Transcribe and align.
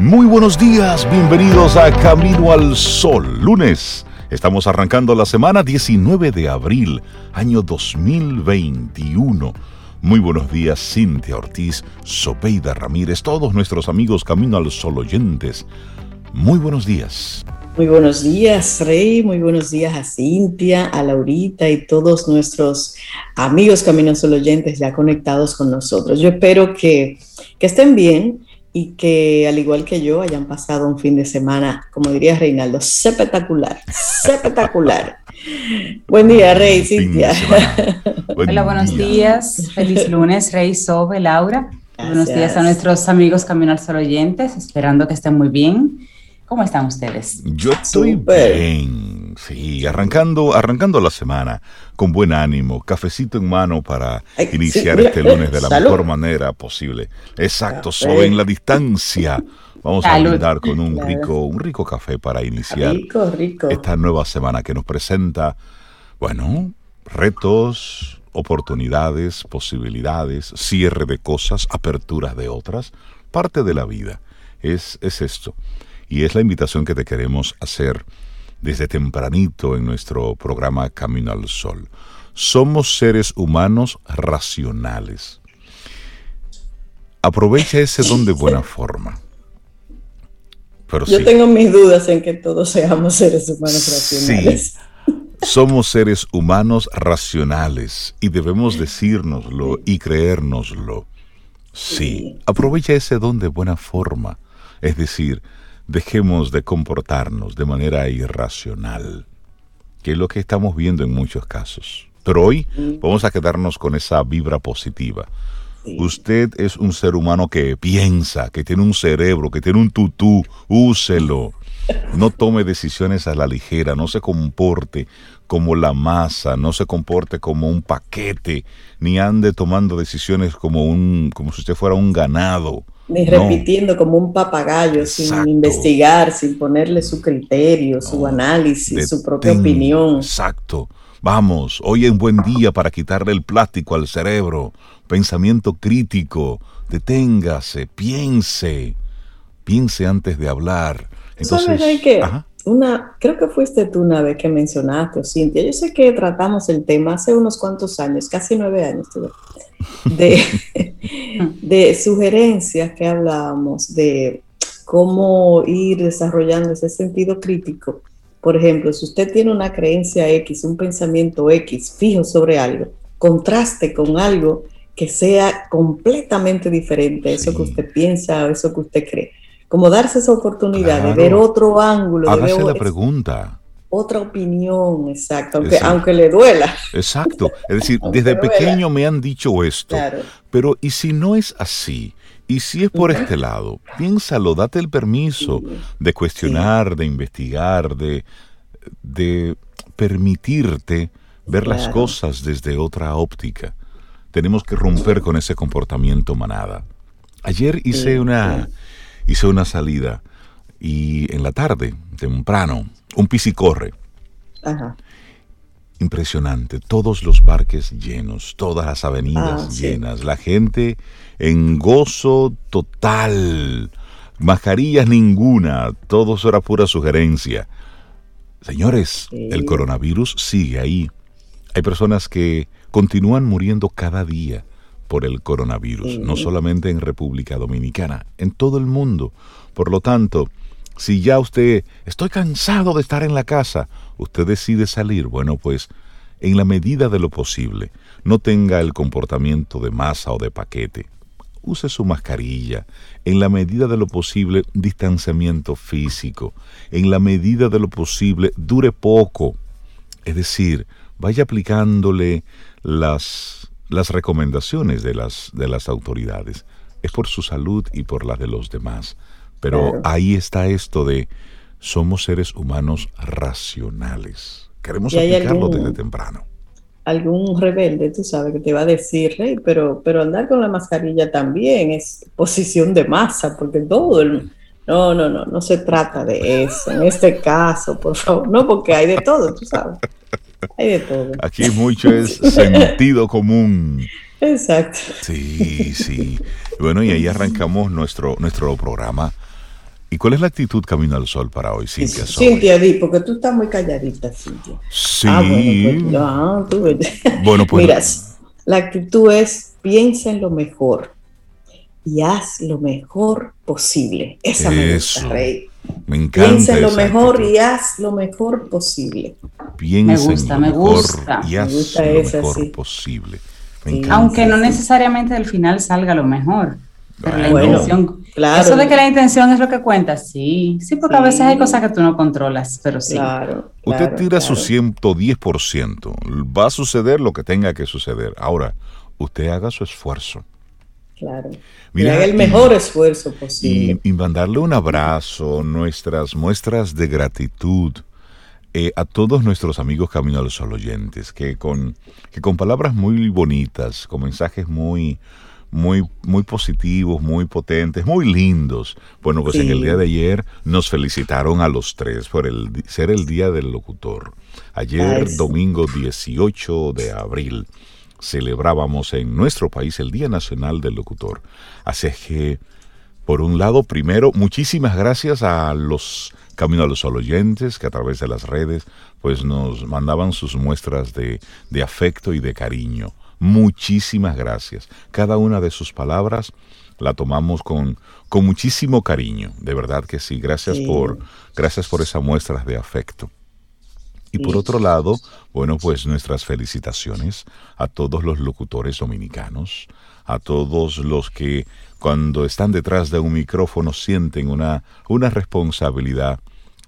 Muy 0.00 0.24
buenos 0.24 0.58
días, 0.58 1.06
bienvenidos 1.10 1.76
a 1.76 1.92
Camino 1.92 2.52
al 2.52 2.74
Sol, 2.74 3.38
lunes. 3.38 4.06
Estamos 4.30 4.66
arrancando 4.66 5.14
la 5.14 5.26
semana 5.26 5.62
19 5.62 6.30
de 6.32 6.48
abril, 6.48 7.02
año 7.34 7.60
2021. 7.60 9.52
Muy 10.00 10.18
buenos 10.18 10.50
días, 10.50 10.80
Cintia 10.80 11.36
Ortiz, 11.36 11.84
Sopeida 12.02 12.72
Ramírez, 12.72 13.22
todos 13.22 13.52
nuestros 13.52 13.90
amigos 13.90 14.24
Camino 14.24 14.56
al 14.56 14.70
Sol 14.70 14.96
oyentes. 14.96 15.66
Muy 16.32 16.58
buenos 16.58 16.86
días. 16.86 17.44
Muy 17.76 17.86
buenos 17.86 18.22
días, 18.22 18.80
Rey. 18.80 19.22
Muy 19.22 19.38
buenos 19.38 19.70
días 19.70 19.94
a 19.94 20.02
Cintia, 20.02 20.86
a 20.86 21.02
Laurita 21.02 21.68
y 21.68 21.86
todos 21.86 22.26
nuestros 22.26 22.94
amigos 23.36 23.82
Camino 23.82 24.08
al 24.08 24.16
Sol 24.16 24.32
oyentes 24.32 24.78
ya 24.78 24.94
conectados 24.94 25.54
con 25.54 25.70
nosotros. 25.70 26.20
Yo 26.20 26.30
espero 26.30 26.72
que, 26.72 27.18
que 27.58 27.66
estén 27.66 27.94
bien 27.94 28.46
y 28.72 28.92
que 28.92 29.46
al 29.48 29.58
igual 29.58 29.84
que 29.84 30.00
yo 30.00 30.22
hayan 30.22 30.44
pasado 30.44 30.86
un 30.86 30.98
fin 30.98 31.16
de 31.16 31.24
semana, 31.24 31.86
como 31.92 32.10
diría 32.10 32.38
Reinaldo, 32.38 32.78
espectacular, 32.78 33.80
espectacular. 34.24 35.18
Buen 36.06 36.28
día, 36.28 36.54
Rey, 36.54 36.84
Cintia. 36.84 37.32
Hola, 38.36 38.62
buenos 38.62 38.96
días. 38.96 39.70
Feliz 39.74 40.08
lunes, 40.08 40.52
Rey, 40.52 40.74
Sobe, 40.74 41.18
Laura. 41.18 41.70
Buenos 41.96 42.28
días 42.28 42.56
a 42.56 42.62
nuestros 42.62 43.08
amigos 43.08 43.44
Camino 43.44 43.72
al 43.72 43.78
Sol 43.78 43.96
oyentes, 43.96 44.56
esperando 44.56 45.06
que 45.08 45.14
estén 45.14 45.36
muy 45.36 45.48
bien. 45.48 46.08
¿Cómo 46.46 46.62
están 46.62 46.86
ustedes? 46.86 47.42
Yo 47.44 47.72
estoy 47.72 48.16
bien, 48.16 49.19
sí, 49.36 49.86
arrancando, 49.86 50.54
arrancando 50.54 51.00
la 51.00 51.10
semana 51.10 51.62
con 51.96 52.12
buen 52.12 52.32
ánimo, 52.32 52.82
cafecito 52.82 53.38
en 53.38 53.48
mano 53.48 53.82
para 53.82 54.24
iniciar 54.52 55.00
este 55.00 55.22
lunes 55.22 55.50
de 55.50 55.60
la 55.60 55.68
mejor 55.68 56.04
manera 56.04 56.52
posible. 56.52 57.08
Exacto, 57.36 57.92
sobre 57.92 58.26
en 58.26 58.36
la 58.36 58.44
distancia. 58.44 59.42
Vamos 59.82 60.04
a 60.04 60.18
brindar 60.18 60.60
con 60.60 60.78
un 60.78 61.00
rico, 61.06 61.40
un 61.40 61.58
rico 61.58 61.84
café 61.84 62.18
para 62.18 62.44
iniciar 62.44 62.94
esta 63.70 63.96
nueva 63.96 64.24
semana 64.24 64.62
que 64.62 64.74
nos 64.74 64.84
presenta, 64.84 65.56
bueno, 66.18 66.72
retos, 67.06 68.20
oportunidades, 68.32 69.44
posibilidades, 69.44 70.52
cierre 70.56 71.06
de 71.06 71.18
cosas, 71.18 71.66
aperturas 71.70 72.36
de 72.36 72.48
otras, 72.48 72.92
parte 73.30 73.62
de 73.62 73.74
la 73.74 73.86
vida. 73.86 74.20
Es, 74.62 74.98
es 75.00 75.22
esto. 75.22 75.54
Y 76.08 76.24
es 76.24 76.34
la 76.34 76.40
invitación 76.40 76.84
que 76.84 76.94
te 76.94 77.04
queremos 77.04 77.54
hacer 77.60 78.04
desde 78.60 78.88
tempranito 78.88 79.76
en 79.76 79.84
nuestro 79.84 80.36
programa 80.36 80.90
Camino 80.90 81.32
al 81.32 81.48
Sol. 81.48 81.88
Somos 82.34 82.98
seres 82.98 83.32
humanos 83.36 83.98
racionales. 84.06 85.40
Aprovecha 87.22 87.78
ese 87.78 88.02
don 88.02 88.24
de 88.24 88.32
buena 88.32 88.62
forma. 88.62 89.18
Pero 90.90 91.06
Yo 91.06 91.24
tengo 91.24 91.46
mis 91.46 91.70
dudas 91.70 92.08
en 92.08 92.22
que 92.22 92.34
todos 92.34 92.70
seamos 92.70 93.14
seres 93.14 93.48
humanos 93.48 93.88
racionales. 93.88 94.72
Sí, 94.72 95.14
somos 95.42 95.88
seres 95.88 96.26
humanos 96.32 96.88
racionales 96.92 98.14
y 98.20 98.28
debemos 98.28 98.78
decírnoslo 98.78 99.78
y 99.84 99.98
creérnoslo. 99.98 101.06
Sí, 101.72 102.38
aprovecha 102.46 102.92
ese 102.94 103.18
don 103.18 103.38
de 103.38 103.48
buena 103.48 103.76
forma. 103.76 104.38
Es 104.80 104.96
decir, 104.96 105.42
dejemos 105.90 106.52
de 106.52 106.62
comportarnos 106.62 107.56
de 107.56 107.64
manera 107.64 108.08
irracional, 108.08 109.26
que 110.02 110.12
es 110.12 110.18
lo 110.18 110.28
que 110.28 110.38
estamos 110.38 110.76
viendo 110.76 111.02
en 111.02 111.12
muchos 111.12 111.46
casos. 111.46 112.08
Pero 112.22 112.44
hoy 112.44 112.66
vamos 113.02 113.24
a 113.24 113.30
quedarnos 113.32 113.76
con 113.76 113.96
esa 113.96 114.22
vibra 114.22 114.60
positiva. 114.60 115.26
Usted 115.98 116.50
es 116.58 116.76
un 116.76 116.92
ser 116.92 117.16
humano 117.16 117.48
que 117.48 117.76
piensa, 117.76 118.50
que 118.50 118.62
tiene 118.62 118.82
un 118.82 118.94
cerebro, 118.94 119.50
que 119.50 119.60
tiene 119.60 119.80
un 119.80 119.90
tutú, 119.90 120.44
úselo. 120.68 121.54
No 122.14 122.30
tome 122.30 122.62
decisiones 122.62 123.26
a 123.26 123.34
la 123.34 123.48
ligera, 123.48 123.96
no 123.96 124.06
se 124.06 124.20
comporte 124.20 125.08
como 125.48 125.74
la 125.74 125.92
masa, 125.92 126.56
no 126.56 126.72
se 126.72 126.86
comporte 126.86 127.40
como 127.40 127.68
un 127.68 127.82
paquete, 127.82 128.64
ni 129.00 129.18
ande 129.18 129.52
tomando 129.52 129.96
decisiones 129.96 130.54
como 130.54 130.84
un 130.84 131.30
como 131.34 131.50
si 131.50 131.62
usted 131.62 131.74
fuera 131.74 131.96
un 131.96 132.12
ganado 132.12 132.84
ni 133.10 133.24
repitiendo 133.24 133.96
como 133.96 134.16
un 134.16 134.32
papagayo, 134.32 135.04
sin 135.06 135.48
investigar, 135.48 136.32
sin 136.32 136.58
ponerle 136.58 137.02
su 137.02 137.20
criterio, 137.20 138.00
su 138.00 138.26
análisis, 138.26 139.08
su 139.08 139.22
propia 139.22 139.52
opinión. 139.52 140.16
Exacto. 140.16 140.88
Vamos, 141.22 141.80
hoy 141.84 142.06
es 142.06 142.10
un 142.10 142.18
buen 142.18 142.38
día 142.38 142.72
para 142.72 142.90
quitarle 142.90 143.32
el 143.32 143.42
plástico 143.42 143.94
al 143.94 144.06
cerebro. 144.08 144.72
Pensamiento 145.06 145.74
crítico. 145.74 146.60
Deténgase, 146.88 147.86
piense. 147.86 148.94
Piense 149.64 150.06
antes 150.06 150.38
de 150.38 150.48
hablar. 150.48 151.08
Entonces, 151.36 151.80
¿Sabes 151.80 152.00
qué? 152.00 152.22
Una, 152.64 153.16
creo 153.18 153.38
que 153.38 153.48
fuiste 153.48 153.86
tú 153.86 154.00
una 154.00 154.22
vez 154.22 154.36
que 154.36 154.48
mencionaste, 154.48 155.24
Cintia. 155.24 155.62
Yo 155.62 155.72
sé 155.72 155.92
que 155.92 156.12
tratamos 156.12 156.68
el 156.68 156.84
tema 156.84 157.14
hace 157.14 157.34
unos 157.34 157.58
cuantos 157.58 157.98
años, 158.00 158.28
casi 158.28 158.56
nueve 158.56 158.84
años 158.84 159.08
de, 160.04 160.42
de 161.62 161.94
sugerencias 161.94 162.92
que 162.92 163.06
hablábamos 163.06 163.94
de 163.94 164.42
cómo 164.84 165.62
ir 165.66 165.98
desarrollando 165.98 166.72
ese 166.72 166.88
sentido 166.88 167.40
crítico. 167.40 168.02
Por 168.40 168.56
ejemplo, 168.56 168.92
si 168.92 169.04
usted 169.04 169.32
tiene 169.32 169.52
una 169.52 169.72
creencia 169.72 170.28
X, 170.28 170.64
un 170.64 170.76
pensamiento 170.76 171.50
X 171.50 171.94
fijo 171.96 172.24
sobre 172.24 172.58
algo, 172.58 172.88
contraste 173.18 173.92
con 173.94 174.18
algo 174.18 174.64
que 174.96 175.08
sea 175.08 175.68
completamente 175.70 176.70
diferente 176.70 177.28
a 177.28 177.32
eso 177.32 177.54
que 177.54 177.62
usted 177.62 177.92
piensa 177.92 178.44
o 178.44 178.50
eso 178.50 178.74
que 178.74 178.80
usted 178.80 179.04
cree. 179.08 179.30
Como 179.70 179.88
darse 179.88 180.18
esa 180.18 180.32
oportunidad 180.32 181.00
de 181.02 181.14
ver 181.14 181.32
otro 181.32 181.80
ángulo. 181.80 182.28
Hágase 182.28 182.58
de 182.58 182.64
la 182.64 182.74
pregunta 182.74 183.60
otra 183.92 184.20
opinión, 184.20 185.08
exacto, 185.08 185.58
aunque, 185.58 185.78
aunque 185.82 186.12
le 186.12 186.30
duela. 186.30 186.72
Exacto, 186.92 187.50
es 187.68 187.80
decir, 187.80 187.98
desde 188.12 188.36
pequeño 188.36 188.88
me 188.88 189.04
han 189.04 189.20
dicho 189.20 189.64
esto, 189.64 189.96
pero 190.50 190.78
¿y 190.80 190.90
si 190.90 191.12
no 191.12 191.34
es 191.34 191.56
así? 191.58 192.14
¿Y 192.46 192.60
si 192.60 192.84
es 192.84 192.90
por 192.90 193.10
este 193.10 193.36
lado? 193.36 193.80
Piénsalo, 193.98 194.54
date 194.54 194.78
el 194.78 194.88
permiso 194.88 195.60
de 195.98 196.12
cuestionar, 196.12 196.94
de 196.96 197.04
investigar, 197.04 197.96
de, 197.96 198.24
de 199.02 199.56
permitirte 199.96 201.10
ver 201.46 201.66
las 201.66 201.88
cosas 201.88 202.44
desde 202.44 202.76
otra 202.78 203.14
óptica. 203.16 203.74
Tenemos 204.30 204.62
que 204.62 204.76
romper 204.76 205.20
con 205.20 205.36
ese 205.36 205.56
comportamiento 205.56 206.36
manada. 206.36 206.84
Ayer 207.42 207.80
hice 207.84 208.20
una, 208.20 208.68
hice 209.30 209.46
una 209.46 209.64
salida 209.64 210.22
y 210.80 211.32
en 211.32 211.44
la 211.44 211.52
tarde, 211.52 211.94
temprano, 212.16 212.86
un 213.14 213.26
piscicorre. 213.28 213.94
Ajá. 214.62 214.96
Impresionante, 216.00 216.80
todos 216.80 217.22
los 217.22 217.40
parques 217.40 217.90
llenos, 217.92 218.54
todas 218.56 218.86
las 218.86 219.04
avenidas 219.04 219.66
ah, 219.66 219.68
llenas, 219.70 220.24
la 220.24 220.36
gente 220.36 220.96
en 221.38 221.78
gozo 221.78 222.54
total, 222.70 223.90
mascarillas 224.38 225.06
ninguna, 225.06 225.92
todo 226.08 226.34
eso 226.34 226.48
era 226.48 226.60
pura 226.60 226.86
sugerencia. 226.86 227.68
Señores, 228.62 229.28
el 229.30 229.64
coronavirus 229.64 230.34
sigue 230.38 230.80
ahí. 230.80 231.08
Hay 231.74 231.82
personas 231.82 232.28
que 232.28 232.68
continúan 232.90 233.44
muriendo 233.44 233.90
cada 233.90 234.24
día 234.24 234.64
por 235.10 235.24
el 235.24 235.42
coronavirus, 235.42 236.20
no 236.20 236.36
solamente 236.36 236.88
en 236.88 237.00
República 237.00 237.56
Dominicana, 237.56 238.26
en 238.38 238.52
todo 238.52 238.78
el 238.78 238.86
mundo. 238.86 239.32
Por 239.74 239.90
lo 239.90 240.00
tanto, 240.00 240.48
si 240.96 241.20
ya 241.20 241.40
usted, 241.40 241.84
estoy 242.06 242.28
cansado 242.28 242.94
de 242.94 243.00
estar 243.00 243.24
en 243.24 243.34
la 243.34 243.42
casa, 243.42 243.88
usted 244.18 244.46
decide 244.46 244.86
salir, 244.86 245.26
bueno, 245.26 245.56
pues 245.56 245.88
en 246.38 246.56
la 246.56 246.64
medida 246.64 247.08
de 247.08 247.18
lo 247.18 247.28
posible, 247.28 247.90
no 248.22 248.38
tenga 248.38 248.80
el 248.80 248.92
comportamiento 248.92 249.80
de 249.80 249.90
masa 249.90 250.30
o 250.30 250.38
de 250.38 250.52
paquete. 250.52 251.06
Use 251.60 251.88
su 251.88 252.04
mascarilla, 252.04 252.86
en 253.24 253.40
la 253.40 253.48
medida 253.48 253.88
de 253.88 253.96
lo 253.96 254.06
posible, 254.06 254.62
distanciamiento 254.74 255.74
físico, 255.74 256.54
en 256.92 257.10
la 257.10 257.18
medida 257.18 257.68
de 257.68 257.80
lo 257.80 257.88
posible, 257.88 258.52
dure 258.56 258.92
poco. 258.92 259.56
Es 260.24 260.36
decir, 260.36 260.86
vaya 261.18 261.42
aplicándole 261.42 262.44
las, 262.84 263.69
las 263.90 264.10
recomendaciones 264.10 265.02
de 265.02 265.14
las, 265.14 265.50
de 265.52 265.68
las 265.68 265.88
autoridades. 265.88 266.64
Es 267.02 267.12
por 267.12 267.26
su 267.26 267.42
salud 267.42 267.86
y 267.92 268.04
por 268.04 268.24
la 268.24 268.36
de 268.36 268.46
los 268.46 268.70
demás. 268.70 269.16
Pero 269.60 270.00
ahí 270.04 270.34
está 270.34 270.68
esto 270.68 271.04
de 271.04 271.28
somos 271.78 272.24
seres 272.24 272.54
humanos 272.54 273.08
racionales. 273.18 274.70
Queremos 274.82 275.14
aplicarlo 275.14 275.68
desde 275.68 275.92
temprano. 275.92 276.44
Algún 277.04 277.60
rebelde, 277.60 278.10
tú 278.10 278.22
sabes, 278.22 278.52
que 278.52 278.60
te 278.60 278.72
va 278.72 278.80
a 278.80 278.86
decir, 278.86 279.60
pero, 279.64 280.02
pero 280.04 280.22
andar 280.22 280.48
con 280.48 280.60
la 280.60 280.68
mascarilla 280.68 281.30
también 281.30 281.90
es 281.90 282.26
posición 282.36 282.94
de 282.94 283.04
masa, 283.04 283.56
porque 283.58 283.80
todo 283.80 284.20
el... 284.20 284.50
No, 284.86 285.14
no, 285.14 285.28
no, 285.28 285.44
no 285.44 285.60
se 285.60 285.78
trata 285.78 286.24
de 286.24 286.64
eso. 286.64 286.90
En 286.90 287.02
este 287.02 287.40
caso, 287.40 287.98
por 287.98 288.16
favor. 288.16 288.48
No, 288.48 288.66
porque 288.66 288.92
hay 288.92 289.06
de 289.06 289.18
todo, 289.18 289.54
tú 289.54 289.64
sabes. 289.64 289.98
Hay 290.76 290.88
de 290.88 290.98
todo. 291.00 291.32
Aquí 291.42 291.70
mucho 291.70 292.12
es 292.12 292.36
sentido 292.36 293.28
común. 293.28 294.06
Exacto. 294.40 294.98
Sí, 295.22 295.92
sí. 295.94 296.38
Bueno, 296.78 297.02
y 297.02 297.10
ahí 297.10 297.26
arrancamos 297.26 297.90
nuestro, 297.90 298.36
nuestro 298.38 298.76
programa 298.76 299.32
¿Y 300.12 300.18
cuál 300.18 300.34
es 300.34 300.40
la 300.40 300.48
actitud 300.48 300.82
Camino 300.84 301.14
al 301.16 301.28
Sol 301.28 301.50
para 301.50 301.72
hoy, 301.72 301.86
Cintia? 301.86 302.26
Cintia, 302.26 302.78
di, 302.80 302.94
porque 302.94 303.20
tú 303.20 303.34
estás 303.34 303.54
muy 303.54 303.68
calladita, 303.68 304.32
Cintia. 304.32 304.74
Sí. 304.90 305.28
Ah, 305.30 305.40
bueno, 305.40 306.66
pues, 306.68 307.22
bueno, 307.44 307.66
pues 307.66 307.82
Mira, 307.86 308.00
la 308.64 308.76
actitud 308.76 309.30
es 309.30 309.74
piensa 309.80 310.30
en 310.30 310.40
lo 310.40 310.50
mejor 310.50 311.14
y 312.04 312.22
haz 312.22 312.60
lo 312.60 312.78
mejor 312.78 313.52
posible. 313.64 314.38
Esa 314.42 314.70
me 314.70 314.94
gusta, 314.94 315.28
Rey. 315.28 315.68
Me 316.06 316.16
encanta. 316.16 316.48
Piensa 316.50 316.76
en 316.76 316.82
lo 316.82 316.90
mejor 316.92 317.42
y 317.42 317.58
haz 317.58 317.98
lo 317.98 318.12
mejor 318.12 318.68
posible. 318.68 319.34
Piensa 319.76 320.12
me 320.12 320.32
gusta, 320.32 320.54
en 320.54 320.60
lo 320.60 320.66
me 320.66 320.72
mejor 320.72 320.96
gusta. 320.96 321.40
y 321.48 321.56
haz 321.56 321.96
lo 321.96 322.12
mejor 322.12 322.72
posible. 322.72 323.40
Aunque 324.10 324.46
no 324.46 324.56
necesariamente 324.56 325.34
al 325.34 325.46
final 325.46 325.80
salga 325.80 326.14
lo 326.14 326.24
mejor. 326.24 326.76
Pero 327.22 327.36
la 327.36 327.48
intención, 327.50 328.22
claro. 328.34 328.62
eso 328.62 328.76
de 328.76 328.88
que 328.88 328.96
la 328.96 329.06
intención 329.06 329.50
es 329.52 329.58
lo 329.58 329.68
que 329.68 329.80
cuenta, 329.82 330.16
sí, 330.16 330.78
sí, 330.80 330.96
porque 330.96 331.16
a 331.16 331.20
veces 331.20 331.42
hay 331.42 331.58
cosas 331.58 331.82
que 331.82 331.90
tú 331.90 332.00
no 332.00 332.16
controlas, 332.16 332.80
pero 332.82 332.98
sí. 332.98 333.14
Claro, 333.14 333.72
Usted 333.84 334.14
tira 334.14 334.40
su 334.40 334.54
110%, 334.54 336.14
va 336.56 336.66
a 336.66 336.70
suceder 336.70 337.20
lo 337.20 337.34
que 337.34 337.44
tenga 337.44 337.74
que 337.74 337.84
suceder. 337.84 338.34
Ahora, 338.38 338.74
usted 339.18 339.48
haga 339.48 339.70
su 339.70 339.84
esfuerzo. 339.84 340.44
Claro. 341.20 341.50
Mira, 341.92 342.24
el 342.24 342.32
mejor 342.32 342.72
esfuerzo 342.72 343.34
posible. 343.34 344.00
Y, 344.02 344.12
mandarle 344.14 344.58
un 344.58 344.72
abrazo, 344.72 345.62
nuestras 345.62 346.34
muestras 346.34 346.94
de 346.94 347.08
gratitud 347.08 347.92
eh, 348.72 348.90
a 348.96 349.04
todos 349.04 349.44
nuestros 349.44 349.78
amigos 349.78 350.08
Camino 350.08 350.38
a 350.38 350.42
los 350.42 350.54
Sol 350.54 350.72
oyentes, 350.72 351.34
que 351.34 351.56
con, 351.56 351.94
que 352.32 352.40
con 352.40 352.56
palabras 352.56 352.94
muy 352.94 353.28
bonitas, 353.28 354.06
con 354.06 354.22
mensajes 354.22 354.66
muy, 354.66 355.18
muy, 355.70 356.08
muy 356.22 356.42
positivos, 356.42 357.20
muy 357.20 357.44
potentes, 357.44 358.06
muy 358.06 358.32
lindos. 358.32 358.96
Bueno, 359.20 359.42
pues 359.44 359.56
en 359.56 359.68
el 359.68 359.82
día 359.82 359.96
de 359.96 360.06
ayer 360.06 360.46
nos 360.64 360.88
felicitaron 360.88 361.60
a 361.60 361.68
los 361.68 361.96
tres 361.96 362.30
por 362.30 362.46
el, 362.46 362.70
ser 362.86 363.10
el 363.10 363.26
Día 363.26 363.50
del 363.50 363.70
Locutor. 363.70 364.32
Ayer, 364.72 365.36
domingo 365.36 365.84
18 365.86 366.94
de 366.94 367.12
abril 367.12 367.66
celebrábamos 368.20 369.12
en 369.14 369.36
nuestro 369.36 369.70
país 369.70 370.00
el 370.00 370.10
Día 370.10 370.28
Nacional 370.28 370.80
del 370.80 370.94
Locutor. 370.94 371.42
Así 371.84 372.06
es 372.06 372.18
que, 372.18 372.58
por 373.24 373.42
un 373.42 373.58
lado, 373.58 373.82
primero, 373.82 374.30
muchísimas 374.34 374.96
gracias 374.96 375.42
a 375.42 375.74
los 375.74 376.34
Camino 376.60 376.82
a 376.82 376.86
los 376.86 377.06
oyentes 377.06 377.78
que 377.78 377.86
a 377.86 377.90
través 377.90 378.18
de 378.20 378.28
las 378.28 378.42
redes 378.42 378.84
pues 379.22 379.44
nos 379.46 379.86
mandaban 379.86 380.34
sus 380.34 380.56
muestras 380.56 381.14
de, 381.14 381.40
de 381.70 381.82
afecto 381.82 382.34
y 382.34 382.40
de 382.40 382.52
cariño. 382.52 383.14
Muchísimas 383.38 384.36
gracias. 384.36 384.86
Cada 385.10 385.38
una 385.38 385.62
de 385.62 385.70
sus 385.70 385.94
palabras 385.94 386.52
la 386.98 387.14
tomamos 387.14 387.62
con, 387.62 387.98
con 388.28 388.44
muchísimo 388.44 389.00
cariño. 389.00 389.54
De 389.58 389.72
verdad 389.72 390.04
que 390.04 390.18
sí. 390.18 390.38
Gracias 390.38 390.78
por, 390.80 391.18
gracias 391.56 391.88
por 391.88 392.02
esas 392.02 392.22
muestras 392.22 392.66
de 392.66 392.76
afecto. 392.76 393.30
Y 394.30 394.38
por 394.38 394.54
otro 394.54 394.78
lado, 394.78 395.16
bueno, 395.52 395.78
pues 395.78 396.06
nuestras 396.06 396.44
felicitaciones 396.44 397.44
a 397.76 397.88
todos 397.88 398.22
los 398.22 398.38
locutores 398.38 398.98
dominicanos, 398.98 399.88
a 400.24 400.38
todos 400.38 400.98
los 400.98 401.30
que 401.30 401.66
cuando 401.98 402.44
están 402.44 402.72
detrás 402.72 403.10
de 403.10 403.18
un 403.18 403.32
micrófono 403.32 403.92
sienten 403.92 404.48
una, 404.48 404.84
una 405.08 405.28
responsabilidad 405.28 406.38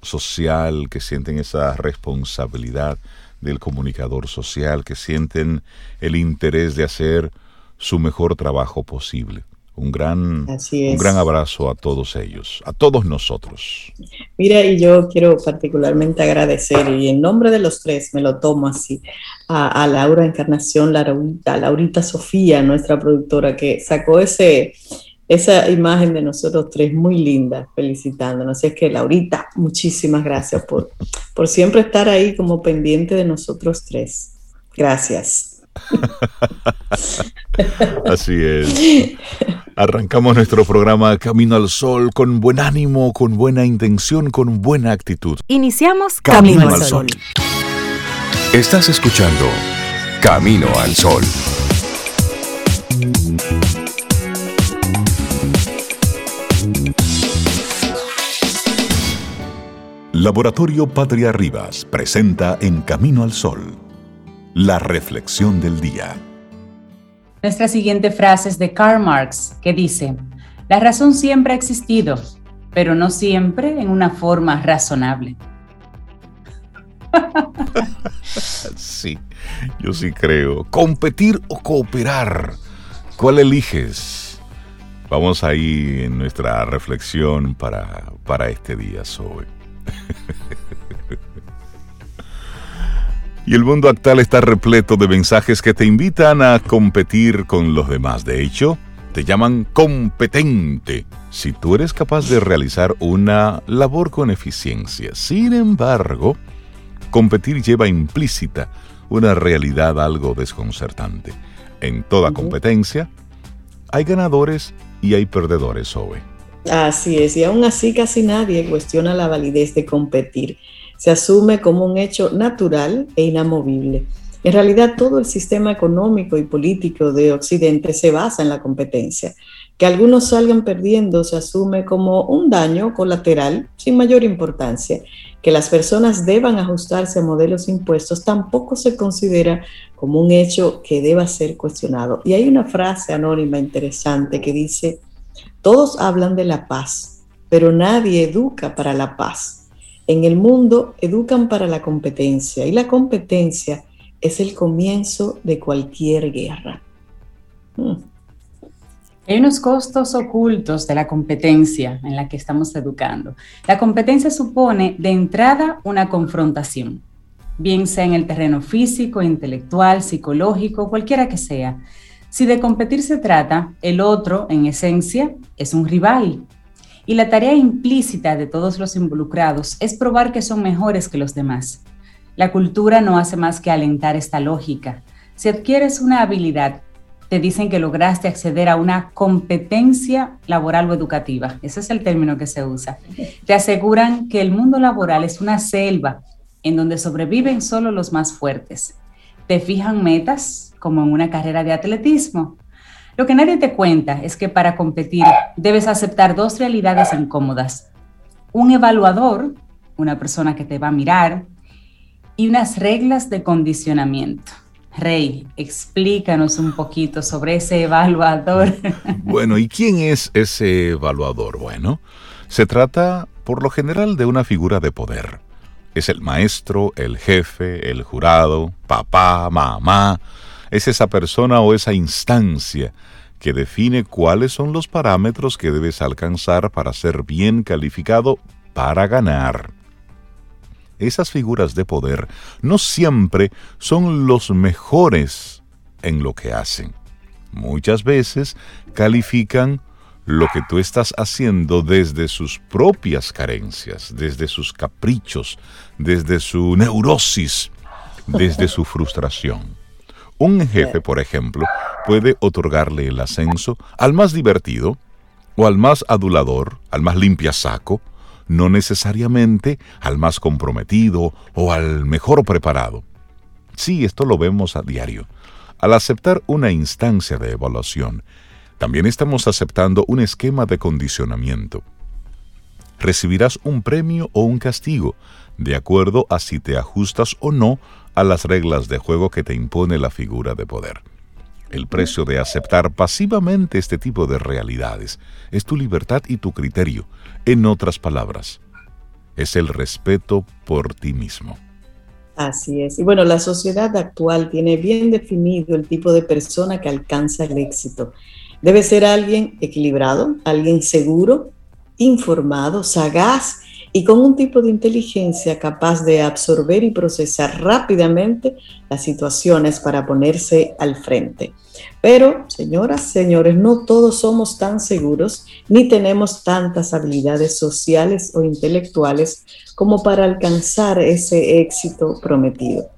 social, 0.00 0.88
que 0.88 1.00
sienten 1.00 1.38
esa 1.38 1.74
responsabilidad 1.76 2.98
del 3.40 3.58
comunicador 3.58 4.28
social, 4.28 4.84
que 4.84 4.94
sienten 4.94 5.62
el 6.00 6.16
interés 6.16 6.76
de 6.76 6.84
hacer 6.84 7.32
su 7.78 7.98
mejor 7.98 8.36
trabajo 8.36 8.84
posible. 8.84 9.44
Un 9.74 9.90
gran, 9.90 10.46
un 10.48 10.96
gran 10.98 11.16
abrazo 11.16 11.70
a 11.70 11.74
todos 11.74 12.14
ellos, 12.16 12.62
a 12.66 12.74
todos 12.74 13.06
nosotros. 13.06 13.90
Mira, 14.36 14.62
y 14.62 14.78
yo 14.78 15.08
quiero 15.08 15.38
particularmente 15.38 16.22
agradecer, 16.22 16.90
y 16.90 17.08
en 17.08 17.22
nombre 17.22 17.50
de 17.50 17.58
los 17.58 17.80
tres 17.80 18.12
me 18.12 18.20
lo 18.20 18.38
tomo 18.38 18.68
así, 18.68 19.00
a, 19.48 19.86
Laura 19.86 20.26
Encarnación, 20.26 20.92
Laurita, 20.92 21.56
Laurita 21.56 22.02
Sofía, 22.02 22.62
nuestra 22.62 23.00
productora, 23.00 23.56
que 23.56 23.80
sacó 23.80 24.20
ese, 24.20 24.74
esa 25.26 25.70
imagen 25.70 26.12
de 26.12 26.20
nosotros 26.20 26.68
tres 26.70 26.92
muy 26.92 27.16
linda, 27.16 27.66
felicitándonos. 27.74 28.62
Es 28.62 28.74
que 28.74 28.90
Laurita, 28.90 29.48
muchísimas 29.56 30.22
gracias 30.22 30.66
por, 30.66 30.90
por 31.34 31.48
siempre 31.48 31.80
estar 31.80 32.10
ahí 32.10 32.36
como 32.36 32.60
pendiente 32.60 33.14
de 33.14 33.24
nosotros 33.24 33.86
tres. 33.86 34.34
Gracias. 34.76 35.62
Así 38.04 38.34
es. 38.34 39.16
Arrancamos 39.76 40.34
nuestro 40.36 40.64
programa 40.64 41.16
Camino 41.18 41.56
al 41.56 41.68
Sol 41.68 42.10
con 42.14 42.40
buen 42.40 42.60
ánimo, 42.60 43.12
con 43.12 43.36
buena 43.36 43.64
intención, 43.64 44.30
con 44.30 44.60
buena 44.60 44.92
actitud. 44.92 45.38
Iniciamos 45.48 46.20
Camino, 46.20 46.68
al 46.68 46.82
Sol. 46.82 47.06
Estás 48.52 48.88
escuchando 48.88 49.46
Camino 50.20 50.66
al 50.78 50.94
Sol. 50.94 51.22
Laboratorio 60.12 60.86
Patria 60.86 61.32
Rivas 61.32 61.86
presenta 61.86 62.58
En 62.60 62.82
Camino 62.82 63.22
al 63.22 63.32
Sol 63.32 63.82
la 64.54 64.78
reflexión 64.78 65.62
del 65.62 65.80
día. 65.80 66.14
Nuestra 67.42 67.66
siguiente 67.66 68.12
frase 68.12 68.48
es 68.48 68.58
de 68.58 68.72
Karl 68.72 69.02
Marx, 69.02 69.56
que 69.60 69.72
dice, 69.72 70.16
la 70.68 70.78
razón 70.78 71.12
siempre 71.12 71.52
ha 71.52 71.56
existido, 71.56 72.20
pero 72.72 72.94
no 72.94 73.10
siempre 73.10 73.80
en 73.80 73.88
una 73.88 74.10
forma 74.10 74.62
razonable. 74.62 75.34
sí, 78.76 79.18
yo 79.80 79.92
sí 79.92 80.12
creo. 80.12 80.62
Competir 80.70 81.42
o 81.48 81.58
cooperar. 81.60 82.54
¿Cuál 83.16 83.40
eliges? 83.40 84.40
Vamos 85.10 85.42
ahí 85.42 86.04
en 86.04 86.18
nuestra 86.18 86.64
reflexión 86.64 87.56
para, 87.56 88.12
para 88.24 88.50
este 88.50 88.76
día, 88.76 89.04
Zoe. 89.04 89.46
Y 93.44 93.54
el 93.54 93.64
mundo 93.64 93.88
actual 93.88 94.20
está 94.20 94.40
repleto 94.40 94.96
de 94.96 95.08
mensajes 95.08 95.62
que 95.62 95.74
te 95.74 95.84
invitan 95.84 96.42
a 96.42 96.60
competir 96.60 97.46
con 97.46 97.74
los 97.74 97.88
demás. 97.88 98.24
De 98.24 98.42
hecho, 98.42 98.78
te 99.12 99.24
llaman 99.24 99.66
competente 99.72 101.06
si 101.30 101.52
tú 101.52 101.74
eres 101.74 101.92
capaz 101.92 102.28
de 102.28 102.38
realizar 102.38 102.94
una 103.00 103.62
labor 103.66 104.10
con 104.10 104.30
eficiencia. 104.30 105.10
Sin 105.14 105.52
embargo, 105.54 106.36
competir 107.10 107.62
lleva 107.62 107.88
implícita 107.88 108.70
una 109.08 109.34
realidad 109.34 110.00
algo 110.00 110.34
desconcertante. 110.34 111.32
En 111.80 112.04
toda 112.04 112.30
competencia 112.30 113.10
hay 113.90 114.04
ganadores 114.04 114.72
y 115.02 115.14
hay 115.14 115.26
perdedores. 115.26 115.94
Así 116.70 117.18
es, 117.18 117.36
y 117.36 117.42
aún 117.42 117.64
así 117.64 117.92
casi 117.92 118.22
nadie 118.22 118.70
cuestiona 118.70 119.14
la 119.14 119.26
validez 119.26 119.74
de 119.74 119.84
competir 119.84 120.58
se 121.02 121.10
asume 121.10 121.60
como 121.60 121.84
un 121.84 121.98
hecho 121.98 122.30
natural 122.30 123.08
e 123.16 123.24
inamovible. 123.24 124.06
En 124.44 124.52
realidad, 124.52 124.94
todo 124.96 125.18
el 125.18 125.24
sistema 125.24 125.72
económico 125.72 126.38
y 126.38 126.44
político 126.44 127.12
de 127.12 127.32
Occidente 127.32 127.92
se 127.92 128.12
basa 128.12 128.40
en 128.40 128.48
la 128.48 128.62
competencia. 128.62 129.34
Que 129.76 129.86
algunos 129.86 130.28
salgan 130.28 130.62
perdiendo 130.62 131.24
se 131.24 131.34
asume 131.34 131.84
como 131.84 132.26
un 132.26 132.50
daño 132.50 132.94
colateral 132.94 133.68
sin 133.74 133.96
mayor 133.96 134.22
importancia. 134.22 135.02
Que 135.42 135.50
las 135.50 135.70
personas 135.70 136.24
deban 136.24 136.60
ajustarse 136.60 137.18
a 137.18 137.22
modelos 137.22 137.68
impuestos 137.68 138.24
tampoco 138.24 138.76
se 138.76 138.94
considera 138.94 139.64
como 139.96 140.20
un 140.20 140.30
hecho 140.30 140.82
que 140.84 141.02
deba 141.02 141.26
ser 141.26 141.56
cuestionado. 141.56 142.22
Y 142.24 142.34
hay 142.34 142.46
una 142.46 142.64
frase 142.64 143.12
anónima 143.12 143.58
interesante 143.58 144.40
que 144.40 144.52
dice, 144.52 145.00
todos 145.62 145.98
hablan 145.98 146.36
de 146.36 146.44
la 146.44 146.68
paz, 146.68 147.24
pero 147.48 147.72
nadie 147.72 148.22
educa 148.22 148.76
para 148.76 148.94
la 148.94 149.16
paz 149.16 149.61
en 150.06 150.24
el 150.24 150.36
mundo 150.36 150.94
educan 151.00 151.48
para 151.48 151.66
la 151.66 151.82
competencia 151.82 152.66
y 152.66 152.72
la 152.72 152.88
competencia 152.88 153.84
es 154.20 154.40
el 154.40 154.54
comienzo 154.54 155.38
de 155.42 155.58
cualquier 155.58 156.32
guerra. 156.32 156.80
Hmm. 157.76 157.94
Hay 159.26 159.38
unos 159.38 159.60
costos 159.60 160.14
ocultos 160.14 160.86
de 160.86 160.96
la 160.96 161.06
competencia 161.06 162.00
en 162.02 162.16
la 162.16 162.28
que 162.28 162.36
estamos 162.36 162.74
educando. 162.74 163.36
La 163.68 163.78
competencia 163.78 164.30
supone 164.30 164.96
de 164.98 165.10
entrada 165.10 165.80
una 165.84 166.08
confrontación, 166.08 167.00
bien 167.56 167.86
sea 167.86 168.04
en 168.04 168.14
el 168.14 168.26
terreno 168.26 168.60
físico, 168.60 169.22
intelectual, 169.22 170.02
psicológico, 170.02 170.90
cualquiera 170.90 171.28
que 171.28 171.36
sea. 171.36 171.78
Si 172.30 172.46
de 172.46 172.58
competir 172.58 173.02
se 173.02 173.18
trata, 173.18 173.74
el 173.80 174.00
otro, 174.00 174.46
en 174.50 174.66
esencia, 174.66 175.34
es 175.56 175.72
un 175.72 175.86
rival, 175.86 176.42
y 177.06 177.14
la 177.14 177.28
tarea 177.28 177.54
implícita 177.54 178.36
de 178.36 178.46
todos 178.46 178.78
los 178.78 178.96
involucrados 178.96 179.76
es 179.80 179.94
probar 179.94 180.32
que 180.32 180.42
son 180.42 180.62
mejores 180.62 181.08
que 181.08 181.18
los 181.18 181.34
demás. 181.34 181.82
La 182.36 182.52
cultura 182.52 183.00
no 183.00 183.18
hace 183.18 183.36
más 183.36 183.60
que 183.60 183.70
alentar 183.70 184.16
esta 184.16 184.40
lógica. 184.40 185.02
Si 185.34 185.48
adquieres 185.48 186.00
una 186.00 186.22
habilidad, 186.22 186.82
te 187.28 187.40
dicen 187.40 187.70
que 187.70 187.78
lograste 187.78 188.28
acceder 188.28 188.68
a 188.68 188.76
una 188.76 189.10
competencia 189.14 190.38
laboral 190.46 190.90
o 190.90 190.94
educativa. 190.94 191.58
Ese 191.62 191.80
es 191.80 191.90
el 191.90 192.02
término 192.02 192.36
que 192.36 192.46
se 192.46 192.64
usa. 192.64 192.98
Te 193.46 193.54
aseguran 193.54 194.28
que 194.28 194.40
el 194.40 194.50
mundo 194.50 194.78
laboral 194.78 195.24
es 195.24 195.40
una 195.40 195.58
selva 195.58 196.22
en 196.62 196.76
donde 196.76 196.98
sobreviven 196.98 197.62
solo 197.62 197.90
los 197.90 198.12
más 198.12 198.34
fuertes. 198.34 198.96
Te 199.46 199.60
fijan 199.60 200.04
metas 200.04 200.74
como 200.78 201.02
en 201.02 201.12
una 201.12 201.30
carrera 201.30 201.64
de 201.64 201.72
atletismo. 201.72 202.58
Lo 203.16 203.26
que 203.26 203.34
nadie 203.34 203.58
te 203.58 203.74
cuenta 203.74 204.20
es 204.22 204.36
que 204.36 204.48
para 204.48 204.76
competir 204.76 205.24
debes 205.56 205.86
aceptar 205.86 206.34
dos 206.34 206.58
realidades 206.58 207.12
incómodas. 207.12 207.90
Un 208.52 208.70
evaluador, 208.70 209.54
una 209.96 210.18
persona 210.18 210.54
que 210.54 210.64
te 210.64 210.78
va 210.78 210.88
a 210.88 210.92
mirar, 210.92 211.44
y 212.36 212.48
unas 212.48 212.78
reglas 212.78 213.28
de 213.28 213.42
condicionamiento. 213.42 214.52
Rey, 214.96 215.46
explícanos 215.56 216.58
un 216.58 216.72
poquito 216.72 217.22
sobre 217.22 217.56
ese 217.56 217.82
evaluador. 217.82 218.74
Bueno, 219.24 219.56
¿y 219.56 219.68
quién 219.68 219.98
es 219.98 220.30
ese 220.34 220.90
evaluador? 220.90 221.58
Bueno, 221.58 222.00
se 222.48 222.66
trata 222.66 223.28
por 223.44 223.62
lo 223.62 223.70
general 223.70 224.16
de 224.16 224.26
una 224.26 224.44
figura 224.44 224.80
de 224.80 224.92
poder. 224.92 225.40
Es 225.94 226.08
el 226.08 226.20
maestro, 226.20 226.92
el 226.96 227.16
jefe, 227.16 227.90
el 227.90 228.02
jurado, 228.02 228.72
papá, 228.86 229.48
mamá. 229.50 230.20
Es 230.72 230.88
esa 230.88 231.06
persona 231.06 231.60
o 231.60 231.72
esa 231.72 231.92
instancia 231.92 232.92
que 233.38 233.52
define 233.52 234.02
cuáles 234.02 234.52
son 234.52 234.72
los 234.72 234.88
parámetros 234.88 235.56
que 235.56 235.70
debes 235.70 236.02
alcanzar 236.02 236.72
para 236.72 236.92
ser 236.92 237.22
bien 237.22 237.62
calificado 237.62 238.40
para 238.74 239.06
ganar 239.06 239.70
esas 241.06 241.30
figuras 241.30 241.74
de 241.74 241.84
poder 241.84 242.28
no 242.60 242.78
siempre 242.78 243.50
son 243.78 244.26
los 244.26 244.50
mejores 244.50 245.62
en 246.02 246.22
lo 246.22 246.34
que 246.34 246.52
hacen. 246.52 246.94
Muchas 247.52 248.04
veces 248.04 248.56
califican 248.94 249.80
lo 250.24 250.46
que 250.52 250.62
tú 250.68 250.78
estás 250.78 251.12
haciendo 251.18 251.82
desde 251.82 252.28
sus 252.28 252.60
propias 252.70 253.32
carencias, 253.32 254.14
desde 254.16 254.46
sus 254.46 254.72
caprichos, 254.72 255.58
desde 255.98 256.38
su 256.38 256.76
neurosis, 256.76 257.70
desde 258.26 258.68
su 258.68 258.84
frustración. 258.84 259.81
Un 260.44 260.66
jefe, 260.66 261.00
por 261.00 261.20
ejemplo, 261.20 261.64
puede 262.04 262.34
otorgarle 262.40 263.06
el 263.06 263.20
ascenso 263.20 263.78
al 263.96 264.12
más 264.12 264.32
divertido, 264.32 264.98
o 265.54 265.68
al 265.68 265.78
más 265.78 266.04
adulador, 266.08 266.78
al 266.90 267.00
más 267.00 267.14
limpiasaco, 267.14 268.00
no 268.48 268.68
necesariamente 268.68 269.78
al 270.00 270.18
más 270.18 270.40
comprometido 270.40 271.32
o 271.54 271.72
al 271.72 272.06
mejor 272.06 272.44
preparado. 272.44 273.04
Sí, 273.76 274.04
esto 274.04 274.24
lo 274.24 274.36
vemos 274.36 274.74
a 274.74 274.82
diario. 274.82 275.28
Al 275.78 275.92
aceptar 275.92 276.42
una 276.46 276.72
instancia 276.72 277.38
de 277.38 277.52
evaluación, 277.52 278.24
también 278.78 279.06
estamos 279.06 279.46
aceptando 279.46 280.04
un 280.08 280.18
esquema 280.18 280.66
de 280.66 280.76
condicionamiento. 280.76 281.84
Recibirás 282.98 283.60
un 283.62 283.84
premio 283.84 284.28
o 284.32 284.42
un 284.42 284.58
castigo, 284.58 285.14
de 285.56 285.76
acuerdo 285.76 286.26
a 286.30 286.40
si 286.40 286.58
te 286.58 286.76
ajustas 286.76 287.36
o 287.38 287.52
no 287.52 287.78
a 288.14 288.24
las 288.24 288.44
reglas 288.44 288.88
de 288.88 288.98
juego 288.98 289.30
que 289.30 289.42
te 289.42 289.54
impone 289.54 289.98
la 289.98 290.10
figura 290.10 290.54
de 290.54 290.66
poder. 290.66 291.00
El 291.70 291.86
precio 291.86 292.24
de 292.24 292.38
aceptar 292.38 292.92
pasivamente 292.92 293.78
este 293.78 293.96
tipo 293.96 294.26
de 294.26 294.38
realidades 294.38 295.18
es 295.50 295.64
tu 295.64 295.76
libertad 295.76 296.22
y 296.28 296.36
tu 296.36 296.52
criterio. 296.52 297.06
En 297.46 297.64
otras 297.64 297.98
palabras, 297.98 298.60
es 299.36 299.56
el 299.56 299.68
respeto 299.68 300.44
por 300.66 300.94
ti 300.94 301.14
mismo. 301.14 301.56
Así 302.36 302.82
es. 302.82 302.98
Y 302.98 303.02
bueno, 303.02 303.24
la 303.24 303.38
sociedad 303.38 303.96
actual 303.96 304.50
tiene 304.50 304.76
bien 304.76 305.10
definido 305.10 305.74
el 305.74 305.86
tipo 305.86 306.12
de 306.12 306.22
persona 306.22 306.80
que 306.80 306.90
alcanza 306.90 307.44
el 307.44 307.56
éxito. 307.56 308.12
Debe 308.60 308.82
ser 308.82 309.04
alguien 309.04 309.56
equilibrado, 309.60 310.36
alguien 310.44 310.82
seguro, 310.82 311.50
informado, 311.96 312.84
sagaz 312.84 313.61
y 313.92 314.04
con 314.04 314.20
un 314.20 314.36
tipo 314.36 314.62
de 314.62 314.70
inteligencia 314.70 315.58
capaz 315.58 316.04
de 316.04 316.22
absorber 316.22 316.82
y 316.82 316.90
procesar 316.90 317.62
rápidamente 317.62 318.56
las 318.88 319.04
situaciones 319.04 319.80
para 319.80 320.06
ponerse 320.06 320.74
al 320.78 320.96
frente. 320.96 321.52
Pero, 322.00 322.46
señoras, 322.48 323.02
señores, 323.02 323.54
no 323.54 323.84
todos 323.84 324.20
somos 324.20 324.58
tan 324.58 324.80
seguros 324.80 325.44
ni 325.68 325.88
tenemos 325.88 326.42
tantas 326.42 326.94
habilidades 326.94 327.58
sociales 327.58 328.32
o 328.34 328.42
intelectuales 328.42 329.44
como 329.74 330.02
para 330.02 330.24
alcanzar 330.24 331.00
ese 331.00 331.60
éxito 331.60 332.18
prometido. 332.22 332.88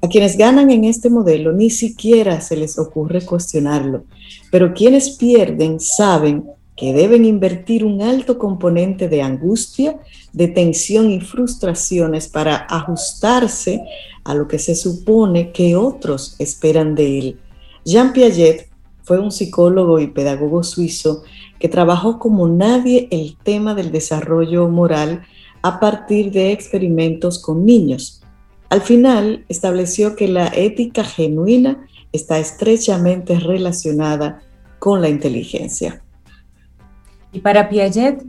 A 0.00 0.08
quienes 0.08 0.36
ganan 0.36 0.70
en 0.70 0.84
este 0.84 1.08
modelo 1.08 1.52
ni 1.52 1.70
siquiera 1.70 2.40
se 2.40 2.56
les 2.56 2.78
ocurre 2.78 3.24
cuestionarlo, 3.24 4.04
pero 4.50 4.74
quienes 4.74 5.16
pierden 5.16 5.80
saben 5.80 6.44
que 6.76 6.92
deben 6.92 7.24
invertir 7.24 7.84
un 7.84 8.02
alto 8.02 8.38
componente 8.38 9.08
de 9.08 9.22
angustia, 9.22 9.98
de 10.32 10.48
tensión 10.48 11.10
y 11.10 11.20
frustraciones 11.20 12.28
para 12.28 12.66
ajustarse 12.68 13.82
a 14.24 14.34
lo 14.34 14.48
que 14.48 14.58
se 14.58 14.74
supone 14.74 15.52
que 15.52 15.76
otros 15.76 16.34
esperan 16.38 16.94
de 16.94 17.18
él. 17.18 17.38
Jean 17.84 18.12
Piaget 18.12 18.68
fue 19.02 19.18
un 19.18 19.30
psicólogo 19.30 20.00
y 20.00 20.08
pedagogo 20.08 20.62
suizo 20.62 21.22
que 21.58 21.68
trabajó 21.68 22.18
como 22.18 22.48
nadie 22.48 23.08
el 23.10 23.36
tema 23.42 23.74
del 23.74 23.92
desarrollo 23.92 24.68
moral 24.68 25.22
a 25.62 25.78
partir 25.78 26.32
de 26.32 26.52
experimentos 26.52 27.38
con 27.38 27.64
niños. 27.64 28.22
Al 28.68 28.80
final 28.80 29.44
estableció 29.48 30.16
que 30.16 30.28
la 30.28 30.48
ética 30.48 31.04
genuina 31.04 31.86
está 32.12 32.38
estrechamente 32.38 33.38
relacionada 33.38 34.42
con 34.78 35.00
la 35.00 35.08
inteligencia. 35.08 36.03
Y 37.34 37.40
para 37.40 37.68
Piaget, 37.68 38.24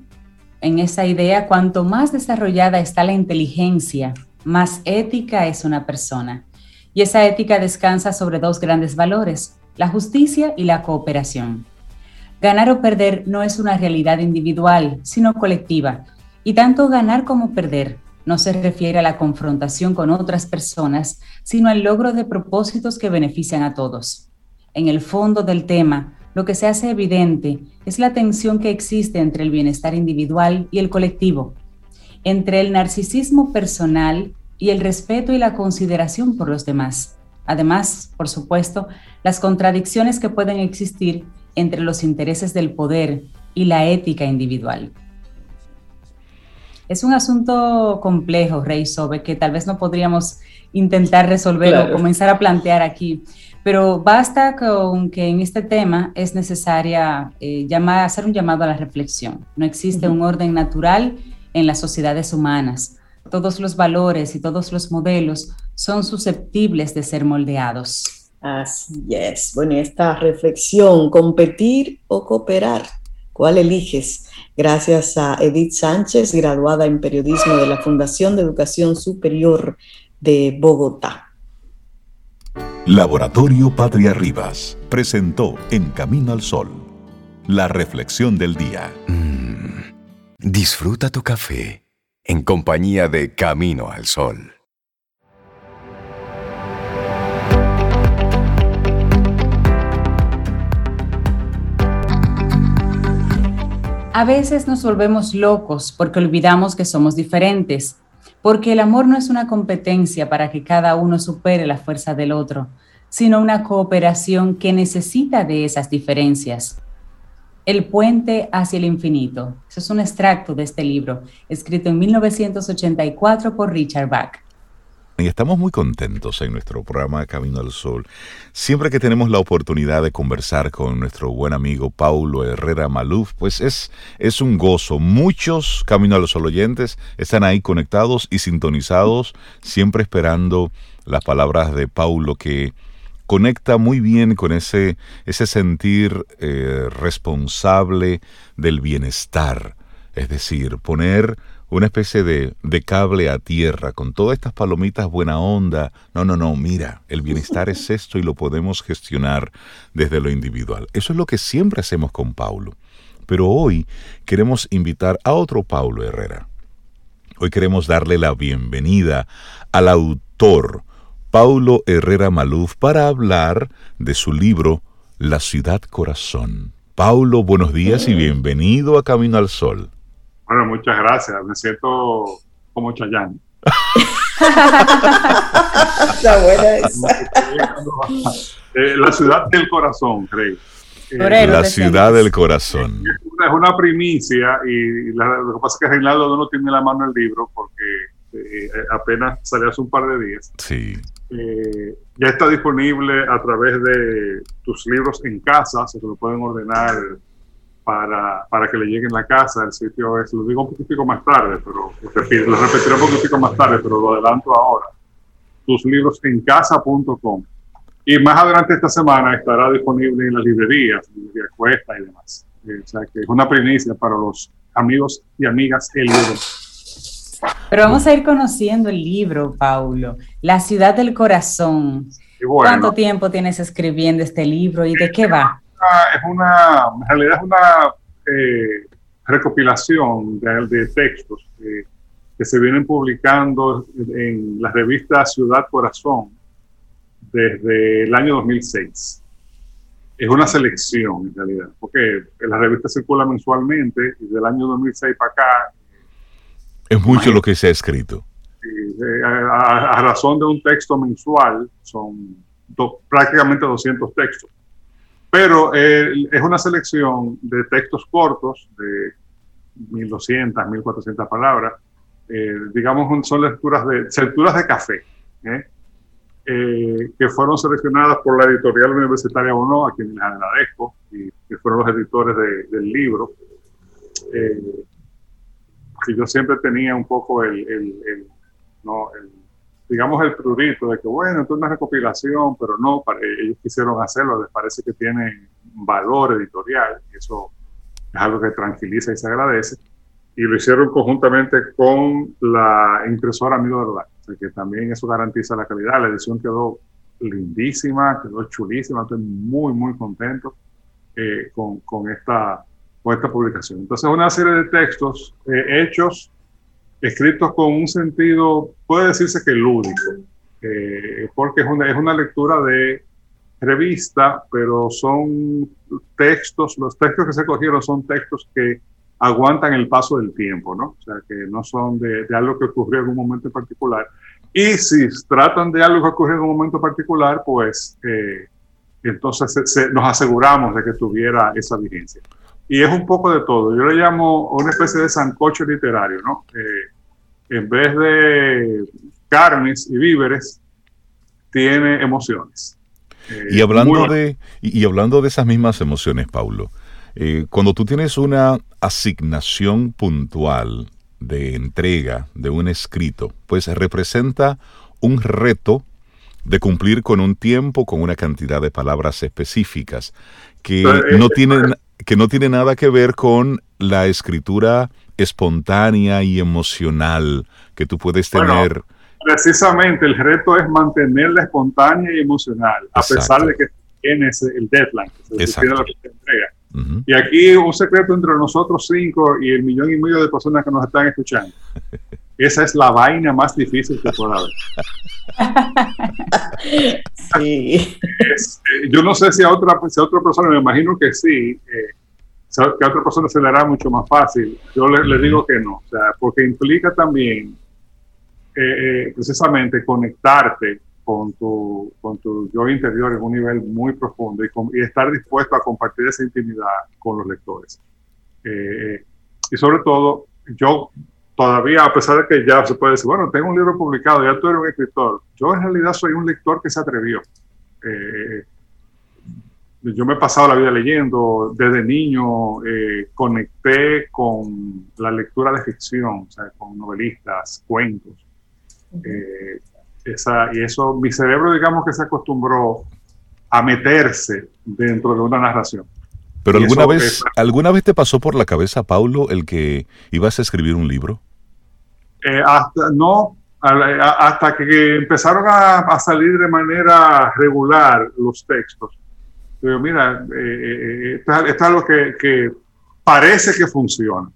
en 0.62 0.80
esa 0.80 1.06
idea, 1.06 1.48
cuanto 1.48 1.84
más 1.84 2.12
desarrollada 2.12 2.80
está 2.80 3.04
la 3.04 3.14
inteligencia, 3.14 4.16
más 4.44 4.82
ética 4.84 5.46
es 5.46 5.64
una 5.64 5.86
persona. 5.86 6.44
Y 6.96 7.04
esa 7.04 7.24
ética 7.24 7.60
descansa 7.60 8.14
sobre 8.14 8.40
dos 8.40 8.60
grandes 8.60 8.96
valores, 8.96 9.58
la 9.78 9.90
justicia 9.90 10.56
y 10.58 10.64
la 10.64 10.82
cooperación. 10.82 11.68
Ganar 12.42 12.72
o 12.72 12.82
perder 12.82 13.28
no 13.28 13.44
es 13.44 13.60
una 13.60 13.78
realidad 13.78 14.18
individual, 14.18 15.00
sino 15.04 15.36
colectiva. 15.36 16.06
Y 16.44 16.54
tanto 16.54 16.88
ganar 16.88 17.26
como 17.26 17.52
perder 17.52 18.00
no 18.26 18.40
se 18.40 18.54
refiere 18.54 18.98
a 18.98 19.04
la 19.04 19.20
confrontación 19.20 19.94
con 19.94 20.10
otras 20.10 20.48
personas, 20.48 21.22
sino 21.44 21.70
al 21.70 21.84
logro 21.84 22.12
de 22.12 22.26
propósitos 22.26 22.98
que 22.98 23.12
benefician 23.12 23.62
a 23.62 23.76
todos. 23.76 24.30
En 24.74 24.88
el 24.88 25.00
fondo 25.00 25.44
del 25.44 25.66
tema, 25.66 26.18
lo 26.36 26.44
que 26.46 26.54
se 26.54 26.68
hace 26.68 26.92
evidente 26.92 27.60
es 27.86 27.98
la 27.98 28.14
tensión 28.14 28.60
que 28.60 28.70
existe 28.70 29.20
entre 29.20 29.42
el 29.44 29.52
bienestar 29.52 29.96
individual 29.96 30.68
y 30.70 30.80
el 30.80 30.90
colectivo, 30.90 31.54
entre 32.26 32.60
el 32.60 32.74
narcisismo 32.74 33.54
personal 33.54 34.34
y 34.58 34.70
el 34.70 34.82
respeto 34.82 35.32
y 35.32 35.38
la 35.38 35.54
consideración 35.54 36.38
por 36.38 36.50
los 36.50 36.66
demás. 36.66 37.16
Además, 37.46 38.12
por 38.18 38.28
supuesto, 38.28 38.88
las 39.24 39.40
contradicciones 39.40 40.20
que 40.20 40.30
pueden 40.30 40.60
existir 40.60 41.26
entre 41.56 41.82
los 41.82 42.04
intereses 42.04 42.54
del 42.54 42.74
poder 42.74 43.24
y 43.54 43.66
la 43.66 43.86
ética 43.86 44.26
individual. 44.26 44.92
Es 46.90 47.04
un 47.06 47.14
asunto 47.14 48.00
complejo, 48.02 48.62
Rey 48.62 48.86
Sobe, 48.86 49.24
que 49.24 49.36
tal 49.36 49.52
vez 49.52 49.66
no 49.66 49.78
podríamos 49.78 50.40
intentar 50.74 51.30
resolver 51.30 51.76
o 51.78 51.94
comenzar 51.94 52.28
a 52.28 52.38
plantear 52.38 52.82
aquí, 52.82 53.24
pero 53.66 54.00
basta 54.00 54.56
con 54.56 55.10
que 55.10 55.26
en 55.26 55.42
este 55.42 55.64
tema 55.64 56.12
es 56.14 56.36
necesaria 56.36 57.34
eh, 57.40 57.68
hacer 57.74 58.24
un 58.24 58.32
llamado 58.32 58.64
a 58.64 58.68
la 58.68 58.78
reflexión. 58.78 59.44
No 59.56 59.66
existe 59.66 60.08
un 60.08 60.22
orden 60.22 60.54
natural 60.54 61.16
en 61.52 61.66
las 61.66 61.80
sociedades 61.80 62.32
humanas. 62.32 62.98
Todos 63.32 63.60
los 63.60 63.76
valores 63.76 64.36
y 64.36 64.40
todos 64.40 64.72
los 64.72 64.92
modelos 64.92 65.50
son 65.74 66.04
susceptibles 66.04 66.94
de 66.94 67.02
ser 67.02 67.26
moldeados. 67.26 68.30
Así 68.40 69.04
es. 69.10 69.54
Bueno, 69.56 69.74
esta 69.78 70.16
reflexión, 70.20 71.10
competir 71.10 72.02
o 72.08 72.24
cooperar, 72.24 72.84
¿cuál 73.34 73.58
eliges? 73.58 74.28
Gracias 74.56 75.18
a 75.18 75.38
Edith 75.42 75.72
Sánchez, 75.72 76.36
graduada 76.36 76.86
en 76.86 77.02
periodismo 77.02 77.56
de 77.56 77.66
la 77.66 77.78
Fundación 77.78 78.36
de 78.36 78.44
Educación 78.44 78.96
Superior 78.96 79.76
de 80.22 80.56
Bogotá. 80.62 81.25
Laboratorio 82.88 83.76
Patria 83.76 84.14
Rivas 84.14 84.78
presentó 84.90 85.56
En 85.72 85.90
Camino 85.90 86.34
al 86.34 86.44
Sol, 86.44 86.70
la 87.48 87.68
reflexión 87.68 88.38
del 88.38 88.54
día. 88.54 88.94
Mm, 89.08 89.96
disfruta 90.38 91.10
tu 91.10 91.24
café 91.24 91.88
en 92.24 92.44
compañía 92.44 93.08
de 93.08 93.34
Camino 93.34 93.90
al 93.90 94.06
Sol. 94.06 94.54
A 104.14 104.26
veces 104.26 104.68
nos 104.68 104.84
volvemos 104.84 105.34
locos 105.34 105.92
porque 105.92 106.20
olvidamos 106.20 106.76
que 106.76 106.86
somos 106.86 107.16
diferentes 107.16 107.96
porque 108.46 108.74
el 108.74 108.80
amor 108.80 109.08
no 109.08 109.18
es 109.18 109.32
una 109.32 109.48
competencia 109.48 110.30
para 110.30 110.52
que 110.52 110.64
cada 110.64 110.94
uno 110.94 111.18
supere 111.18 111.66
la 111.66 111.78
fuerza 111.78 112.14
del 112.14 112.32
otro. 112.32 112.68
sino 113.10 113.42
una 113.42 113.64
cooperación 113.64 114.56
que 114.58 114.72
necesita 114.72 115.44
de 115.44 115.66
esas 115.66 115.90
diferencias. 115.90 116.78
El 117.66 117.86
puente 117.86 118.48
hacia 118.52 118.78
el 118.78 118.86
infinito. 118.86 119.56
Eso 119.68 119.80
es 119.80 119.90
un 119.90 120.00
extracto 120.00 120.54
de 120.54 120.62
este 120.62 120.84
libro, 120.84 121.24
escrito 121.50 121.90
en 121.90 121.98
1984 121.98 123.56
por 123.56 123.72
Richard 123.72 124.10
Bach. 124.10 124.45
Y 125.18 125.28
estamos 125.28 125.58
muy 125.58 125.72
contentos 125.72 126.42
en 126.42 126.52
nuestro 126.52 126.84
programa 126.84 127.26
Camino 127.26 127.62
al 127.62 127.72
Sol. 127.72 128.06
Siempre 128.52 128.90
que 128.90 129.00
tenemos 129.00 129.30
la 129.30 129.40
oportunidad 129.40 130.04
de 130.04 130.12
conversar 130.12 130.72
con 130.72 131.00
nuestro 131.00 131.32
buen 131.32 131.54
amigo 131.54 131.90
Paulo 131.90 132.44
Herrera 132.44 132.90
Maluf, 132.90 133.32
pues 133.34 133.62
es, 133.62 133.94
es 134.20 134.42
un 134.42 134.58
gozo. 134.58 135.00
Muchos 135.00 135.84
Camino 135.86 136.18
al 136.18 136.28
Sol 136.28 136.46
oyentes 136.46 137.00
están 137.18 137.46
ahí 137.46 137.62
conectados 137.62 138.28
y 138.30 138.40
sintonizados, 138.40 139.34
siempre 139.62 140.04
esperando 140.04 140.74
las 141.06 141.24
palabras 141.24 141.74
de 141.74 141.88
Paulo 141.88 142.36
que 142.36 142.74
conecta 143.26 143.78
muy 143.78 144.02
bien 144.02 144.36
con 144.36 144.52
ese, 144.52 144.98
ese 145.26 145.48
sentir 145.48 146.26
eh, 146.40 146.90
responsable 146.90 148.20
del 148.58 148.82
bienestar. 148.82 149.78
Es 150.14 150.28
decir, 150.28 150.78
poner 150.78 151.38
una 151.70 151.88
especie 151.88 152.24
de, 152.24 152.54
de, 152.64 152.82
cable 152.82 153.30
a 153.30 153.40
tierra 153.40 153.92
con 153.92 154.14
todas 154.14 154.36
estas 154.36 154.54
palomitas 154.54 155.08
buena 155.08 155.40
onda. 155.40 155.92
No, 156.14 156.24
no, 156.24 156.38
no, 156.38 156.56
mira, 156.56 157.02
el 157.08 157.22
bienestar 157.22 157.70
es 157.70 157.90
esto 157.90 158.18
y 158.18 158.24
lo 158.24 158.36
podemos 158.36 158.84
gestionar 158.84 159.52
desde 159.94 160.22
lo 160.22 160.30
individual. 160.30 160.88
Eso 160.94 161.14
es 161.14 161.18
lo 161.18 161.26
que 161.26 161.38
siempre 161.38 161.82
hacemos 161.82 162.12
con 162.12 162.34
Paulo. 162.34 162.74
Pero 163.26 163.48
hoy 163.48 163.88
queremos 164.26 164.68
invitar 164.70 165.18
a 165.24 165.34
otro 165.34 165.64
Paulo 165.64 166.04
Herrera. 166.04 166.48
Hoy 167.38 167.50
queremos 167.50 167.88
darle 167.88 168.18
la 168.18 168.34
bienvenida 168.34 169.28
al 169.72 169.90
autor 169.90 170.84
Paulo 171.32 171.84
Herrera 171.86 172.30
Maluf 172.30 172.76
para 172.76 173.08
hablar 173.08 173.70
de 174.00 174.14
su 174.14 174.32
libro 174.32 174.82
La 175.18 175.40
ciudad 175.40 175.82
corazón. 175.82 176.72
Paulo, 176.94 177.44
buenos 177.44 177.74
días 177.74 178.08
y 178.08 178.14
bienvenido 178.14 178.98
a 178.98 179.04
Camino 179.04 179.38
al 179.38 179.50
Sol. 179.50 179.90
Bueno, 180.48 180.66
muchas 180.66 180.98
gracias. 180.98 181.44
Me 181.44 181.56
siento 181.56 182.26
como 182.74 182.92
Chayán. 182.94 183.40
Eh, 188.74 188.98
la 188.98 189.12
ciudad 189.12 189.48
del 189.48 189.70
corazón, 189.70 190.28
Rey. 190.30 190.58
Eh, 191.12 191.48
la 191.48 191.64
ciudad 191.64 192.12
del 192.12 192.32
corazón. 192.32 193.04
Es 193.06 193.54
una, 193.54 193.76
primicia 193.78 194.60
y 194.68 195.14
lo 195.14 195.54
que 195.54 195.60
pasa 195.62 195.76
es 195.76 195.80
que 195.80 195.88
Reinaldo 195.88 196.36
no 196.36 196.48
tiene 196.50 196.70
la 196.72 196.82
mano 196.82 197.06
el 197.06 197.12
libro 197.14 197.50
porque 197.54 197.84
eh, 198.34 198.70
apenas 198.92 199.40
salió 199.44 199.70
hace 199.70 199.82
un 199.82 199.90
par 199.90 200.08
de 200.08 200.26
días. 200.26 200.52
Sí. 200.58 200.98
ya 202.18 202.28
está 202.28 202.50
disponible 202.50 203.24
a 203.30 203.42
través 203.42 203.82
de 203.82 204.42
tus 204.64 204.86
libros 204.88 205.24
en 205.24 205.40
casa, 205.40 205.88
se 205.88 206.00
lo 206.02 206.16
pueden 206.16 206.42
ordenar 206.42 206.96
para, 207.86 208.46
para 208.50 208.68
que 208.68 208.78
le 208.78 208.88
lleguen 208.88 209.16
a 209.16 209.22
la 209.22 209.28
casa. 209.28 209.64
El 209.64 209.72
sitio 209.72 210.20
es, 210.20 210.34
lo 210.34 210.44
digo 210.44 210.64
un 210.64 210.72
poquitico 210.72 211.06
más 211.06 211.24
tarde, 211.24 211.60
pero 211.64 211.92
lo 212.02 212.56
repetiré 212.58 212.94
un 212.96 213.00
poquitico 213.00 213.38
más 213.38 213.56
tarde, 213.56 213.80
pero 213.82 214.02
lo 214.02 214.14
adelanto 214.14 214.54
ahora. 214.54 214.88
Tus 215.66 215.86
libros 215.86 216.20
en 216.24 216.42
casa.com. 216.42 217.44
Y 218.04 218.20
más 218.20 218.44
adelante 218.44 218.74
esta 218.74 218.90
semana 218.90 219.36
estará 219.36 219.72
disponible 219.72 220.28
en 220.28 220.34
las 220.34 220.44
librerías, 220.44 221.08
librería 221.16 221.44
Cuesta 221.56 221.94
y 221.98 222.06
demás. 222.06 222.46
Eh, 222.68 222.82
o 222.84 222.88
sea 222.88 223.02
que 223.12 223.22
es 223.22 223.30
una 223.30 223.48
primicia 223.48 223.94
para 223.94 224.16
los 224.16 224.52
amigos 224.74 225.22
y 225.38 225.46
amigas 225.46 225.90
el 225.96 226.06
libro. 226.06 226.34
Pero 227.70 227.84
vamos 227.84 228.06
a 228.08 228.14
ir 228.14 228.24
conociendo 228.24 228.90
el 228.90 229.04
libro, 229.04 229.56
Paulo. 229.58 230.18
La 230.42 230.60
ciudad 230.60 230.96
del 230.96 231.14
corazón. 231.14 232.10
¿Cuánto 232.48 232.94
tiempo 232.94 233.30
tienes 233.32 233.60
escribiendo 233.60 234.24
este 234.24 234.46
libro 234.46 234.86
y 234.86 234.94
de 234.94 235.12
qué 235.12 235.28
va? 235.28 235.62
Es 236.16 236.22
una, 236.26 236.90
en 237.02 237.08
realidad 237.08 237.38
es 237.38 237.44
una 237.44 237.94
eh, 238.28 238.88
recopilación 239.26 240.40
de, 240.40 240.88
textos 240.88 241.48
que 242.38 242.46
se 242.46 242.60
vienen 242.60 242.86
publicando 242.86 243.86
en 243.98 244.62
la 244.62 244.72
revista 244.72 245.26
Ciudad 245.26 245.68
Corazón 245.70 246.32
desde 247.32 248.04
el 248.04 248.14
año 248.14 248.36
2006. 248.36 249.24
Es 250.18 250.30
una 250.30 250.48
selección 250.48 251.28
en 251.28 251.36
realidad, 251.36 251.70
porque 251.80 252.00
la 252.40 252.58
revista 252.58 252.88
circula 252.88 253.26
mensualmente 253.26 254.14
y 254.20 254.28
del 254.28 254.46
año 254.46 254.68
2006 254.68 255.16
para 255.18 255.32
acá. 255.32 255.74
Es 256.90 257.02
mucho 257.02 257.32
lo 257.32 257.42
que 257.42 257.56
se 257.56 257.68
ha 257.68 257.72
escrito. 257.72 258.26
a, 259.26 260.02
razón 260.02 260.40
de 260.40 260.46
un 260.46 260.62
texto 260.62 260.98
mensual, 260.98 261.70
son 261.82 262.38
prácticamente 263.10 263.66
200 263.66 264.14
textos. 264.14 264.50
Pero 265.36 265.74
eh, 265.74 266.30
es 266.32 266.42
una 266.42 266.58
selección 266.58 267.38
de 267.42 267.66
textos 267.66 268.06
cortos, 268.10 268.70
de 268.78 269.12
1200, 269.92 270.66
1400 270.70 271.28
palabras. 271.28 271.74
Eh, 272.30 272.56
digamos, 272.74 273.28
son 273.28 273.42
lecturas 273.42 273.86
de, 273.86 274.08
lecturas 274.26 274.56
de 274.56 274.66
café, 274.66 275.04
¿eh? 275.44 275.66
que 276.46 277.30
fueron 277.36 277.58
seleccionadas 277.58 278.20
por 278.24 278.42
la 278.42 278.50
editorial 278.50 278.92
universitaria 278.92 279.52
no 279.52 279.88
a 279.88 279.94
quien 279.94 280.16
les 280.16 280.24
agradezco, 280.24 280.96
y 281.12 281.30
que 281.50 281.58
fueron 281.58 281.82
los 281.82 281.96
editores 281.98 282.38
del 282.72 282.86
libro. 282.94 283.34
que 284.32 286.16
yo 286.16 286.26
siempre 286.28 286.56
tenía 286.64 286.96
un 286.96 287.06
poco 287.06 287.44
el, 287.44 287.60
el, 287.68 288.26
no, 288.84 289.10
el 289.22 289.30
digamos, 289.88 290.22
el 290.24 290.36
prurito 290.36 290.90
de 290.90 291.00
que, 291.00 291.08
bueno, 291.08 291.42
esto 291.42 291.54
es 291.54 291.58
una 291.58 291.70
recopilación, 291.70 292.56
pero 292.58 292.78
no, 292.78 293.04
para, 293.06 293.20
ellos 293.20 293.58
quisieron 293.62 294.02
hacerlo, 294.02 294.42
les 294.42 294.52
parece 294.52 294.82
que 294.84 294.94
tiene 294.94 295.50
valor 295.64 296.34
editorial, 296.34 297.02
y 297.14 297.18
eso 297.18 297.52
es 298.14 298.22
algo 298.22 298.42
que 298.42 298.52
tranquiliza 298.52 299.14
y 299.14 299.18
se 299.18 299.28
agradece. 299.28 299.78
Y 300.36 300.42
lo 300.42 300.56
hicieron 300.56 300.90
conjuntamente 300.90 301.58
con 301.76 302.36
la 302.42 303.04
impresora 303.08 303.56
Amigo 303.56 303.80
de 303.80 303.86
Verdad, 303.86 304.08
o 304.20 304.24
sea 304.24 304.36
que 304.36 304.50
también 304.50 304.92
eso 304.92 305.08
garantiza 305.08 305.56
la 305.56 305.66
calidad. 305.66 306.02
La 306.02 306.10
edición 306.10 306.40
quedó 306.40 306.80
lindísima, 307.20 308.22
quedó 308.22 308.44
chulísima, 308.46 309.04
estoy 309.04 309.20
muy, 309.20 309.72
muy 309.72 309.96
contento 309.98 310.56
eh, 311.16 311.52
con, 311.54 311.80
con, 311.82 312.10
esta, 312.12 312.66
con 313.02 313.16
esta 313.16 313.32
publicación. 313.32 313.80
Entonces, 313.80 314.10
una 314.10 314.30
serie 314.30 314.54
de 314.54 314.64
textos 314.66 315.34
eh, 315.46 315.84
hechos 315.84 316.32
escritos 317.02 317.54
con 317.54 317.74
un 317.74 317.88
sentido, 317.88 318.72
puede 318.88 319.08
decirse 319.08 319.42
que 319.44 319.52
lúdico, 319.52 320.14
eh, 320.62 321.30
porque 321.36 321.62
es 321.62 321.68
una, 321.68 321.90
es 321.90 321.96
una 321.96 322.14
lectura 322.14 322.62
de 322.62 323.04
revista, 323.62 324.44
pero 324.52 324.90
son 324.90 325.70
textos, 326.18 326.78
los 326.78 326.98
textos 326.98 327.26
que 327.26 327.34
se 327.34 327.46
cogieron 327.46 327.82
son 327.82 328.06
textos 328.06 328.50
que 328.54 328.82
aguantan 329.20 329.74
el 329.74 329.88
paso 329.88 330.18
del 330.18 330.34
tiempo, 330.34 330.76
¿no? 330.76 330.96
O 331.00 331.02
sea, 331.04 331.16
que 331.28 331.36
no 331.48 331.64
son 331.64 332.00
de, 332.00 332.26
algo 332.36 332.60
que 332.60 332.66
ocurrió 332.66 333.02
en 333.02 333.10
un 333.10 333.16
momento 333.16 333.50
particular. 333.50 334.08
Y 334.54 334.78
si 334.78 335.08
tratan 335.28 335.72
de 335.72 335.84
algo 335.84 336.02
que 336.02 336.10
ocurrió 336.10 336.36
en 336.36 336.42
un 336.42 336.58
momento 336.58 336.80
particular, 336.80 337.42
pues 337.46 337.98
eh, 338.04 338.48
entonces 339.04 339.90
nos 339.94 340.04
aseguramos 340.04 340.76
de 340.76 340.84
que 340.84 340.94
tuviera 340.94 341.52
esa 341.56 341.78
vigencia. 341.78 342.22
Y 342.68 342.82
es 342.82 342.90
un 342.90 343.06
poco 343.06 343.32
de 343.32 343.42
todo. 343.46 343.76
Yo 343.76 343.84
le 343.86 343.96
llamo 343.96 344.50
una 344.50 344.72
especie 344.72 345.02
de 345.02 345.10
sancocho 345.10 345.66
literario, 345.66 346.20
¿no? 346.22 346.46
Eh, 346.54 347.58
en 347.58 347.70
vez 347.70 347.96
de 347.96 348.86
carnes 349.30 349.88
y 349.90 349.98
víveres, 349.98 350.60
tiene 351.52 352.02
emociones. 352.02 352.78
y, 353.50 353.62
hablando 353.62 354.08
de, 354.08 354.38
y, 354.62 354.84
hablando 354.86 355.22
de 355.22 355.28
esas 355.28 355.46
mismas 355.46 355.80
emociones, 355.82 356.28
Paulo, 356.28 356.72
eh, 357.16 357.46
cuando 357.50 357.74
tú 357.74 357.86
tienes 357.86 358.18
una 358.18 358.58
asignación 358.82 359.94
puntual 359.94 360.90
de 361.20 361.56
entrega 361.56 362.28
de 362.34 362.50
un 362.50 362.68
escrito, 362.68 363.32
pues 363.48 363.68
representa 363.68 364.60
un 365.00 365.22
reto 365.22 365.84
de 366.44 366.60
cumplir 366.60 367.02
con 367.02 367.20
un 367.20 367.36
tiempo, 367.36 367.86
con 367.86 368.02
una 368.02 368.16
cantidad 368.16 368.62
de 368.62 368.72
palabras 368.72 369.24
específicas, 369.24 370.14
que, 370.62 370.84
no, 371.18 371.30
tienen, 371.30 371.76
que 372.06 372.16
no 372.16 372.28
tiene 372.28 372.50
nada 372.50 372.76
que 372.76 372.90
ver 372.90 373.16
con 373.16 373.62
la 373.80 374.06
escritura 374.06 374.90
espontánea 375.18 376.24
y 376.24 376.40
emocional 376.40 377.48
que 377.74 377.86
tú 377.86 377.98
puedes 377.98 378.30
tener. 378.30 378.82
precisamente 379.24 380.06
el 380.06 380.16
reto 380.16 380.56
es 380.58 380.70
mantenerla 380.70 381.44
espontánea 381.44 382.12
y 382.14 382.20
emocional, 382.20 382.88
a 382.94 383.02
pesar 383.02 383.46
de 383.46 383.56
que 383.56 383.66
tienes 384.02 384.42
el 384.44 384.70
deadline, 384.70 385.12
que 385.38 385.48
se 385.48 385.62
entrega. 385.62 386.48
Y 387.06 387.14
aquí 387.14 387.56
un 387.56 387.74
secreto 387.74 388.14
entre 388.14 388.34
nosotros 388.34 388.86
cinco 388.88 389.42
y 389.42 389.52
el 389.52 389.64
millón 389.64 389.92
y 389.94 389.98
medio 389.98 390.22
de 390.22 390.30
personas 390.30 390.64
que 390.64 390.72
nos 390.72 390.86
están 390.86 391.08
escuchando. 391.08 391.54
Esa 392.38 392.64
es 392.64 392.76
la 392.76 392.92
vaina 392.92 393.32
más 393.34 393.56
difícil 393.56 394.02
que 394.02 394.12
pueda 394.12 394.36
haber. 394.36 394.52
sí. 397.34 397.98
Eh, 398.10 398.90
yo 398.90 399.02
no 399.02 399.16
sé 399.16 399.32
si 399.32 399.44
a 399.44 399.50
otra, 399.50 399.80
si 399.88 400.00
a 400.00 400.04
otra 400.04 400.20
persona, 400.22 400.50
me 400.50 400.60
imagino 400.60 400.98
que 400.98 401.14
sí, 401.14 401.52
eh, 401.52 401.94
que 402.56 402.86
a 402.86 402.90
otra 402.90 403.04
persona 403.04 403.28
se 403.28 403.42
le 403.42 403.48
hará 403.48 403.66
mucho 403.66 403.90
más 403.90 404.08
fácil. 404.08 404.60
Yo 404.76 404.88
le, 404.88 405.18
digo 405.20 405.46
que 405.46 405.60
no, 405.60 405.82
porque 406.20 406.44
implica 406.44 406.94
también 406.94 407.56
eh, 408.56 409.08
eh, 409.08 409.14
precisamente 409.14 409.84
conectarte 409.84 410.80
con 411.04 411.34
tu, 411.34 411.94
con 412.02 412.18
tu 412.18 412.50
yo 412.52 412.68
interior 412.68 413.14
en 413.14 413.22
un 413.22 413.34
nivel 413.34 413.62
muy 413.62 413.94
profundo 413.94 414.44
y, 414.44 414.50
y 414.74 414.82
estar 414.82 415.12
dispuesto 415.12 415.56
a 415.56 415.60
compartir 415.60 416.08
esa 416.08 416.24
intimidad 416.24 416.66
con 416.98 417.18
los 417.18 417.28
lectores. 417.28 417.80
Eh, 418.44 419.04
y 419.52 419.58
sobre 419.58 419.80
todo, 419.84 420.26
yo 420.58 420.90
todavía, 421.36 421.84
a 421.84 421.94
pesar 421.94 422.18
de 422.18 422.28
que 422.28 422.48
ya 422.48 422.66
se 422.66 422.76
puede 422.76 422.92
decir, 422.92 423.06
bueno, 423.06 423.30
tengo 423.32 423.50
un 423.50 423.56
libro 423.56 423.78
publicado, 423.78 424.24
ya 424.24 424.40
tú 424.40 424.48
eres 424.48 424.62
un 424.62 424.68
escritor, 424.68 425.22
yo 425.36 425.54
en 425.54 425.62
realidad 425.62 425.94
soy 425.94 426.14
un 426.14 426.26
lector 426.26 426.62
que 426.62 426.70
se 426.70 426.80
atrevió. 426.80 427.22
Eh, 427.84 428.46
yo 429.94 430.06
me 430.06 430.14
he 430.14 430.18
pasado 430.18 430.48
la 430.48 430.56
vida 430.56 430.72
leyendo, 430.72 431.54
desde 431.56 431.84
niño 431.84 432.66
eh, 432.66 433.10
conecté 433.14 434.10
con 434.10 434.88
la 434.98 435.12
lectura 435.12 435.52
de 435.52 435.62
ficción, 435.62 436.26
o 436.28 436.32
sea, 436.32 436.46
con 436.58 436.78
novelistas, 436.78 437.64
cuentos. 437.68 438.14
Eh, 439.04 439.62
esa, 440.06 440.50
y 440.54 440.64
eso, 440.64 440.96
mi 440.96 441.12
cerebro, 441.12 441.54
digamos 441.54 441.86
que 441.86 441.94
se 441.94 442.04
acostumbró 442.04 442.84
a 443.50 443.62
meterse 443.62 444.50
dentro 444.64 445.14
de 445.14 445.22
una 445.22 445.40
narración. 445.40 445.86
Pero 446.44 446.60
alguna 446.60 446.86
vez, 446.86 447.24
¿alguna 447.36 447.72
vez 447.72 447.84
te 447.84 447.94
pasó 447.94 448.20
por 448.20 448.36
la 448.36 448.46
cabeza, 448.46 448.84
Paulo, 448.84 449.30
el 449.30 449.46
que 449.46 449.88
ibas 450.12 450.38
a 450.40 450.44
escribir 450.44 450.76
un 450.76 450.88
libro? 450.88 451.20
Eh, 452.28 452.42
hasta, 452.44 452.90
no, 452.90 453.38
hasta 453.62 454.58
que 454.58 454.96
empezaron 454.96 455.44
a, 455.48 456.00
salir 456.00 456.40
de 456.40 456.48
manera 456.48 457.32
regular 457.38 458.12
los 458.18 458.44
textos. 458.48 458.98
Pero 459.62 459.80
mira, 459.80 460.26
eh, 460.36 461.18
esto, 461.20 461.46
es 461.46 461.62
algo 461.62 461.86
que, 461.86 462.52
parece 463.04 463.56
que 463.56 463.68
funciona. 463.68 464.28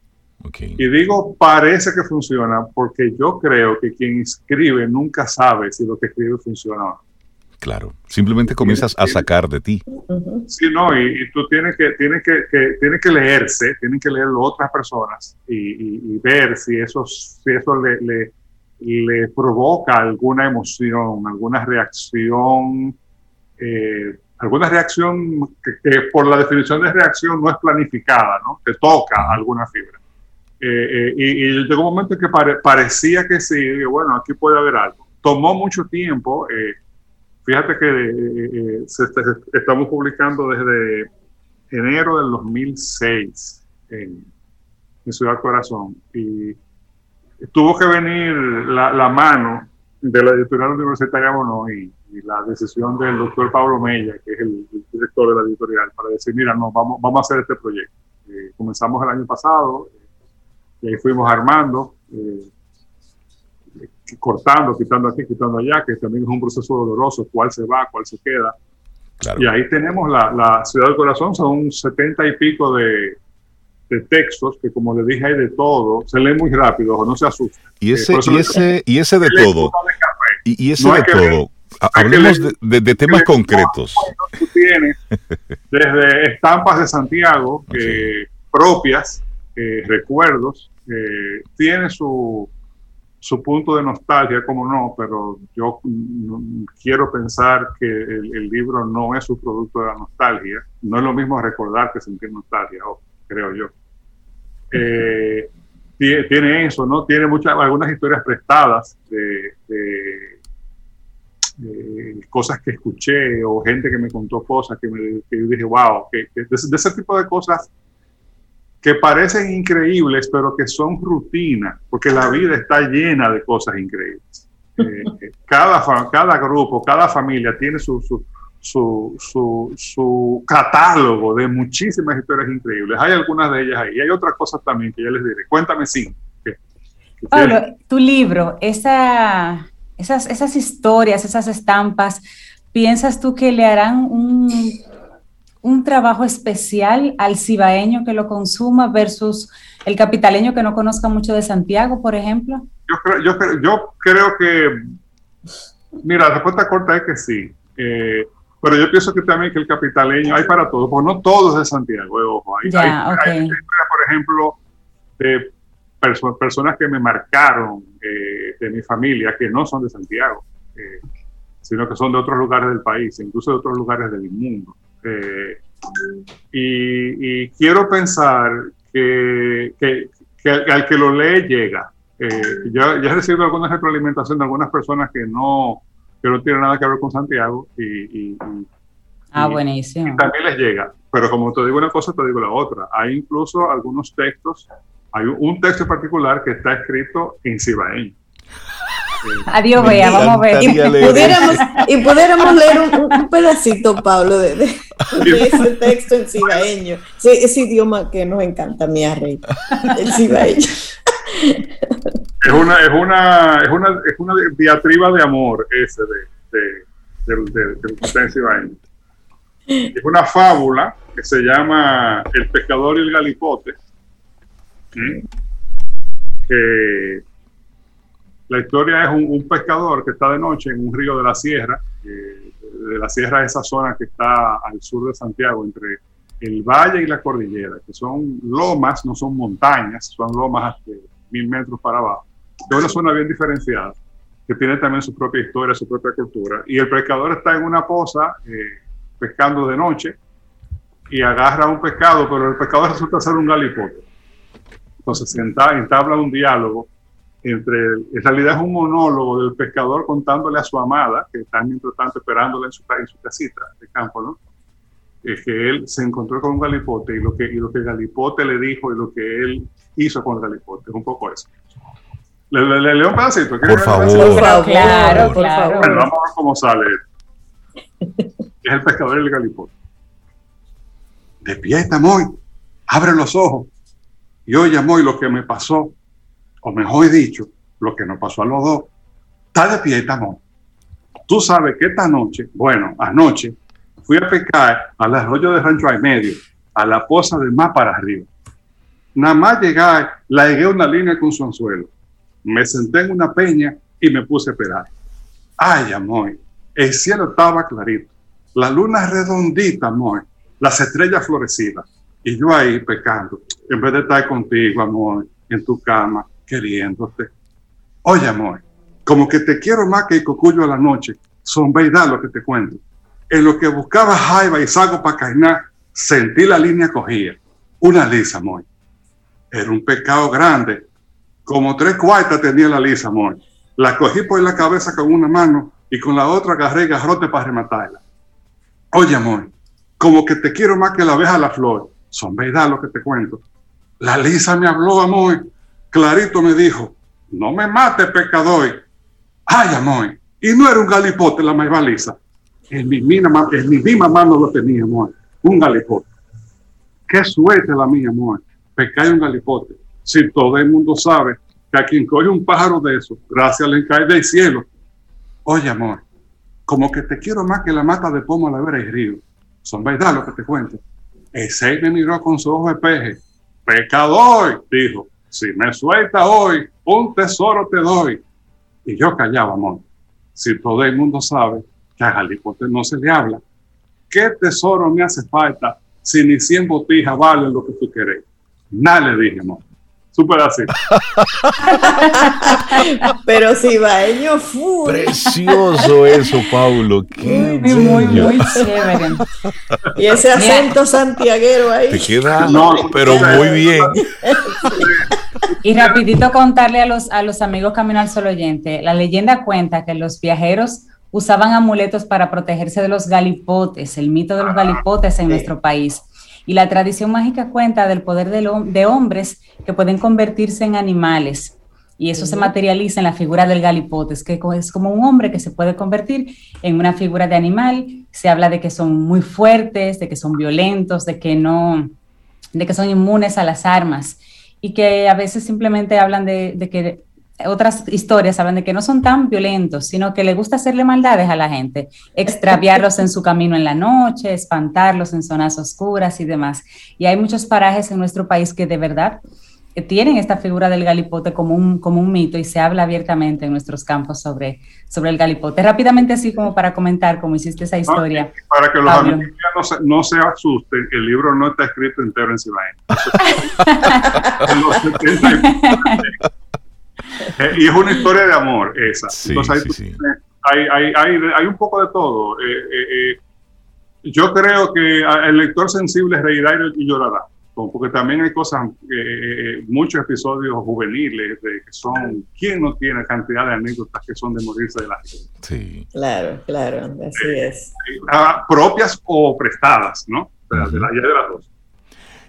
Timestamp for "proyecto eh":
57.56-58.52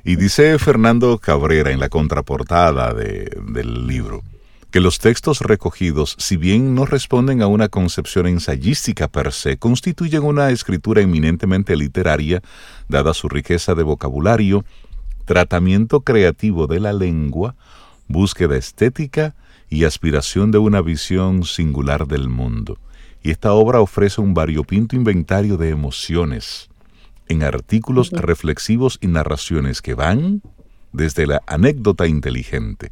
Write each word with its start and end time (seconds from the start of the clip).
Y 0.05 0.17
dice 0.17 0.59
Fernando 0.59 1.19
Cabrera 1.19 1.71
en 1.71 1.81
la 1.81 1.89
contraportada 1.89 2.95
de, 2.95 3.31
del 3.53 3.87
libro, 3.87 4.23
que 4.71 4.81
los 4.81 4.99
textos 4.99 5.41
recogidos, 5.41 6.15
si 6.19 6.37
bien 6.37 6.75
no 6.75 6.87
responden 6.87 7.43
a 7.43 7.47
una 7.47 7.69
concepción 7.69 8.27
ensayística 8.27 9.09
per 9.09 9.33
se, 9.33 9.57
constituyen 9.57 10.23
una 10.23 10.51
escritura 10.51 11.03
eminentemente 11.03 11.77
literaria, 11.77 12.43
dada 12.89 13.13
su 13.15 13.29
riqueza 13.29 13.75
de 13.75 13.83
vocabulario, 13.83 14.65
tratamiento 15.25 16.01
creativo 16.01 16.67
de 16.67 16.81
la 16.81 16.93
lengua, 16.93 17.57
búsqueda 18.07 18.57
estética 18.57 19.35
y 19.69 19.85
aspiración 19.85 20.51
de 20.51 20.59
una 20.59 20.81
visión 20.81 21.45
singular 21.45 22.07
del 22.07 22.29
mundo. 22.29 22.79
Y 23.23 23.31
esta 23.31 23.53
obra 23.53 23.81
ofrece 23.81 24.21
un 24.21 24.35
variopinto 24.35 24.97
inventario 24.97 25.57
de 25.57 25.71
emociones, 25.71 26.69
en 27.29 27.43
artículos 27.43 28.11
reflexivos 28.11 28.99
y 29.01 29.07
narraciones 29.07 29.83
que 29.83 29.95
van 29.95 30.43
desde 30.93 31.27
la 31.27 31.43
anécdota 31.47 32.07
inteligente, 32.09 32.91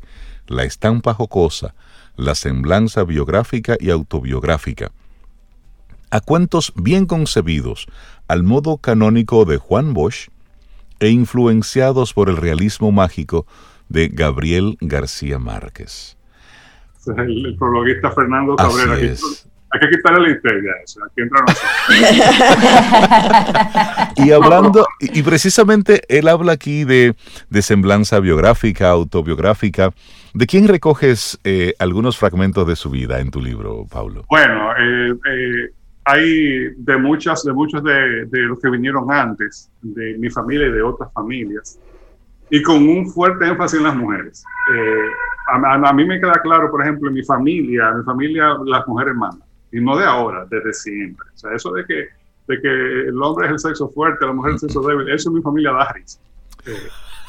la 0.51 0.65
estampa 0.65 1.15
jocosa, 1.15 1.75
la 2.17 2.35
semblanza 2.35 3.05
biográfica 3.05 3.77
y 3.79 3.91
autobiográfica, 3.91 4.91
a 6.11 6.21
cuentos 6.21 6.73
bien 6.75 7.07
concebidos 7.07 7.87
al 8.27 8.43
modo 8.43 8.79
canónico 8.79 9.45
de 9.45 9.59
Juan 9.59 9.95
Bosch 9.95 10.29
e 11.01 11.11
influenciados 11.11 12.13
por 12.13 12.29
el 12.29 12.37
realismo 12.37 12.93
mágico 12.93 13.47
de 13.89 14.09
Gabriel 14.09 14.77
García 14.81 15.39
Márquez. 15.39 16.17
el, 17.07 17.57
prologuista 17.59 18.11
Fernando 18.11 18.57
Cabrera. 18.57 18.97
Hay 19.71 19.81
que 19.81 19.97
quitarle 19.97 20.29
la 20.29 20.35
histeria 20.35 20.73
eso. 20.83 21.01
Aquí 21.05 21.21
entra 21.21 21.45
y 24.17 24.33
hablando, 24.33 24.87
y, 25.01 25.23
precisamente 25.23 26.03
él 26.09 26.29
habla 26.29 26.53
aquí 26.53 26.85
de, 26.85 27.15
de 27.51 27.63
semblanza 27.63 28.21
biográfica, 28.21 28.89
autobiográfica. 28.89 29.91
¿De 30.35 30.47
quién 30.47 30.69
recoges 30.69 31.39
eh, 31.45 31.75
algunos 31.79 32.19
fragmentos 32.19 32.67
de 32.67 32.77
su 32.77 32.91
vida 32.91 33.21
en 33.21 33.31
tu 33.31 33.43
libro, 33.43 33.87
Pablo? 33.91 34.25
Bueno, 34.29 34.73
eh, 34.79 35.15
eh, 35.31 35.71
hay 36.05 36.75
de 36.77 36.97
muchas, 36.97 37.43
de 37.45 37.53
muchos 37.53 37.83
de, 37.83 38.27
de, 38.27 38.41
los 38.41 38.59
que 38.61 38.71
vinieron 38.71 39.11
antes, 39.11 39.71
de 39.83 40.17
mi 40.19 40.31
familia 40.31 40.69
y 40.69 40.73
de 40.73 40.83
otras 40.83 41.13
familias, 41.13 41.79
y 42.51 42.63
con 42.63 42.89
un 42.89 43.11
fuerte 43.11 43.47
énfasis 43.47 43.79
en 43.79 43.85
las 43.85 43.97
mujeres. 43.97 44.45
A, 45.51 45.93
mí 45.93 46.05
me 46.05 46.21
queda 46.21 46.41
claro, 46.43 46.71
por 46.71 46.83
ejemplo, 46.83 47.09
en 47.09 47.15
mi 47.15 47.25
familia, 47.25 47.89
en 47.91 47.99
mi 47.99 48.05
familia 48.05 48.55
las 48.67 48.87
mujeres 48.87 49.15
mandan, 49.15 49.48
y 49.73 49.81
no 49.81 49.97
de 49.97 50.05
ahora, 50.05 50.47
desde 50.49 50.73
siempre. 50.73 51.29
O 51.35 51.39
sea, 51.39 51.55
eso 51.55 51.73
de 51.73 51.85
que, 51.85 52.09
de 52.47 52.61
que 52.61 53.09
el 53.09 53.23
hombre 53.23 53.47
es 53.47 53.53
el 53.53 53.59
sexo 53.59 53.89
fuerte, 53.89 54.27
la 54.27 54.33
mujer 54.33 54.55
es 54.55 54.63
el 54.63 54.69
sexo 54.71 54.87
débil, 54.87 55.09
eso 55.09 55.29
en 55.31 55.37
mi 55.37 55.43
familia 55.43 55.73
da 55.73 55.93
risa. 55.93 56.19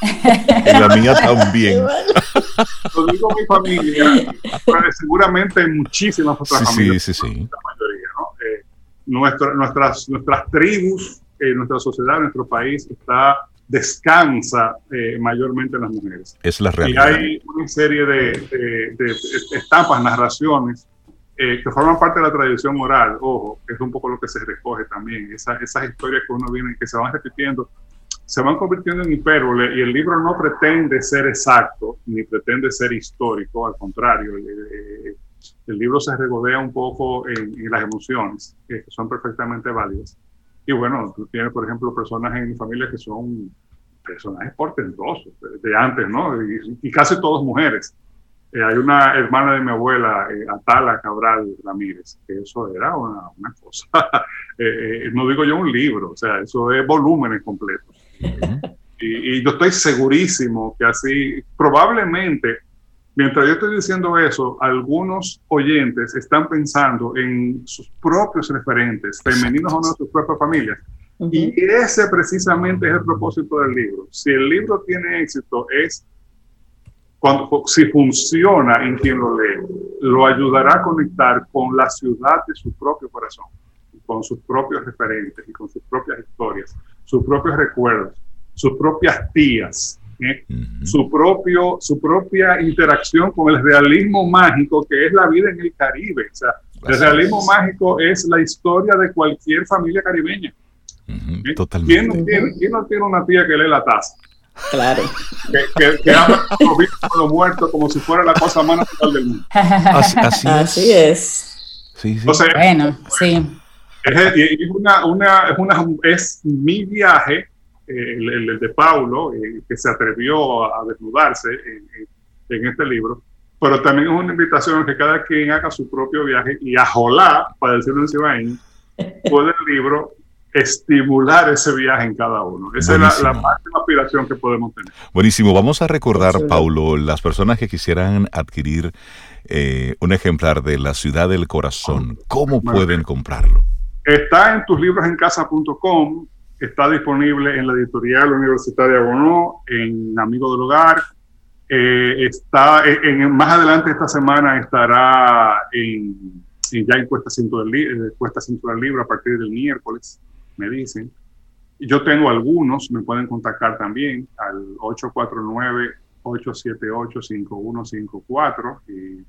En 0.02 0.80
la 0.80 0.95
mía 0.95 1.13
también. 1.13 1.84
Lo 2.95 3.06
digo 3.08 3.30
mi 3.38 3.45
familia, 3.45 4.34
pero 4.65 4.91
seguramente 4.91 5.62
en 5.62 5.78
muchísimas 5.80 6.38
otras 6.39 6.63
familias. 6.63 7.04
Sí, 7.04 7.13
sí, 7.13 7.21
sí. 7.21 7.28
La 7.28 7.58
mayoría, 7.63 8.08
¿no? 8.17 8.28
Eh, 8.45 8.65
nuestras, 9.56 10.10
nuestras 10.10 10.49
tribus, 10.52 11.21
eh, 11.39 11.54
nuestra 11.54 11.80
sociedad, 11.80 12.19
nuestro 12.19 12.45
país 12.47 12.88
está 12.89 13.38
descansa 13.69 14.75
eh, 14.91 15.17
mayormente 15.19 15.75
en 15.78 15.84
las 15.84 15.91
mujeres. 15.91 16.38
Es 16.41 16.60
la 16.60 16.71
realidad. 16.71 17.12
Y 17.12 17.13
hay 17.13 17.41
una 17.45 17.67
serie 17.67 18.04
de, 18.04 18.95
de, 18.97 19.15
estampas, 19.56 20.04
narraciones 20.04 20.88
que 21.63 21.71
forman 21.71 21.97
parte 21.97 22.19
de 22.19 22.28
la 22.28 22.34
tradición 22.34 22.80
oral, 22.82 23.17
ojo, 23.21 23.62
es 23.67 23.80
un 23.80 23.91
poco 23.91 24.10
lo 24.10 24.19
que 24.19 24.28
se 24.28 24.43
recoge 24.43 24.86
también, 24.86 25.32
Esa, 25.32 25.56
esas 25.56 25.89
historias 25.89 26.23
que 26.28 26.34
uno 26.34 26.52
viene, 26.52 26.75
que 26.78 26.86
se 26.86 26.97
van 26.97 27.13
repitiendo 27.13 27.69
se 28.30 28.43
van 28.43 28.58
convirtiendo 28.58 29.02
en 29.02 29.13
hipérbole 29.13 29.75
y 29.75 29.82
el 29.82 29.91
libro 29.91 30.19
no 30.19 30.38
pretende 30.38 31.02
ser 31.02 31.25
exacto 31.25 31.97
ni 32.06 32.21
pretende 32.21 32.71
ser 32.71 32.93
histórico, 32.93 33.65
al 33.65 33.75
contrario, 33.75 34.36
el, 34.38 35.78
libro 35.80 35.99
se 35.99 36.15
regodea 36.15 36.60
un 36.60 36.71
poco 36.71 37.28
en, 37.28 37.71
las 37.71 37.82
emociones, 37.82 38.56
que 38.67 38.84
son 38.88 39.10
perfectamente 39.10 39.71
válidas. 39.71 40.15
Y 40.63 40.73
bueno, 40.73 41.12
tú 41.15 41.25
tienes, 41.25 41.52
por 41.52 41.65
ejemplo, 41.65 41.95
personas 41.95 42.36
en 42.36 42.49
mi 42.49 42.56
familia 42.56 42.88
que 42.91 42.99
son 42.99 43.49
personajes 44.06 44.54
portentosos 44.54 45.34
de, 45.63 45.75
antes, 45.75 46.08
¿no? 46.08 46.39
Y, 46.84 46.91
casi 46.91 47.19
todos 47.19 47.43
mujeres. 47.43 47.95
Eh, 48.52 48.64
hay 48.64 48.78
una 48.78 49.14
hermana 49.14 49.54
de 49.54 49.62
mi 49.62 49.72
abuela, 49.72 50.28
eh, 50.32 50.46
Atala 50.50 51.00
Cabral 51.02 51.48
Ramírez, 51.64 52.20
que 52.26 52.40
eso 52.40 52.74
era 52.76 52.96
una, 52.96 53.54
cosa. 53.62 53.88
Eh, 54.62 55.10
no 55.14 55.26
digo 55.30 55.46
yo 55.46 55.56
un 55.56 55.72
libro, 55.72 56.12
o 56.12 56.18
sea, 56.18 56.40
eso 56.40 56.70
es 56.74 56.86
volúmenes 56.86 57.42
completos 57.44 57.96
y, 59.02 59.44
yo 59.44 59.52
estoy 59.52 59.72
segurísimo 59.72 60.76
que 60.78 60.86
así, 60.86 61.44
probablemente, 61.58 62.58
mientras 63.16 63.48
yo 63.48 63.54
estoy 63.54 63.76
diciendo 63.76 64.18
eso, 64.18 64.58
algunos 64.62 65.42
oyentes 65.48 66.16
están 66.16 66.48
pensando 66.50 67.16
en 67.16 67.62
sus 67.66 67.90
propios 68.02 68.50
referentes, 68.50 69.22
femeninos 69.24 69.74
o 69.74 69.78
no, 69.78 69.94
sus 69.98 70.10
propias 70.10 70.38
familias. 70.38 70.78
Y 71.32 71.54
ese 71.62 72.08
precisamente 72.08 72.88
es 72.88 72.94
el 72.94 73.04
propósito 73.04 73.60
del 73.60 73.72
libro. 73.72 74.08
Si 74.10 74.32
el 74.32 74.48
libro 74.48 74.84
tiene 74.88 75.22
éxito, 75.22 75.68
es 75.70 76.06
cuando, 77.19 77.63
si 77.65 77.86
funciona 77.86 78.84
en 78.84 78.97
quien 78.97 79.19
lo 79.19 79.38
lee, 79.39 79.62
lo 80.01 80.25
ayudará 80.25 80.75
a 80.75 80.82
conectar 80.82 81.45
con 81.51 81.75
la 81.75 81.89
ciudad 81.89 82.43
de 82.47 82.55
su 82.55 82.71
propio 82.73 83.10
corazón, 83.10 83.45
con 84.05 84.23
sus 84.23 84.39
propios 84.39 84.86
referentes 84.86 85.47
y 85.47 85.51
con 85.51 85.69
sus 85.69 85.84
propias 85.84 86.19
historias 86.19 86.75
sus 87.10 87.25
propios 87.25 87.58
recuerdos, 87.58 88.13
sus 88.53 88.77
propias 88.77 89.34
tías, 89.34 89.99
¿eh? 90.19 90.45
su, 90.84 91.10
propio, 91.10 91.77
su 91.82 91.99
propia 91.99 92.62
interacción 92.62 93.32
con 93.32 93.51
el 93.51 93.63
realismo 93.63 94.29
mágico 94.29 94.86
que 94.88 95.08
es 95.08 95.13
la 95.13 95.27
vida 95.27 95.49
en 95.49 95.60
el 95.60 95.73
Caribe. 95.73 96.27
O 96.32 96.36
sea, 96.36 96.53
el 96.88 96.99
realismo 96.99 97.43
mágico 97.43 97.99
es 97.99 98.25
la 98.25 98.39
historia 98.39 98.93
de 98.95 99.12
cualquier 99.12 99.65
familia 99.65 100.03
caribeña. 100.03 100.53
¿Eh? 101.08 101.55
Totalmente. 101.55 102.23
¿Quién 102.25 102.71
no, 102.71 102.86
tiene, 102.86 103.03
una 103.03 103.25
tía 103.25 103.47
que 103.47 103.58
lee 103.58 103.67
la 103.67 103.84
taza? 103.84 104.13
Claro. 104.72 105.04
Que, 105.78 106.00
que, 106.04 106.12
habla 106.12 106.45
con 106.50 107.22
los 107.22 107.32
muertos 107.32 107.72
como 107.72 107.89
si 107.89 108.00
fuera 108.00 108.24
la 108.24 108.34
cosa 108.34 108.62
más 108.63 108.78
natural 108.78 109.13
del 109.13 109.26
mundo. 109.26 109.45
Así, 109.50 110.91
es. 110.91 111.91
Sí, 111.95 112.19
sí. 112.19 112.26
bueno, 112.26 112.98
sí. 113.10 113.45
Es, 114.04 114.69
una, 114.69 115.06
una, 115.06 115.50
es, 115.50 115.58
una, 115.58 115.86
es 116.04 116.39
mi 116.43 116.86
viaje, 116.86 117.48
eh, 117.88 118.13
el, 118.17 118.60
de 118.60 118.69
Paulo, 118.69 119.34
eh, 119.34 119.62
que 119.67 119.76
se 119.76 119.89
atrevió 119.89 120.63
a, 120.74 120.86
desnudarse 120.86 121.50
en, 121.50 121.88
en, 122.56 122.67
este 122.67 122.86
libro, 122.86 123.22
pero 123.60 123.82
también 123.82 124.08
es 124.08 124.13
una 124.13 124.32
invitación 124.32 124.84
a 124.84 124.86
que 124.86 124.95
cada 124.95 125.24
quien 125.26 125.52
haga 125.52 125.69
su 125.69 125.89
propio 125.89 126.24
viaje 126.24 126.58
y 126.62 126.78
a 126.78 126.86
Jolá, 126.86 127.48
para 127.60 127.74
decirlo 127.74 128.02
en 128.02 128.08
Cibaín, 128.08 128.60
puede 129.30 129.50
el 129.50 129.76
libro 129.76 130.13
estimular 130.54 131.50
ese 131.50 131.76
viaje 131.76 132.06
en 132.06 132.16
cada 132.16 132.42
uno. 132.44 132.72
Esa 132.76 132.96
es 132.96 133.22
la, 133.22 133.34
máxima 133.34 133.80
aspiración 133.80 134.28
que 134.28 134.36
podemos 134.36 134.74
tener. 134.74 134.92
Buenísimo. 135.14 135.54
Vamos 135.54 135.82
a 135.82 135.88
recordar, 135.88 136.34
Paulo, 136.48 136.98
las 136.98 137.22
personas 137.22 137.60
que 137.60 137.68
quisieran 137.68 138.28
adquirir 138.32 138.92
eh, 139.46 139.96
un 140.00 140.14
ejemplar 140.14 140.64
de 140.64 140.80
La 140.80 140.94
Ciudad 140.94 141.30
del 141.30 141.48
Corazón, 141.48 142.18
¿cómo 142.28 142.62
pueden 142.62 143.04
comprarlo? 143.04 143.64
Está 144.04 144.56
en 144.56 144.66
tuslibrosEnCasa.com, 144.66 146.28
está 146.60 146.90
disponible 146.90 147.58
en 147.58 147.68
la 147.68 147.74
editorial 147.74 148.34
universitaria 148.34 149.00
Bono, 149.00 149.64
en 149.68 150.18
Amigo 150.18 150.52
del 150.52 150.62
Hogar. 150.62 151.02
Eh, 151.72 152.26
está 152.26 152.84
en, 152.86 153.32
más 153.32 153.54
adelante 153.54 153.92
esta 153.92 154.08
semana 154.08 154.60
estará 154.60 155.62
en, 155.72 156.44
ya 156.72 156.96
en 156.96 157.06
Cuesta 157.06 157.30
Cinto, 157.30 157.64
del, 157.64 157.76
eh, 157.76 158.12
Cuesta 158.18 158.40
del 158.48 158.80
Libro 158.80 159.04
a 159.04 159.08
partir 159.08 159.38
del 159.38 159.52
miércoles, 159.52 160.20
me 160.60 160.69
dicen. 160.69 161.12
Yo 161.80 162.04
tengo 162.04 162.30
algunos, 162.30 162.91
me 162.91 163.02
pueden 163.02 163.26
contactar 163.26 163.76
también 163.78 164.28
al 164.38 164.76
849-878-5154. 166.24 168.82
Y, 168.88 168.91
eh, 168.91 169.26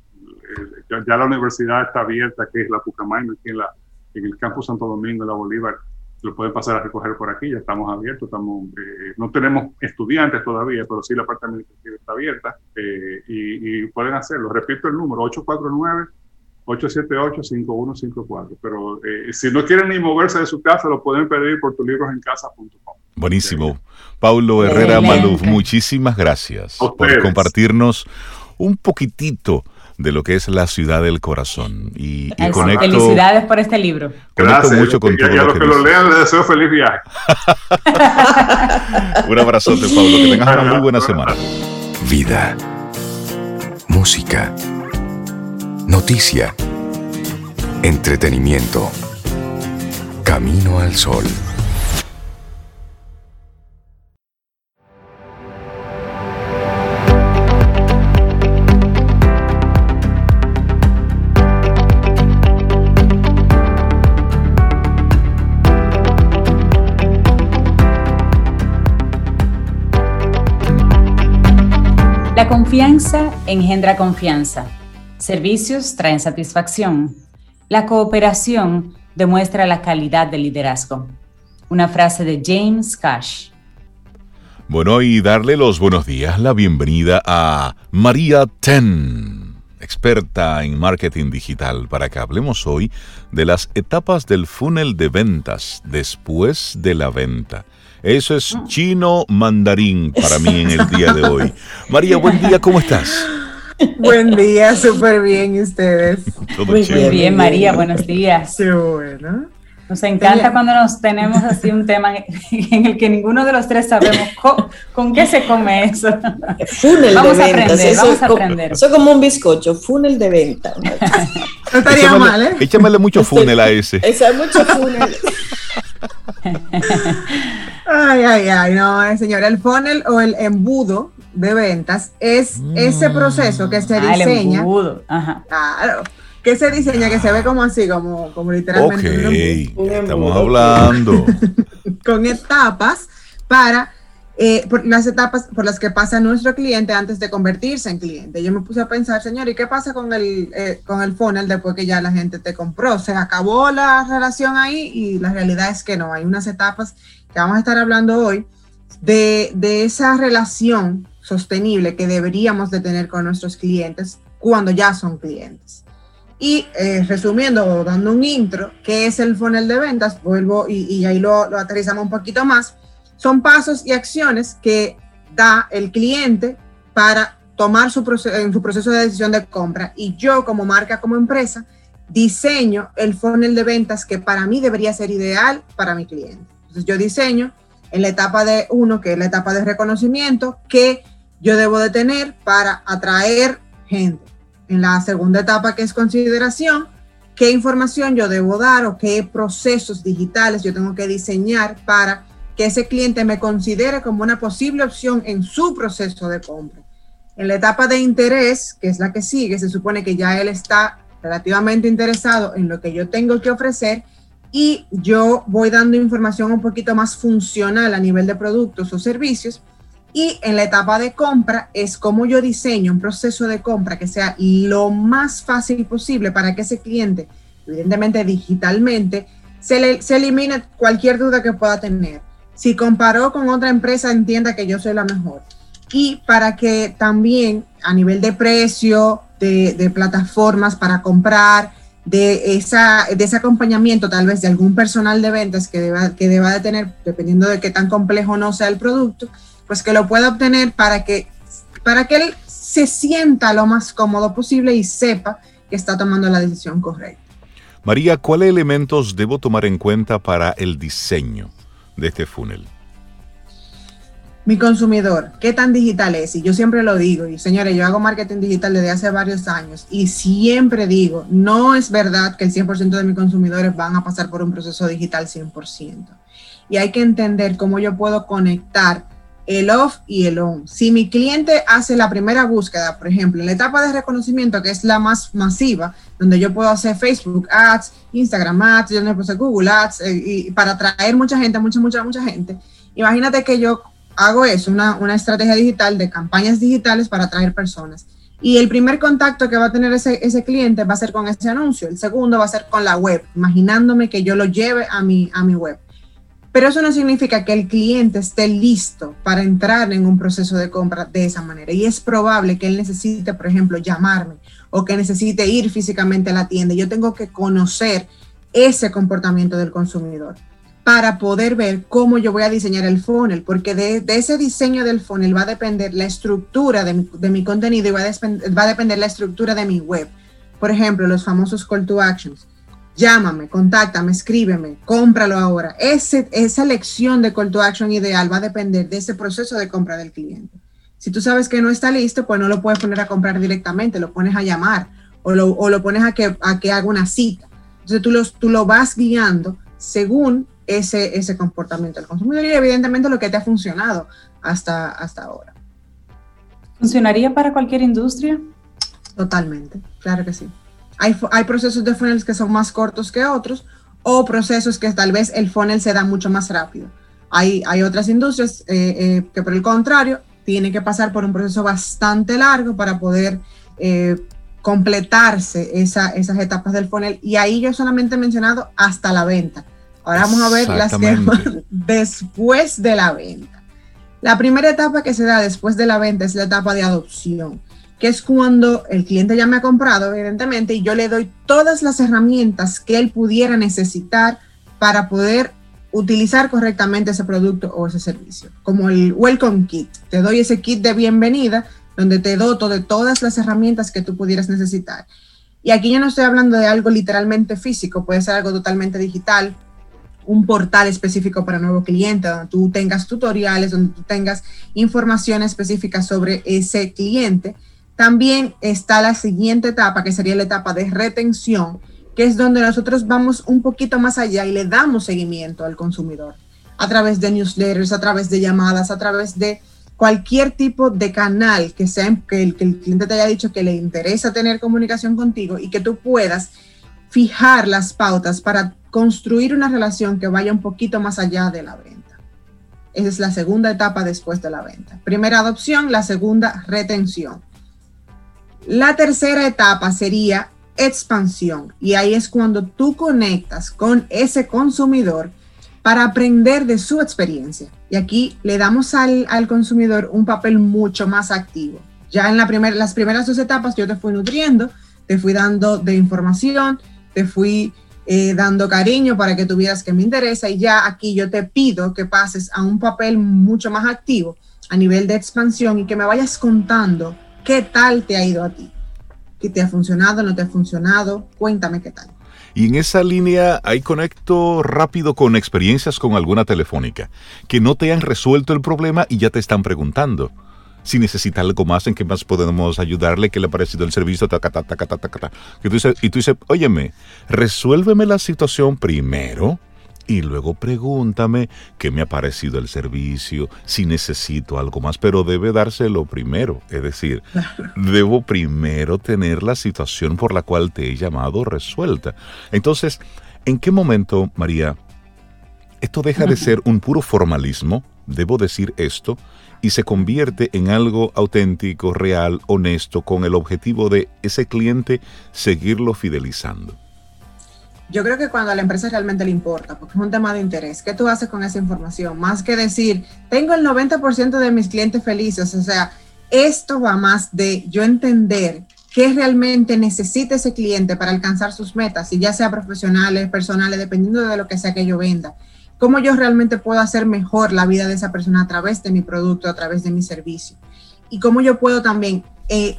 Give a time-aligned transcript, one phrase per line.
[1.06, 3.72] ya, la universidad está abierta, que es la Pucamaima, aquí en la
[4.14, 5.76] en el campus Santo Domingo de la Bolívar,
[6.22, 10.44] lo pueden pasar a recoger por aquí, ya estamos abiertos, estamos, eh, no tenemos estudiantes
[10.44, 14.50] todavía, pero sí la parte administrativa está abierta eh, y, pueden hacerlo.
[14.50, 15.22] Repito el número,
[16.70, 18.56] 849-878-5154.
[18.60, 22.94] Pero eh, si no quieren ni moverse de su casa, lo pueden pedir por tulibrosencasa.com.
[23.16, 23.78] Buenísimo.
[24.18, 28.06] Paulo Herrera Maluf, muchísimas gracias por compartirnos
[28.58, 29.64] un poquitito
[30.00, 31.92] de lo que es la ciudad del corazón.
[31.94, 34.12] Y, conecto, Felicidades por este libro.
[34.34, 35.16] Conecto mucho con.
[35.18, 37.00] Y a los que, lo lean les deseo feliz viaje.
[39.28, 40.16] Un abrazote, Pablo.
[40.16, 41.34] Que tengas una muy buena semana.
[42.08, 42.56] Vida.
[43.88, 44.54] Música.
[45.90, 46.54] Noticia.
[47.82, 48.92] Entretenimiento.
[50.22, 51.24] Camino al sol.
[72.48, 74.79] confianza engendra confianza.
[75.20, 77.14] Servicios traen satisfacción.
[77.68, 81.08] La cooperación demuestra la calidad del liderazgo.
[81.68, 83.50] Una frase de James Cash.
[84.66, 89.56] Bueno, y darle los buenos días, la bienvenida a María Ten.
[89.78, 92.90] experta en marketing digital, para que hablemos hoy
[93.30, 97.66] de las etapas del funnel de ventas después de la venta.
[98.02, 98.66] Eso es mm.
[98.68, 101.52] chino mandarín para mí en el día de hoy.
[101.90, 103.26] María, buen día, ¿cómo estás?
[103.98, 106.20] Buen día, súper bien, ¿y ustedes?
[106.66, 108.54] Muy bien, María, buenos días.
[108.56, 109.46] Qué bueno.
[109.88, 112.14] Nos encanta cuando nos tenemos así un tema
[112.52, 114.28] en el que ninguno de los tres sabemos
[114.92, 116.16] con, qué se come eso.
[116.68, 118.72] Funnel vamos de a aprender, vamos a aprender.
[118.72, 120.74] Eso es como un bizcocho, funnel de venta.
[121.72, 122.56] No estaría mal, ¿eh?
[122.58, 123.98] Échamele mucho funnel a ese.
[124.02, 125.08] Ese es mucho funnel.
[127.86, 133.08] Ay, ay, ay, no, eh, señora, el funnel o el embudo de ventas es ese
[133.08, 133.14] mm.
[133.14, 134.60] proceso que se diseña.
[134.60, 135.44] El embudo, ajá.
[135.48, 136.02] Claro
[136.42, 137.10] ¿Qué se diseña?
[137.10, 139.62] Que se ve como así, como, como literalmente.
[139.62, 141.26] estamos hablando.
[142.04, 143.08] con etapas
[143.46, 143.92] para
[144.38, 148.42] eh, las etapas por las que pasa nuestro cliente antes de convertirse en cliente.
[148.42, 151.46] Yo me puse a pensar, señor, ¿y qué pasa con el, eh, con el funnel
[151.46, 152.98] después que ya la gente te compró?
[152.98, 154.90] ¿Se acabó la relación ahí?
[154.94, 156.94] Y la realidad es que no, hay unas etapas
[157.34, 158.46] que vamos a estar hablando hoy
[159.02, 165.16] de, de esa relación sostenible que deberíamos de tener con nuestros clientes cuando ya son
[165.16, 165.84] clientes.
[166.40, 170.20] Y eh, resumiendo, dando un intro, ¿qué es el funnel de ventas?
[170.24, 172.74] Vuelvo y, ahí lo, lo, aterrizamos un poquito más.
[173.16, 174.96] Son pasos y acciones que
[175.36, 176.56] da el cliente
[176.94, 178.02] para tomar su
[178.34, 179.92] en su proceso de decisión de compra.
[179.94, 181.64] Y yo como marca, como empresa,
[182.08, 186.44] diseño el funnel de ventas que para mí debería ser ideal para mi cliente.
[186.62, 187.52] Entonces yo diseño
[187.92, 191.02] en la etapa de uno, que es la etapa de reconocimiento, que
[191.40, 194.22] yo debo de tener para atraer gente
[194.68, 196.86] en la segunda etapa, que es consideración,
[197.34, 202.24] qué información yo debo dar o qué procesos digitales yo tengo que diseñar para
[202.56, 206.82] que ese cliente me considere como una posible opción en su proceso de compra.
[207.36, 210.48] En la etapa de interés, que es la que sigue, se supone que ya él
[210.48, 214.04] está relativamente interesado en lo que yo tengo que ofrecer
[214.52, 219.62] y yo voy dando información un poquito más funcional a nivel de productos o servicios
[220.12, 224.06] y en la etapa de compra es como yo diseño un proceso de compra que
[224.06, 227.28] sea lo más fácil posible para que ese cliente,
[227.66, 229.26] evidentemente digitalmente,
[229.60, 232.20] se, le, se elimine cualquier duda que pueda tener.
[232.54, 235.42] Si comparó con otra empresa, entienda que yo soy la mejor.
[235.92, 241.72] Y para que también a nivel de precio, de, de plataformas para comprar,
[242.04, 246.28] de, esa, de ese acompañamiento tal vez de algún personal de ventas que deba, que
[246.28, 249.28] deba de tener, dependiendo de qué tan complejo no sea el producto,
[249.70, 251.28] pues que lo pueda obtener para que,
[251.84, 256.40] para que él se sienta lo más cómodo posible y sepa que está tomando la
[256.40, 257.22] decisión correcta.
[257.84, 261.50] María, ¿cuáles elementos debo tomar en cuenta para el diseño
[261.96, 262.66] de este funnel?
[264.44, 266.34] Mi consumidor, ¿qué tan digital es?
[266.34, 269.86] Y yo siempre lo digo, y señores, yo hago marketing digital desde hace varios años
[269.88, 274.30] y siempre digo, no es verdad que el 100% de mis consumidores van a pasar
[274.30, 276.06] por un proceso digital 100%.
[276.68, 279.09] Y hay que entender cómo yo puedo conectar
[279.50, 280.68] el off y el on.
[280.68, 284.70] Si mi cliente hace la primera búsqueda, por ejemplo, en la etapa de reconocimiento, que
[284.70, 289.36] es la más masiva, donde yo puedo hacer Facebook Ads, Instagram Ads, yo puedo hacer
[289.36, 292.56] Google Ads, eh, para atraer mucha gente, mucha, mucha, mucha gente.
[292.94, 293.82] Imagínate que yo
[294.14, 298.06] hago eso, una, una estrategia digital de campañas digitales para atraer personas.
[298.40, 301.26] Y el primer contacto que va a tener ese, ese, cliente va a ser con
[301.26, 301.88] ese anuncio.
[301.88, 305.28] El segundo va a ser con la web, imaginándome que yo lo lleve a mi,
[305.34, 305.78] a mi web.
[306.52, 310.68] Pero eso no significa que el cliente esté listo para entrar en un proceso de
[310.68, 311.72] compra de esa manera.
[311.72, 314.34] Y es probable que él necesite, por ejemplo, llamarme
[314.70, 316.74] o que necesite ir físicamente a la tienda.
[316.74, 318.08] Yo tengo que conocer
[318.52, 320.34] ese comportamiento del consumidor
[320.82, 325.00] para poder ver cómo yo voy a diseñar el funnel, porque de, ese diseño del
[325.00, 329.54] funnel va a depender la estructura de mi, contenido y va a depender la estructura
[329.54, 330.08] de mi web.
[330.58, 332.46] Por ejemplo, los famosos call to actions
[332.96, 335.76] llámame, contáctame, escríbeme, cómpralo ahora.
[335.78, 339.68] Ese, esa elección de call to action ideal va a depender de ese proceso de
[339.68, 340.58] compra del cliente.
[340.98, 343.98] Si tú sabes que no está listo, pues no lo puedes poner a comprar directamente,
[343.98, 344.88] lo pones a llamar
[345.22, 347.48] o lo, o lo pones a que, a que haga una cita.
[347.80, 353.08] Entonces tú, los, tú lo vas guiando según ese, ese comportamiento del consumidor y evidentemente
[353.08, 354.08] lo que te ha funcionado
[354.42, 355.54] hasta, hasta ahora.
[356.78, 358.40] ¿Funcionaría para cualquier industria?
[359.16, 360.48] Totalmente, claro que sí.
[361.00, 363.64] Hay, procesos de funnels que son más cortos que otros
[364.02, 366.88] o procesos que tal vez el funnel se da mucho más rápido.
[367.30, 371.32] Hay, hay otras industrias eh, eh, que por el contrario tienen que pasar por un
[371.32, 373.40] proceso bastante largo para poder
[373.78, 374.16] eh,
[374.60, 377.18] completarse esas etapas del funnel.
[377.22, 379.64] Y ahí yo solamente he mencionado hasta la venta.
[380.04, 383.62] Ahora vamos a ver las que después de la venta.
[384.20, 387.62] La primera etapa que se da después de la venta es la etapa de adopción
[388.00, 391.82] que es cuando el cliente ya me ha comprado, evidentemente, y yo le doy todas
[391.82, 394.38] las herramientas que él pudiera necesitar
[394.78, 395.52] para poder
[395.92, 399.90] utilizar correctamente ese producto o ese servicio, como el Welcome Kit.
[400.08, 404.16] Te doy ese kit de bienvenida donde te doto de todas las herramientas que tú
[404.16, 405.06] pudieras necesitar.
[405.62, 409.54] Y aquí yo no estoy hablando de algo literalmente físico, puede ser algo totalmente digital,
[410.24, 414.42] un portal específico para nuevo cliente, donde tú tengas tutoriales, donde tú tengas
[414.72, 417.56] información específica sobre ese cliente.
[418.00, 421.80] También está la siguiente etapa, que sería la etapa de retención,
[422.16, 426.34] que es donde nosotros vamos un poquito más allá y le damos seguimiento al consumidor
[426.78, 429.60] a través de newsletters, a través de llamadas, a través de
[429.98, 433.74] cualquier tipo de canal que sea el, que el cliente te haya dicho que le
[433.74, 436.52] interesa tener comunicación contigo y que tú puedas
[437.10, 441.76] fijar las pautas para construir una relación que vaya un poquito más allá de la
[441.76, 442.18] venta.
[442.94, 444.98] Esa es la segunda etapa después de la venta.
[445.04, 447.42] Primera adopción, la segunda retención.
[448.70, 455.32] La tercera etapa sería expansión y ahí es cuando tú conectas con ese consumidor
[455.82, 457.68] para aprender de su experiencia.
[457.90, 461.80] Y aquí le damos al, consumidor un papel mucho más activo.
[462.12, 464.70] Ya en la las primeras dos etapas yo te fui nutriendo,
[465.08, 466.78] te fui dando de información,
[467.12, 467.72] te fui
[468.06, 471.92] eh, dando cariño para que tuvieras que me interesa y ya aquí yo te pido
[471.92, 474.36] que pases a un papel mucho más activo
[474.68, 477.16] a nivel de expansión y que me vayas contando
[477.50, 478.70] qué tal te ha ido a ti,
[479.40, 482.06] qué te ha funcionado, no te ha funcionado, cuéntame qué tal.
[482.54, 487.10] Y en esa línea ahí conecto rápido con experiencias con alguna telefónica,
[487.48, 490.30] que no te han resuelto el problema y ya te están preguntando.
[490.84, 494.28] Si necesita algo más, en qué más podemos ayudarle, qué le ha parecido el servicio,
[494.28, 496.92] y tú dices, y tú dices, óyeme,
[497.28, 499.58] resuélveme la situación primero
[500.06, 501.48] y luego pregúntame
[501.78, 506.60] qué me ha parecido el servicio, si necesito algo más, pero debe dárselo primero.
[506.70, 507.22] Es decir,
[507.76, 512.14] debo primero tener la situación por la cual te he llamado resuelta.
[512.52, 513.00] Entonces,
[513.44, 514.76] ¿en qué momento, María,
[515.80, 517.84] esto deja de ser un puro formalismo?
[518.06, 519.16] Debo decir esto
[519.62, 525.00] y se convierte en algo auténtico, real, honesto, con el objetivo de ese cliente
[525.32, 526.76] seguirlo fidelizando.
[527.90, 530.40] Yo creo que cuando a la empresa realmente le importa, porque es un tema de
[530.40, 532.18] interés, ¿qué tú haces con esa información?
[532.18, 535.90] Más que decir, tengo el 90% de mis clientes felices, o sea,
[536.30, 538.62] esto va más de yo entender
[538.94, 544.20] qué realmente necesita ese cliente para alcanzar sus metas, y ya sea profesionales, personales, dependiendo
[544.20, 545.34] de lo que sea que yo venda.
[545.78, 549.00] Cómo yo realmente puedo hacer mejor la vida de esa persona a través de mi
[549.00, 550.56] producto, a través de mi servicio.
[551.08, 552.76] Y cómo yo puedo también eh,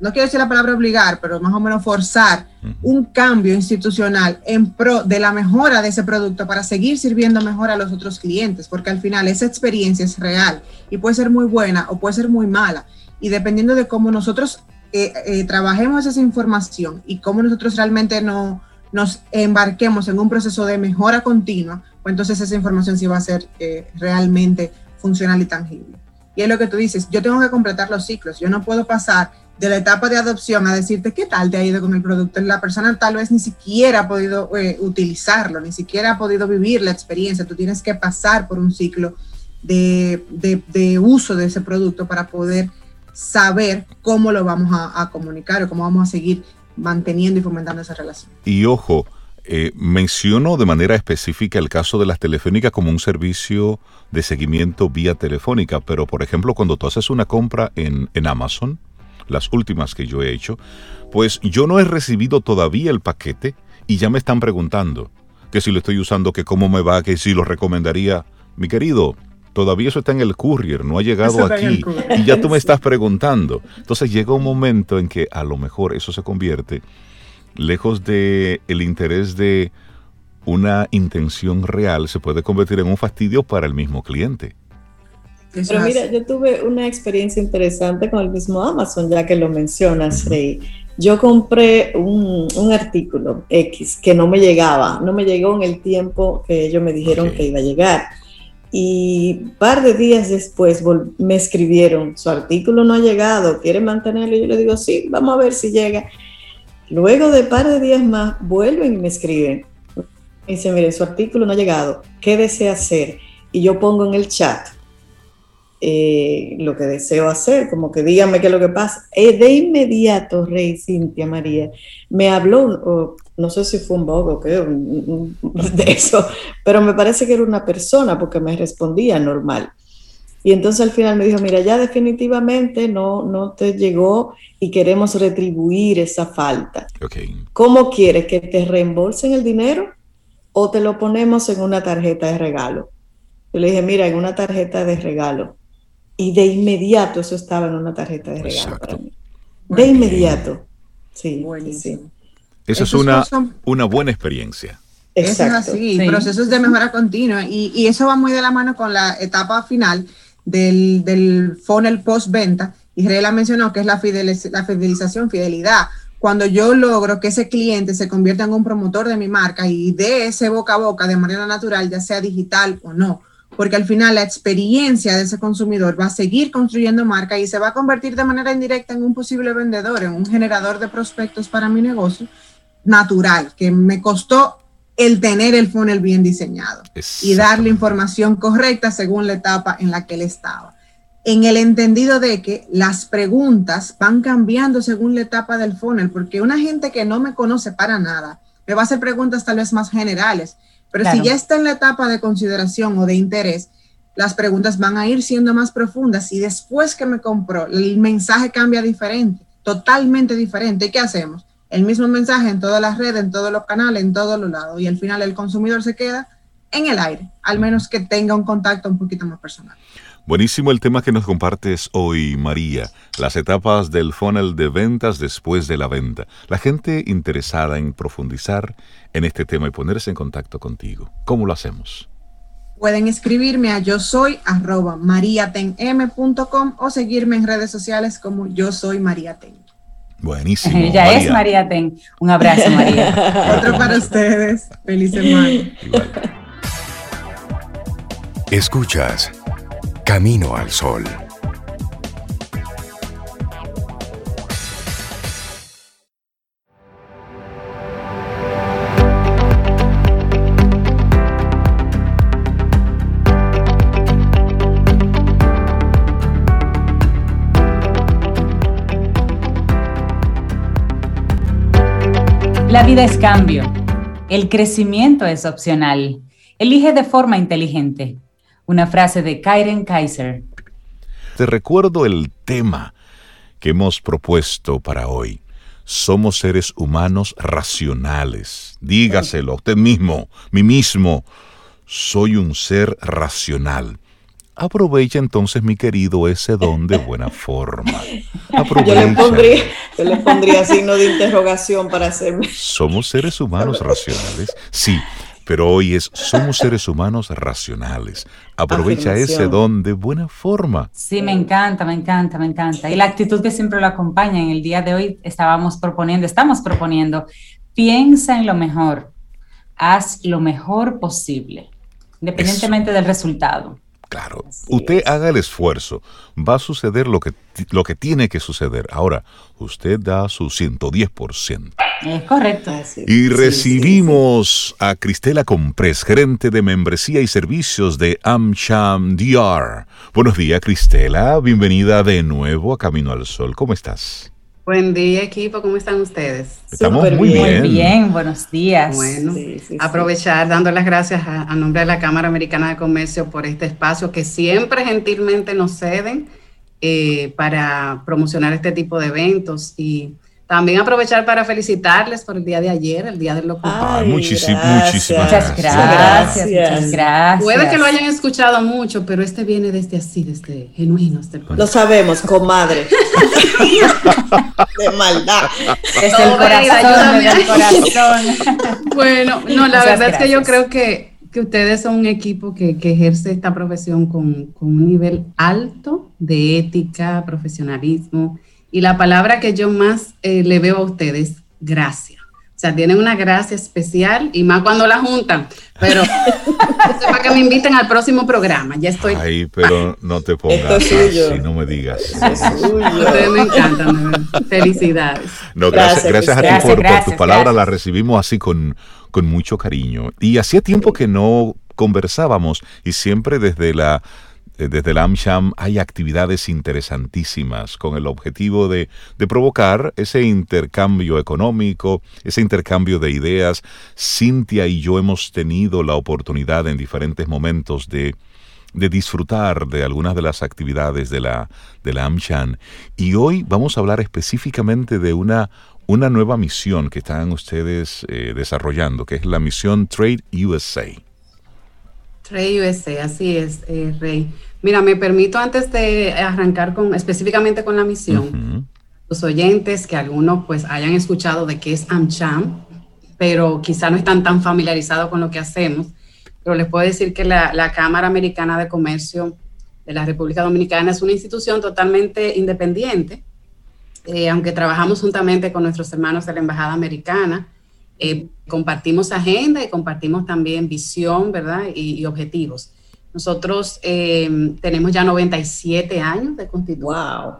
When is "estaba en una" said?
147.36-147.94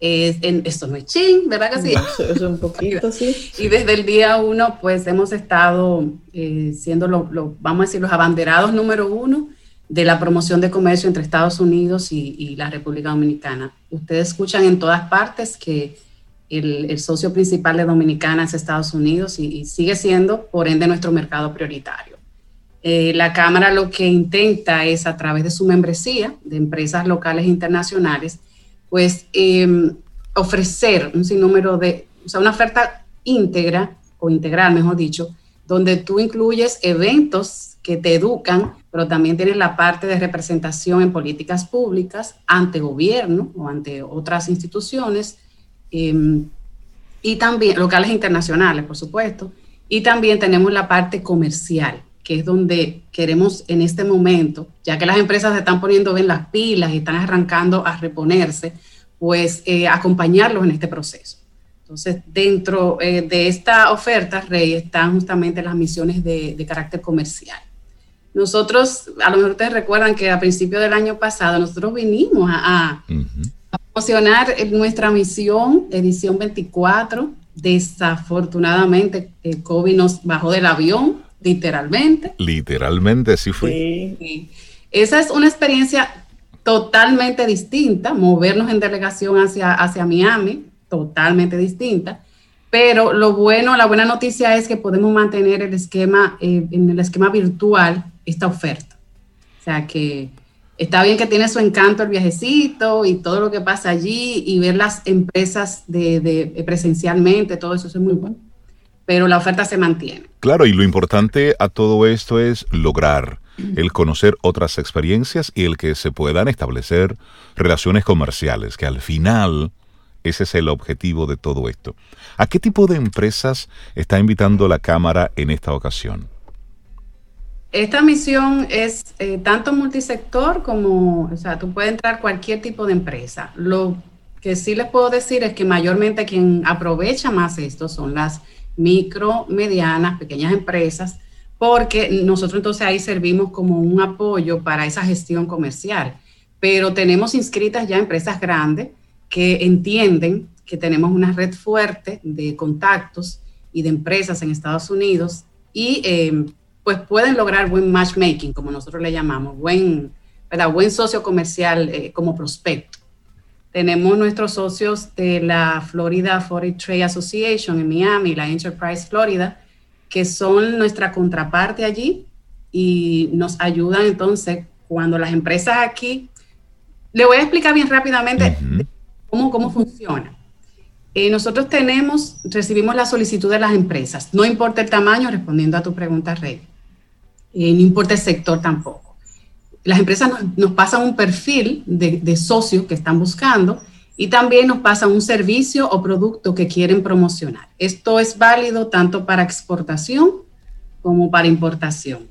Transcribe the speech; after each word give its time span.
esto 0.00 0.86
no 0.86 0.96
es 0.96 1.06
ching, 1.06 1.48
¿verdad 1.48 1.70
que 1.70 1.80
sí? 1.80 1.94
es 2.18 2.40
un 2.42 2.58
poquito, 2.58 3.10
sí. 3.10 3.34
Y 3.58 3.68
desde 3.68 3.94
el 3.94 4.04
día 4.04 4.36
uno, 4.36 4.76
pues 4.82 5.06
hemos 5.06 5.32
estado 5.32 6.04
eh, 6.34 6.74
siendo, 6.78 7.08
lo, 7.08 7.56
vamos 7.60 7.84
a 7.84 7.86
decir, 7.86 8.02
los 8.02 8.12
abanderados 8.12 8.74
número 8.74 9.08
uno 9.08 9.48
de 9.88 10.04
la 10.04 10.20
promoción 10.20 10.60
de 10.60 10.70
comercio 10.70 11.06
entre 11.06 11.22
Estados 11.22 11.58
Unidos 11.58 12.12
y, 12.12 12.54
la 12.56 12.68
República 12.68 13.10
Dominicana. 13.10 13.72
Ustedes 13.90 14.28
escuchan 14.28 14.64
en 14.64 14.78
todas 14.78 15.08
partes 15.08 15.56
que 15.56 15.96
el, 16.50 16.98
socio 16.98 17.32
principal 17.32 17.76
de 17.76 17.84
Dominicana 17.84 18.44
es 18.44 18.54
Estados 18.54 18.94
Unidos 18.94 19.38
y 19.38 19.64
sigue 19.64 19.96
siendo, 19.96 20.46
por 20.46 20.68
ende, 20.68 20.86
nuestro 20.86 21.12
mercado 21.12 21.52
prioritario. 21.52 22.14
Eh, 22.86 23.14
la 23.14 23.32
Cámara 23.32 23.72
lo 23.72 23.88
que 23.88 24.06
intenta 24.06 24.84
es 24.84 25.06
a 25.06 25.16
través 25.16 25.42
de 25.42 25.50
su 25.50 25.64
membresía 25.64 26.34
de 26.44 26.58
empresas 26.58 27.06
locales 27.06 27.46
e 27.46 27.48
internacionales, 27.48 28.40
pues 28.90 29.24
em, 29.32 29.96
ofrecer 30.34 31.10
un 31.14 31.24
sinnúmero 31.24 31.78
de, 31.78 32.06
o 32.26 32.28
sea, 32.28 32.40
una 32.40 32.50
oferta 32.50 33.06
íntegra 33.24 33.96
o 34.18 34.28
integral, 34.28 34.74
mejor 34.74 34.96
dicho, 34.96 35.34
donde 35.66 35.96
tú 35.96 36.20
incluyes 36.20 36.78
eventos 36.82 37.78
que 37.82 37.96
te 37.96 38.16
educan, 38.16 38.74
pero 38.90 39.08
también 39.08 39.38
tienes 39.38 39.56
la 39.56 39.76
parte 39.76 40.06
de 40.06 40.18
representación 40.18 41.00
en 41.00 41.10
políticas 41.10 41.64
públicas 41.64 42.34
ante 42.46 42.80
gobierno 42.80 43.50
o 43.56 43.66
ante 43.66 44.02
otras 44.02 44.50
instituciones, 44.50 45.38
em, 45.94 46.48
y 47.22 47.36
también 47.36 47.78
locales 47.78 48.10
internacionales, 48.10 48.84
por 48.84 48.96
supuesto, 48.96 49.52
y 49.88 50.00
también 50.02 50.38
tenemos 50.38 50.72
la 50.72 50.88
parte 50.88 51.22
comercial 51.22 52.02
que 52.24 52.36
es 52.38 52.44
donde 52.44 53.02
queremos 53.12 53.64
en 53.68 53.82
este 53.82 54.02
momento, 54.02 54.66
ya 54.82 54.98
que 54.98 55.04
las 55.04 55.18
empresas 55.18 55.52
se 55.52 55.58
están 55.58 55.80
poniendo 55.80 56.14
bien 56.14 56.26
las 56.26 56.46
pilas 56.46 56.90
y 56.92 56.96
están 56.96 57.16
arrancando 57.16 57.86
a 57.86 57.98
reponerse, 57.98 58.72
pues 59.18 59.62
eh, 59.66 59.86
acompañarlos 59.86 60.64
en 60.64 60.70
este 60.70 60.88
proceso. 60.88 61.36
Entonces, 61.82 62.22
dentro 62.26 62.96
eh, 62.98 63.20
de 63.20 63.46
esta 63.46 63.92
oferta, 63.92 64.40
Rey, 64.40 64.72
están 64.72 65.12
justamente 65.12 65.62
las 65.62 65.74
misiones 65.74 66.24
de, 66.24 66.64
carácter 66.66 67.02
comercial. 67.02 67.58
Nosotros, 68.32 69.10
a 69.22 69.28
lo 69.28 69.36
mejor 69.36 69.50
ustedes 69.52 69.74
recuerdan 69.74 70.14
que 70.14 70.30
a 70.30 70.40
principio 70.40 70.80
del 70.80 70.94
año 70.94 71.18
pasado, 71.18 71.58
nosotros 71.58 71.92
vinimos 71.92 72.50
a 72.50 73.04
promocionar 73.94 74.54
nuestra 74.72 75.10
misión, 75.10 75.84
edición 75.90 76.36
24. 76.36 77.30
Desafortunadamente, 77.54 79.30
el 79.44 79.62
COVID 79.62 79.96
nos 79.96 80.24
bajó 80.24 80.50
del 80.50 80.66
avión 80.66 81.22
literalmente. 81.40 82.34
Literalmente, 82.38 83.36
sí 83.36 83.52
fue. 83.52 84.18
Esa 84.90 85.20
es 85.20 85.30
una 85.30 85.46
experiencia 85.46 86.08
totalmente 86.64 87.46
distinta, 87.46 88.14
movernos 88.14 88.70
en 88.70 88.80
delegación 88.80 89.36
hacia, 89.36 89.74
hacia 89.74 90.04
Miami, 90.04 90.64
totalmente 90.88 91.56
distinta. 91.56 92.20
Pero 92.70 93.12
lo 93.12 93.34
bueno, 93.34 93.76
la 93.76 93.86
buena 93.86 94.04
noticia 94.04 94.56
es 94.56 94.66
que 94.66 94.76
podemos 94.76 95.12
mantener 95.12 95.62
el 95.62 95.72
esquema, 95.72 96.36
eh, 96.40 96.66
en 96.72 96.90
el 96.90 96.98
esquema 96.98 97.28
virtual, 97.28 98.04
esta 98.26 98.48
oferta. 98.48 98.96
O 99.60 99.64
sea 99.64 99.86
que 99.86 100.30
está 100.78 101.02
bien 101.02 101.16
que 101.16 101.26
tiene 101.26 101.48
su 101.48 101.58
encanto 101.58 102.02
el 102.02 102.08
viajecito 102.08 103.04
y 103.04 103.14
todo 103.14 103.40
lo 103.40 103.50
que 103.50 103.60
pasa 103.60 103.90
allí 103.90 104.44
y 104.46 104.58
ver 104.58 104.76
las 104.76 105.02
empresas 105.04 105.84
de, 105.86 106.20
de 106.20 106.62
presencialmente, 106.64 107.56
todo 107.56 107.74
eso 107.74 107.88
es 107.88 107.96
muy 107.96 108.14
bueno 108.14 108.36
pero 109.06 109.28
la 109.28 109.36
oferta 109.36 109.64
se 109.64 109.76
mantiene. 109.76 110.24
Claro, 110.40 110.66
y 110.66 110.72
lo 110.72 110.82
importante 110.82 111.56
a 111.58 111.68
todo 111.68 112.06
esto 112.06 112.40
es 112.40 112.66
lograr 112.70 113.40
el 113.76 113.92
conocer 113.92 114.36
otras 114.42 114.78
experiencias 114.78 115.52
y 115.54 115.64
el 115.64 115.76
que 115.76 115.94
se 115.94 116.10
puedan 116.10 116.48
establecer 116.48 117.16
relaciones 117.54 118.04
comerciales, 118.04 118.76
que 118.76 118.86
al 118.86 119.00
final 119.00 119.70
ese 120.24 120.42
es 120.42 120.54
el 120.54 120.68
objetivo 120.68 121.26
de 121.26 121.36
todo 121.36 121.68
esto. 121.68 121.94
¿A 122.36 122.46
qué 122.46 122.58
tipo 122.58 122.86
de 122.86 122.96
empresas 122.96 123.68
está 123.94 124.18
invitando 124.18 124.66
la 124.66 124.80
Cámara 124.80 125.30
en 125.36 125.50
esta 125.50 125.72
ocasión? 125.72 126.28
Esta 127.74 128.02
misión 128.02 128.68
es 128.70 129.02
eh, 129.18 129.36
tanto 129.38 129.72
multisector 129.72 130.62
como, 130.62 131.22
o 131.24 131.36
sea, 131.36 131.58
tú 131.58 131.72
puedes 131.72 131.90
entrar 131.90 132.20
cualquier 132.20 132.62
tipo 132.62 132.86
de 132.86 132.92
empresa. 132.92 133.50
Lo 133.56 133.96
que 134.40 134.54
sí 134.54 134.76
les 134.76 134.86
puedo 134.86 135.10
decir 135.10 135.42
es 135.42 135.54
que 135.54 135.64
mayormente 135.64 136.24
quien 136.24 136.62
aprovecha 136.66 137.32
más 137.32 137.58
esto 137.58 137.88
son 137.88 138.14
las 138.14 138.42
micro, 138.76 139.46
medianas, 139.48 140.20
pequeñas 140.20 140.52
empresas, 140.52 141.18
porque 141.58 142.10
nosotros 142.22 142.60
entonces 142.60 142.86
ahí 142.86 143.00
servimos 143.00 143.50
como 143.50 143.80
un 143.80 144.00
apoyo 144.00 144.62
para 144.62 144.86
esa 144.86 145.02
gestión 145.02 145.46
comercial. 145.46 146.16
Pero 146.60 146.94
tenemos 146.94 147.34
inscritas 147.34 147.88
ya 147.88 147.98
empresas 147.98 148.40
grandes 148.40 148.90
que 149.28 149.64
entienden 149.64 150.48
que 150.64 150.76
tenemos 150.76 151.10
una 151.10 151.32
red 151.32 151.52
fuerte 151.52 152.20
de 152.22 152.54
contactos 152.54 153.40
y 153.72 153.82
de 153.82 153.88
empresas 153.88 154.42
en 154.42 154.52
Estados 154.52 154.90
Unidos 154.90 155.42
y 155.72 156.02
eh, 156.04 156.46
pues 156.84 156.98
pueden 157.00 157.36
lograr 157.36 157.68
buen 157.68 157.90
matchmaking, 157.90 158.52
como 158.52 158.70
nosotros 158.70 159.02
le 159.02 159.10
llamamos, 159.10 159.56
buen, 159.56 160.12
¿verdad? 160.50 160.70
buen 160.70 160.90
socio 160.90 161.22
comercial 161.22 161.88
eh, 161.88 162.12
como 162.12 162.36
prospecto. 162.36 162.98
Tenemos 163.72 164.16
nuestros 164.16 164.52
socios 164.52 165.16
de 165.16 165.40
la 165.40 165.80
Florida 165.80 166.40
Foreign 166.40 166.76
Trade 166.76 167.02
Association 167.04 167.80
en 167.80 167.88
Miami, 167.88 168.34
la 168.34 168.46
Enterprise 168.46 169.06
Florida, 169.08 169.60
que 170.08 170.24
son 170.24 170.78
nuestra 170.78 171.10
contraparte 171.10 171.84
allí 171.84 172.26
y 172.70 173.30
nos 173.32 173.60
ayudan 173.60 174.06
entonces 174.06 174.66
cuando 174.86 175.18
las 175.18 175.32
empresas 175.32 175.78
aquí, 175.80 176.28
le 177.12 177.24
voy 177.24 177.38
a 177.38 177.40
explicar 177.40 177.74
bien 177.74 177.88
rápidamente 177.88 178.56
cómo, 179.28 179.50
cómo 179.50 179.70
funciona. 179.72 180.36
Eh, 181.14 181.30
nosotros 181.30 181.68
tenemos, 181.68 182.36
recibimos 182.44 182.94
la 182.94 183.06
solicitud 183.06 183.50
de 183.50 183.58
las 183.58 183.72
empresas, 183.72 184.34
no 184.34 184.44
importa 184.44 184.82
el 184.82 184.90
tamaño, 184.90 185.30
respondiendo 185.30 185.76
a 185.76 185.82
tu 185.82 185.94
pregunta, 185.94 186.34
Rey, 186.34 186.60
eh, 187.54 187.72
no 187.72 187.80
importa 187.80 188.14
el 188.14 188.20
sector 188.20 188.60
tampoco 188.60 189.04
las 189.84 189.98
empresas 189.98 190.30
nos, 190.56 190.72
pasan 190.72 191.02
un 191.02 191.14
perfil 191.14 191.84
de, 191.86 192.36
socios 192.36 192.86
que 192.86 192.94
están 192.94 193.18
buscando 193.18 193.80
y 194.16 194.28
también 194.28 194.66
nos 194.66 194.78
pasan 194.78 195.12
un 195.12 195.20
servicio 195.20 195.88
o 195.88 196.02
producto 196.02 196.54
que 196.54 196.66
quieren 196.66 197.02
promocionar. 197.02 197.68
Esto 197.78 198.18
es 198.18 198.38
válido 198.38 198.88
tanto 198.88 199.26
para 199.26 199.42
exportación 199.42 200.30
como 201.02 201.30
para 201.30 201.46
importación. 201.46 202.28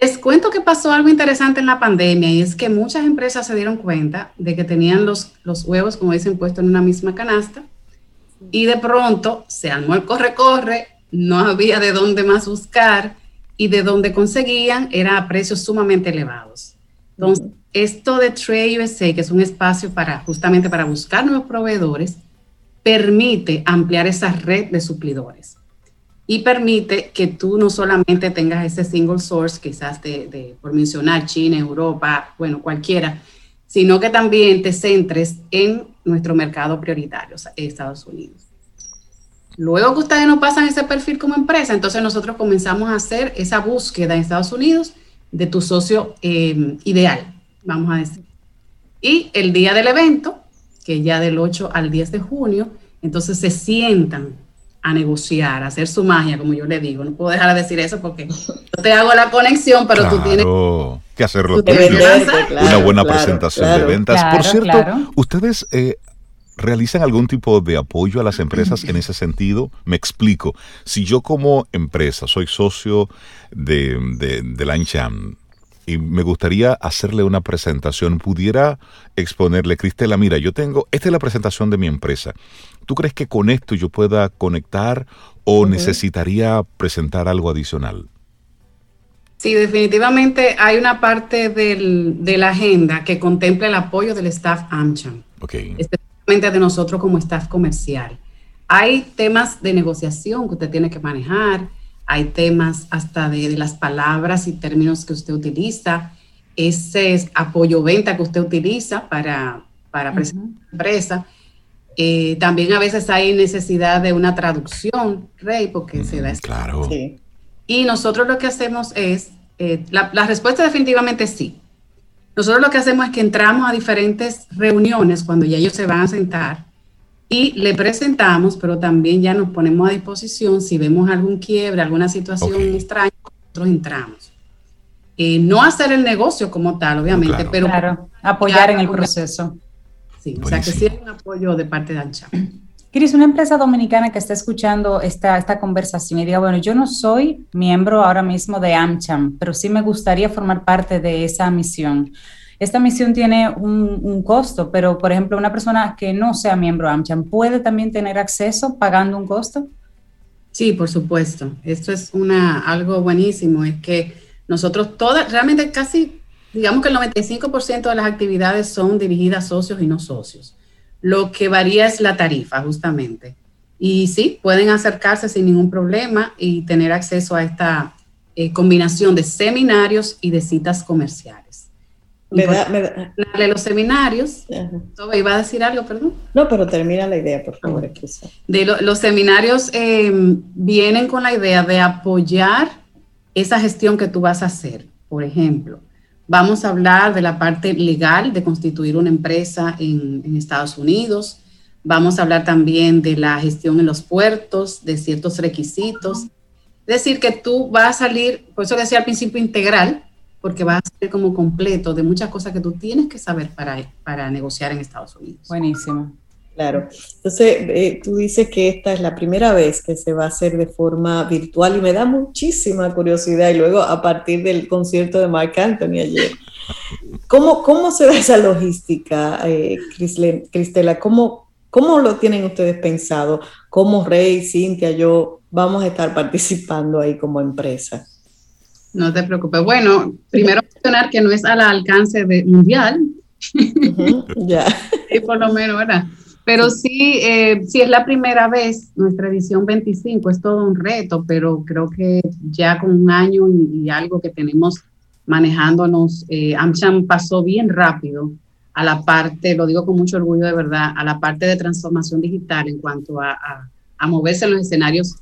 Les 0.00 0.16
cuento 0.18 0.50
que 0.50 0.60
pasó 0.60 0.92
algo 0.92 1.08
interesante 1.08 1.60
en 1.60 1.66
la 1.66 1.80
pandemia 1.80 2.30
y 2.30 2.40
es 2.40 2.54
que 2.54 2.68
muchas 2.68 3.04
empresas 3.04 3.46
se 3.46 3.54
dieron 3.54 3.76
cuenta 3.76 4.32
de 4.38 4.54
que 4.54 4.64
tenían 4.64 5.04
los, 5.04 5.32
los 5.42 5.64
huevos, 5.64 5.96
como 5.96 6.12
dicen, 6.12 6.38
puestos 6.38 6.62
en 6.62 6.70
una 6.70 6.80
misma 6.80 7.14
canasta 7.14 7.64
y 8.52 8.66
de 8.66 8.76
pronto 8.76 9.44
se 9.48 9.70
armó 9.70 9.94
el 9.94 10.04
corre-corre, 10.04 10.86
no 11.10 11.38
había 11.40 11.80
de 11.80 11.92
dónde 11.92 12.22
más 12.22 12.46
buscar 12.46 13.16
y 13.58 13.68
de 13.68 13.82
donde 13.82 14.14
conseguían 14.14 14.88
era 14.90 15.18
a 15.18 15.28
precios 15.28 15.62
sumamente 15.62 16.08
elevados. 16.08 16.76
Entonces, 17.18 17.46
esto 17.74 18.16
de 18.16 18.30
Trade 18.30 18.80
USA, 18.80 19.12
que 19.12 19.20
es 19.20 19.30
un 19.30 19.42
espacio 19.42 19.90
para 19.90 20.20
justamente 20.20 20.70
para 20.70 20.84
buscar 20.84 21.26
nuevos 21.26 21.46
proveedores, 21.46 22.16
permite 22.82 23.62
ampliar 23.66 24.06
esa 24.06 24.32
red 24.32 24.70
de 24.70 24.80
suplidores 24.80 25.58
y 26.26 26.40
permite 26.40 27.10
que 27.12 27.26
tú 27.26 27.58
no 27.58 27.68
solamente 27.68 28.30
tengas 28.30 28.64
ese 28.64 28.84
single 28.84 29.18
source, 29.18 29.58
quizás 29.60 30.00
de, 30.00 30.56
por 30.60 30.72
mencionar 30.72 31.26
China, 31.26 31.58
Europa, 31.58 32.34
bueno, 32.38 32.62
cualquiera, 32.62 33.20
sino 33.66 33.98
que 33.98 34.10
también 34.10 34.62
te 34.62 34.72
centres 34.72 35.36
en 35.50 35.88
nuestro 36.04 36.34
mercado 36.34 36.80
prioritario, 36.80 37.36
Estados 37.56 38.06
Unidos. 38.06 38.47
Luego 39.58 39.92
que 39.92 39.98
ustedes 39.98 40.24
nos 40.28 40.38
pasan 40.38 40.68
ese 40.68 40.84
perfil 40.84 41.18
como 41.18 41.34
empresa, 41.34 41.74
entonces 41.74 42.00
nosotros 42.00 42.36
comenzamos 42.36 42.90
a 42.90 42.94
hacer 42.94 43.34
esa 43.36 43.58
búsqueda 43.58 44.14
en 44.14 44.20
Estados 44.20 44.52
Unidos 44.52 44.92
de 45.32 45.46
tu 45.46 45.60
socio 45.60 46.14
eh, 46.22 46.78
ideal, 46.84 47.34
vamos 47.64 47.92
a 47.92 47.96
decir. 47.96 48.22
Y 49.00 49.30
el 49.32 49.52
día 49.52 49.74
del 49.74 49.88
evento, 49.88 50.38
que 50.84 51.02
ya 51.02 51.18
del 51.18 51.40
8 51.40 51.70
al 51.74 51.90
10 51.90 52.12
de 52.12 52.20
junio, 52.20 52.68
entonces 53.02 53.40
se 53.40 53.50
sientan 53.50 54.36
a 54.80 54.94
negociar, 54.94 55.64
a 55.64 55.66
hacer 55.66 55.88
su 55.88 56.04
magia, 56.04 56.38
como 56.38 56.54
yo 56.54 56.64
le 56.64 56.78
digo. 56.78 57.02
No 57.02 57.10
puedo 57.10 57.32
dejar 57.32 57.52
de 57.52 57.62
decir 57.62 57.80
eso 57.80 57.98
porque 57.98 58.28
yo 58.28 58.82
te 58.82 58.92
hago 58.92 59.12
la 59.12 59.28
conexión, 59.28 59.88
pero 59.88 60.08
tú 60.08 60.20
tienes 60.20 60.46
que 61.16 61.24
hacerlo 61.24 61.64
tuyo. 61.64 61.78
Una 62.62 62.76
buena 62.78 63.04
presentación 63.04 63.80
de 63.80 63.84
ventas. 63.84 64.24
Por 64.32 64.44
cierto, 64.44 65.10
ustedes 65.16 65.66
eh, 65.72 65.96
realizan 66.58 67.02
algún 67.02 67.26
tipo 67.26 67.60
de 67.60 67.76
apoyo 67.76 68.20
a 68.20 68.24
las 68.24 68.38
empresas 68.38 68.84
en 68.84 68.96
ese 68.96 69.14
sentido? 69.14 69.70
Me 69.84 69.96
explico. 69.96 70.54
Si 70.84 71.04
yo 71.04 71.22
como 71.22 71.66
empresa 71.72 72.26
soy 72.26 72.46
socio 72.46 73.08
de, 73.50 73.98
de, 74.16 74.42
de 74.42 74.64
y 75.86 75.96
me 75.96 76.22
gustaría 76.22 76.74
hacerle 76.74 77.22
una 77.22 77.40
presentación, 77.40 78.18
pudiera 78.18 78.78
exponerle, 79.16 79.78
Cristela, 79.78 80.18
mira, 80.18 80.36
yo 80.36 80.52
tengo, 80.52 80.86
esta 80.90 81.08
es 81.08 81.12
la 81.12 81.18
presentación 81.18 81.70
de 81.70 81.78
mi 81.78 81.86
empresa. 81.86 82.34
¿Tú 82.84 82.94
crees 82.94 83.14
que 83.14 83.26
con 83.26 83.48
esto 83.48 83.74
yo 83.74 83.88
pueda 83.88 84.28
conectar 84.28 85.06
o 85.44 85.64
necesitaría 85.64 86.62
presentar 86.76 87.26
algo 87.26 87.48
adicional? 87.48 88.10
Sí, 89.38 89.54
definitivamente 89.54 90.56
hay 90.58 90.76
una 90.76 91.00
parte 91.00 91.48
de 91.48 92.36
la 92.36 92.50
agenda 92.50 93.04
que 93.04 93.18
contempla 93.18 93.68
el 93.68 93.74
apoyo 93.74 94.14
del 94.14 94.26
staff 94.26 94.64
AmCham, 94.70 95.22
especialmente 95.40 96.07
de 96.28 96.60
nosotros 96.60 97.00
como 97.00 97.16
staff 97.16 97.48
comercial. 97.48 98.18
Hay 98.68 99.00
temas 99.16 99.62
de 99.62 99.72
negociación 99.72 100.46
que 100.46 100.54
usted 100.54 100.70
tiene 100.70 100.90
que 100.90 101.00
manejar, 101.00 101.68
hay 102.04 102.24
temas 102.26 102.86
hasta 102.90 103.30
de, 103.30 103.56
las 103.56 103.72
palabras 103.72 104.46
y 104.46 104.52
términos 104.52 105.06
que 105.06 105.14
usted 105.14 105.32
utiliza, 105.32 106.12
ese 106.54 107.30
apoyo 107.34 107.82
venta 107.82 108.14
que 108.14 108.22
usted 108.22 108.42
utiliza 108.42 109.08
para, 109.08 109.64
para 109.90 110.12
presentar 110.12 110.62
la 110.66 110.70
empresa. 110.72 111.26
Eh, 111.96 112.36
también 112.38 112.72
a 112.74 112.78
veces 112.78 113.08
hay 113.08 113.32
necesidad 113.32 114.02
de 114.02 114.12
una 114.12 114.34
traducción, 114.34 115.28
Rey, 115.38 115.68
porque 115.68 116.04
se 116.04 116.20
da... 116.20 116.34
Claro. 116.34 116.88
Y 117.66 117.84
nosotros 117.84 118.28
lo 118.28 118.36
que 118.36 118.46
hacemos 118.46 118.92
es, 118.94 119.30
eh, 119.58 119.82
la, 119.90 120.10
la 120.12 120.26
respuesta 120.26 120.62
definitivamente 120.62 121.24
es 121.24 121.30
sí. 121.30 121.58
Nosotros 122.38 122.62
lo 122.62 122.70
que 122.70 122.78
hacemos 122.78 123.04
es 123.06 123.12
que 123.12 123.20
entramos 123.20 123.68
a 123.68 123.72
diferentes 123.72 124.46
reuniones 124.52 125.24
cuando 125.24 125.44
ya 125.44 125.56
ellos 125.56 125.72
se 125.72 125.86
van 125.86 126.02
a 126.02 126.06
sentar 126.06 126.66
y 127.28 127.50
le 127.58 127.74
presentamos, 127.74 128.56
pero 128.56 128.78
también 128.78 129.20
ya 129.20 129.34
nos 129.34 129.50
ponemos 129.50 129.88
a 129.88 129.92
disposición 129.92 130.62
si 130.62 130.78
vemos 130.78 131.10
algún 131.10 131.40
quiebre, 131.40 131.82
alguna 131.82 132.08
situación 132.08 132.54
extraña, 132.76 133.10
nosotros 133.24 133.66
entramos. 133.66 134.32
Eh, 135.16 135.40
no 135.40 135.60
hacer 135.60 135.90
el 135.90 136.04
negocio 136.04 136.48
como 136.48 136.78
tal, 136.78 137.00
obviamente, 137.00 137.44
pero 137.50 137.66
claro, 137.66 138.08
apoyar 138.22 138.70
en 138.70 138.78
el 138.78 138.88
proceso. 138.88 139.56
Sí, 140.22 140.38
o 140.40 140.46
sea 140.46 140.60
que 140.60 140.70
sí 140.70 140.86
hay 140.86 140.96
un 141.02 141.08
apoyo 141.08 141.56
de 141.56 141.64
parte 141.64 141.92
de 141.92 141.98
ANCHAM. 141.98 142.30
Cris, 142.90 143.12
una 143.12 143.24
empresa 143.24 143.58
dominicana 143.58 144.10
que 144.10 144.18
está 144.18 144.32
escuchando 144.32 145.02
esta, 145.02 145.36
esta 145.36 145.60
conversación 145.60 146.20
y 146.20 146.24
diga, 146.24 146.38
bueno, 146.38 146.56
yo 146.56 146.74
no 146.74 146.86
soy 146.86 147.46
miembro 147.52 148.02
ahora 148.02 148.22
mismo 148.22 148.60
de 148.60 148.72
AmCham, 148.72 149.36
pero 149.38 149.52
sí 149.52 149.68
me 149.68 149.82
gustaría 149.82 150.30
formar 150.30 150.64
parte 150.64 150.98
de 150.98 151.22
esa 151.22 151.50
misión. 151.50 152.12
Esta 152.58 152.80
misión 152.80 153.12
tiene 153.12 153.50
un, 153.50 154.22
costo, 154.22 154.70
pero 154.70 154.96
por 154.96 155.12
ejemplo, 155.12 155.36
una 155.36 155.52
persona 155.52 155.96
que 155.98 156.14
no 156.14 156.32
sea 156.32 156.56
miembro 156.56 156.88
AmCham 156.88 157.24
puede 157.24 157.60
también 157.60 157.92
tener 157.92 158.18
acceso 158.18 158.78
pagando 158.78 159.18
un 159.18 159.26
costo. 159.26 159.68
Sí, 160.50 160.72
por 160.72 160.88
supuesto. 160.88 161.52
Esto 161.62 161.92
es 161.92 162.08
una, 162.14 162.60
algo 162.60 163.02
buenísimo. 163.02 163.64
Es 163.64 163.80
que 163.80 164.16
nosotros 164.48 164.96
todas, 164.96 165.30
realmente 165.30 165.70
casi, 165.70 166.20
digamos 166.54 166.82
que 166.82 166.88
el 166.88 166.96
95% 166.96 167.88
de 167.88 167.94
las 167.94 168.06
actividades 168.06 168.68
son 168.70 168.98
dirigidas 168.98 169.44
a 169.44 169.48
socios 169.48 169.80
y 169.80 169.86
no 169.86 169.98
socios. 169.98 170.57
Lo 171.00 171.32
que 171.32 171.48
varía 171.48 171.86
es 171.86 172.00
la 172.00 172.16
tarifa, 172.16 172.62
justamente. 172.62 173.34
Y 173.78 174.08
sí, 174.08 174.40
pueden 174.42 174.70
acercarse 174.70 175.28
sin 175.28 175.46
ningún 175.46 175.70
problema 175.70 176.34
y 176.36 176.62
tener 176.62 176.92
acceso 176.92 177.36
a 177.36 177.44
esta 177.44 177.94
eh, 178.34 178.52
combinación 178.52 179.14
de 179.14 179.22
seminarios 179.22 180.18
y 180.20 180.30
de 180.30 180.40
citas 180.40 180.82
comerciales. 180.82 181.68
Me 182.30 182.46
da, 182.46 182.68
me 182.68 183.48
los 183.48 183.60
seminarios. 183.60 184.46
¿Iba 185.14 185.34
a 185.34 185.38
decir 185.38 185.64
algo, 185.64 185.86
perdón? 185.86 186.12
No, 186.34 186.46
pero 186.46 186.66
termina 186.66 187.06
la 187.06 187.16
idea, 187.16 187.42
por 187.42 187.56
favor. 187.56 187.90
De 188.46 188.66
los 188.80 188.98
seminarios 188.98 189.70
em, 189.72 190.42
vienen 190.54 191.08
con 191.08 191.22
la 191.22 191.32
idea 191.32 191.62
de 191.62 191.80
apoyar 191.80 192.68
esa 193.34 193.58
gestión 193.58 193.96
que 193.96 194.08
tú 194.08 194.20
vas 194.20 194.42
a 194.42 194.46
hacer. 194.46 194.86
Por 195.08 195.24
ejemplo, 195.24 195.80
vamos 196.28 196.64
a 196.64 196.68
hablar 196.68 197.14
de 197.14 197.22
la 197.22 197.38
parte 197.38 197.72
legal 197.72 198.32
de 198.32 198.44
constituir 198.44 198.96
una 198.96 199.08
empresa 199.08 199.74
en, 199.78 200.36
Estados 200.36 200.78
Unidos. 200.78 201.40
Vamos 201.82 202.18
a 202.18 202.22
hablar 202.22 202.44
también 202.44 203.02
de 203.02 203.16
la 203.16 203.40
gestión 203.40 203.80
en 203.80 203.86
los 203.86 204.02
puertos, 204.02 204.84
de 204.84 204.96
ciertos 204.98 205.38
requisitos. 205.38 206.24
Es 206.86 207.02
decir, 207.04 207.18
que 207.18 207.32
tú 207.32 207.70
vas 207.70 207.96
a 207.96 208.06
salir, 208.06 208.46
por 208.54 208.64
eso 208.64 208.76
decía 208.76 208.98
al 208.98 209.04
principio 209.04 209.40
integral, 209.40 210.04
porque 210.40 210.64
va 210.64 210.76
a 210.76 210.82
ser 211.00 211.10
como 211.10 211.34
completo 211.34 211.94
de 211.94 212.02
muchas 212.02 212.28
cosas 212.28 212.52
que 212.52 212.60
tú 212.60 212.72
tienes 212.72 213.08
que 213.08 213.18
saber 213.18 213.50
para, 213.50 213.90
para 214.04 214.30
negociar 214.30 214.70
en 214.70 214.78
Estados 214.78 215.16
Unidos. 215.16 215.48
Buenísimo. 215.48 216.12
Claro. 216.58 216.88
Entonces, 217.14 217.56
eh, 217.68 218.00
tú 218.02 218.16
dices 218.16 218.48
que 218.48 218.68
esta 218.68 218.92
es 218.92 219.00
la 219.00 219.14
primera 219.14 219.52
vez 219.52 219.80
que 219.80 219.94
se 219.94 220.12
va 220.12 220.24
a 220.24 220.26
hacer 220.26 220.56
de 220.56 220.66
forma 220.66 221.22
virtual 221.22 221.76
y 221.76 221.80
me 221.80 221.92
da 221.92 222.04
muchísima 222.04 222.92
curiosidad. 222.92 223.50
Y 223.50 223.58
luego, 223.58 223.80
a 223.80 224.02
partir 224.02 224.42
del 224.42 224.66
concierto 224.66 225.20
de 225.20 225.28
Mark 225.28 225.52
Anthony 225.56 226.00
ayer, 226.00 226.32
¿cómo, 227.28 227.62
cómo 227.62 227.92
se 227.92 228.06
da 228.06 228.18
esa 228.18 228.36
logística, 228.38 229.38
eh, 229.44 229.78
Cristela? 230.50 230.98
¿Cómo, 230.98 231.48
¿Cómo 231.70 232.00
lo 232.00 232.16
tienen 232.16 232.44
ustedes 232.44 232.76
pensado? 232.78 233.38
¿Cómo 233.70 234.04
Rey, 234.04 234.42
Cintia, 234.42 234.90
yo 234.90 235.42
vamos 235.52 235.84
a 235.84 235.86
estar 235.86 236.12
participando 236.12 236.98
ahí 236.98 237.16
como 237.16 237.40
empresa? 237.40 238.04
No 238.92 239.12
te 239.12 239.22
preocupes. 239.22 239.62
Bueno, 239.62 240.12
primero 240.28 240.60
mencionar 240.60 241.08
que 241.08 241.20
no 241.20 241.30
es 241.30 241.44
al 241.44 241.60
alcance 241.60 242.24
de 242.24 242.44
mundial. 242.44 243.00
Ya. 244.38 244.66
y 245.10 245.20
por 245.20 245.38
lo 245.38 245.52
menos, 245.52 245.78
¿verdad? 245.78 246.04
Pero 246.48 246.70
sí, 246.70 247.20
eh, 247.22 247.60
sí 247.66 247.82
es 247.82 247.90
la 247.90 248.06
primera 248.06 248.48
vez, 248.48 248.90
nuestra 248.96 249.28
edición 249.28 249.66
25 249.66 250.30
es 250.30 250.40
todo 250.40 250.64
un 250.66 250.74
reto, 250.74 251.22
pero 251.28 251.62
creo 251.62 251.90
que 251.90 252.22
ya 252.50 252.80
con 252.80 252.90
un 252.90 253.10
año 253.10 253.46
y, 253.50 253.90
algo 253.90 254.18
que 254.18 254.30
tenemos 254.30 254.82
manejándonos, 255.26 256.24
eh, 256.30 256.56
AmCham 256.56 257.06
pasó 257.06 257.44
bien 257.44 257.68
rápido 257.68 258.32
a 258.72 258.82
la 258.82 259.02
parte, 259.02 259.56
lo 259.56 259.66
digo 259.66 259.84
con 259.84 259.96
mucho 259.96 260.16
orgullo 260.16 260.46
de 260.46 260.54
verdad, 260.54 260.94
a 260.96 261.04
la 261.04 261.20
parte 261.20 261.44
de 261.44 261.56
transformación 261.56 262.22
digital 262.22 262.66
en 262.66 262.78
cuanto 262.78 263.20
a, 263.20 263.36
a, 263.98 264.06
moverse 264.06 264.46
en 264.46 264.52
los 264.52 264.62
escenarios 264.62 265.16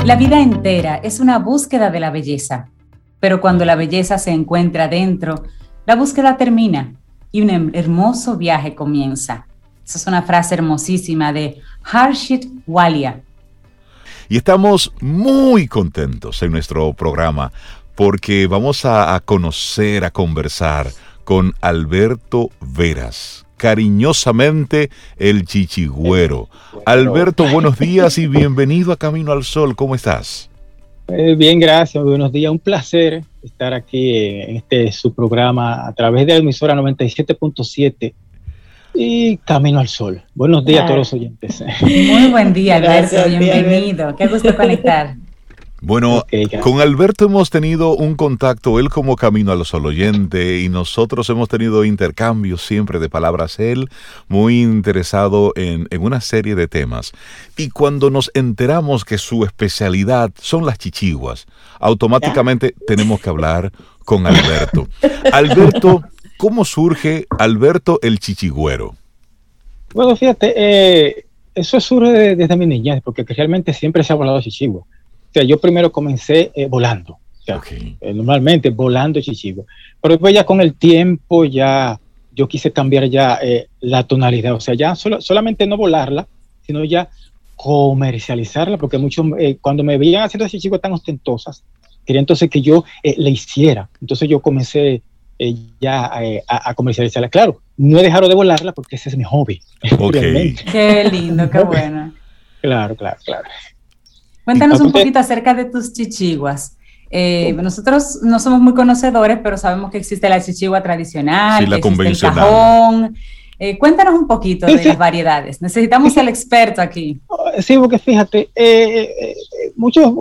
La 0.08 0.16
vida 0.16 0.39
entera 0.39 0.95
es 1.03 1.20
una 1.20 1.38
búsqueda 1.38 1.89
de 1.89 1.99
la 1.99 2.12
belleza, 2.12 2.70
pero 3.20 3.41
cuando 3.41 3.66
la 3.66 3.76
belleza 3.76 4.18
se 4.18 4.32
encuentra 4.32 4.88
dentro, 4.88 5.43
la 5.86 5.97
búsqueda 5.97 6.38
termina 6.38 6.93
y 7.30 7.41
un 7.41 7.76
hermoso 7.76 8.38
viaje 8.38 8.74
comienza. 8.74 9.47
Esa 9.86 9.97
es 9.97 10.08
una 10.08 10.22
frase 10.22 10.55
hermosísima 10.55 11.34
de 11.34 11.60
Harshit 11.84 12.47
Walia. 12.66 13.20
Y 14.30 14.38
estamos 14.38 14.93
muy 15.01 15.68
contentos 15.68 16.41
en 16.41 16.53
nuestro 16.53 16.93
programa 16.93 17.51
porque 17.93 18.47
vamos 18.47 18.86
a, 18.86 19.22
conocer, 19.26 20.05
a 20.05 20.12
conversar 20.12 20.88
con 21.26 21.53
Alberto 21.60 22.49
Veras, 22.62 23.45
cariñosamente 23.58 24.89
el 25.18 25.45
chichigüero. 25.45 26.47
Alberto, 26.86 27.45
buenos 27.51 27.78
días 27.78 28.18
y 28.18 28.28
bienvenido 28.28 28.91
a 28.91 28.97
Camino 28.97 29.32
al 29.32 29.43
Sol. 29.43 29.76
¿Cómo 29.76 29.95
estás? 29.95 30.49
Eh, 31.08 31.36
bien, 31.36 31.60
gracias. 31.60 32.03
Buenos 32.03 32.32
días. 32.32 32.51
Un 32.51 32.60
placer 32.60 33.24
estar 33.41 33.74
aquí 33.74 34.16
en 34.16 34.58
este 34.58 34.91
su 34.91 35.14
programa 35.14 35.88
a 35.88 35.93
través 35.93 36.26
de 36.28 36.34
la 36.34 36.39
emisora 36.39 36.76
97.7 36.76 38.14
y 38.93 39.38
Camino 39.38 39.80
al 39.80 39.88
Sol. 39.88 40.22
Buenos 40.36 40.66
días 40.66 40.84
a 40.84 40.86
todos 40.86 40.99
los 40.99 41.14
oyentes. 41.14 41.64
Muy 41.82 42.30
buen 42.30 42.53
día, 42.53 42.78
Alberto. 42.78 43.18
Bienvenido. 43.28 44.16
Qué 44.16 44.28
gusto 44.28 44.55
conectar. 44.55 45.16
Bueno, 45.82 46.25
con 46.63 46.82
Alberto 46.82 47.25
hemos 47.25 47.51
tenido 47.51 47.95
un 47.95 48.15
contacto, 48.15 48.80
él 48.80 48.89
como 48.89 49.15
camino 49.15 49.51
al 49.51 49.63
sol 49.63 49.86
oyente, 49.86 50.61
y 50.61 50.69
nosotros 50.69 51.30
hemos 51.30 51.49
tenido 51.49 51.86
intercambios 51.86 52.65
siempre 52.65 52.97
de 52.99 53.09
palabras, 53.09 53.59
él 53.59 53.88
muy 54.28 54.61
interesado 54.61 55.53
en, 55.55 55.88
una 55.99 56.19
serie 56.19 56.55
de 56.55 56.67
temas. 56.67 57.11
Y 57.57 57.69
cuando 57.69 58.09
nos 58.09 58.32
enteramos 58.34 59.05
que 59.05 59.19
su 59.19 59.43
especialidad 59.43 60.32
son 60.41 60.65
las 60.65 60.80
chichiguas, 60.80 61.45
automáticamente 61.80 62.73
tenemos 62.88 63.21
que 63.21 63.30
hablar 63.30 63.71
con 64.03 64.25
Alberto. 64.25 64.88
Alberto, 65.32 66.01
¿cómo 66.38 66.65
surge 66.65 67.28
Alberto 67.38 67.99
el 68.01 68.17
chichigüero? 68.19 68.95
Bueno, 69.93 70.15
fíjate, 70.15 70.53
eh, 70.55 71.25
eso 71.53 71.80
surge 71.80 72.36
desde 72.36 72.57
mi 72.57 72.65
niñez, 72.65 73.03
porque 73.03 73.23
realmente 73.23 73.73
siempre 73.73 74.03
se 74.03 74.11
ha 74.11 74.15
hablado 74.15 74.38
de 74.38 74.43
chichigua 74.43 74.84
yo 75.44 75.60
primero 75.60 75.92
comencé 75.92 76.52
eh, 76.56 76.68
volando. 76.68 77.18
Eh, 78.02 78.14
normalmente 78.14 78.70
volando 78.72 79.22
chichigo. 79.22 79.66
Pero 80.02 80.16
después 80.16 80.34
ya 80.34 80.44
con 80.44 80.60
el 80.60 80.74
tiempo 80.74 81.46
ya 81.46 81.98
yo 82.34 82.48
quise 82.48 82.72
cambiar 82.72 83.06
ya 83.06 83.40
eh, 83.42 83.68
la 83.80 84.04
tonalidad. 84.04 84.54
O 84.54 84.60
sea, 84.60 84.74
ya 84.74 84.96
solamente 84.96 85.66
no 85.66 85.78
volarla, 85.78 86.28
sino 86.62 86.84
ya 86.84 87.10
comercializarla, 87.56 88.78
porque 88.78 88.98
muchos 88.98 89.26
cuando 89.62 89.84
me 89.84 89.98
veían 89.98 90.24
haciendo 90.24 90.48
chichigo 90.48 90.80
tan 90.80 90.92
ostentosas, 90.94 91.64
quería 92.06 92.20
entonces 92.20 92.50
que 92.50 92.62
yo 92.62 92.84
le 93.04 93.30
hiciera. 93.32 93.90
Entonces 94.00 94.30
yo 94.30 94.42
comencé 94.42 95.02
ya 95.80 96.12
a, 96.48 96.74
comercializarla. 96.76 97.30
Claro, 97.30 97.62
no 97.78 97.98
he 97.98 98.04
dejado 98.04 98.28
de 98.28 98.36
volarla 98.36 98.74
porque 98.74 98.98
ese 98.98 99.10
es 99.10 99.18
mi 99.18 99.24
hobby. 99.24 99.62
Qué 100.72 101.10
lindo, 101.12 101.50
qué 101.50 101.60
bueno. 101.64 102.14
claro, 102.62 102.96
claro, 102.96 103.18
claro. 103.26 103.50
Cuéntanos 104.48 104.80
un 104.80 104.93
poquito 104.93 105.20
acerca 105.20 105.54
de 105.54 105.66
tus 105.66 105.91
chichiguas. 105.91 106.78
Eh, 107.10 107.52
nosotros 107.52 108.20
no 108.22 108.39
somos 108.39 108.62
muy 108.62 108.74
conocedores, 108.74 109.39
pero 109.43 109.58
sabemos 109.58 109.91
que 109.91 109.98
existe 109.98 110.30
la 110.30 110.41
chichigua 110.41 110.82
tradicional, 110.82 111.66
sí, 111.66 111.70
la 111.70 111.82
que 111.82 111.88
existe 111.89 112.08
el 112.08 112.34
cajón. 112.34 113.18
Eh, 113.60 113.78
cuéntanos 113.78 114.14
un 114.18 114.26
poquito 114.26 114.66
de 114.66 114.86
las 114.86 114.98
variedades. 114.98 115.62
Necesitamos 115.62 116.16
el 116.16 116.30
experto 116.30 116.82
aquí. 116.82 117.20
Sí, 117.60 117.78
porque 117.78 118.00
fíjate, 118.00 118.50
eh, 118.56 119.36
muchos, 119.76 120.14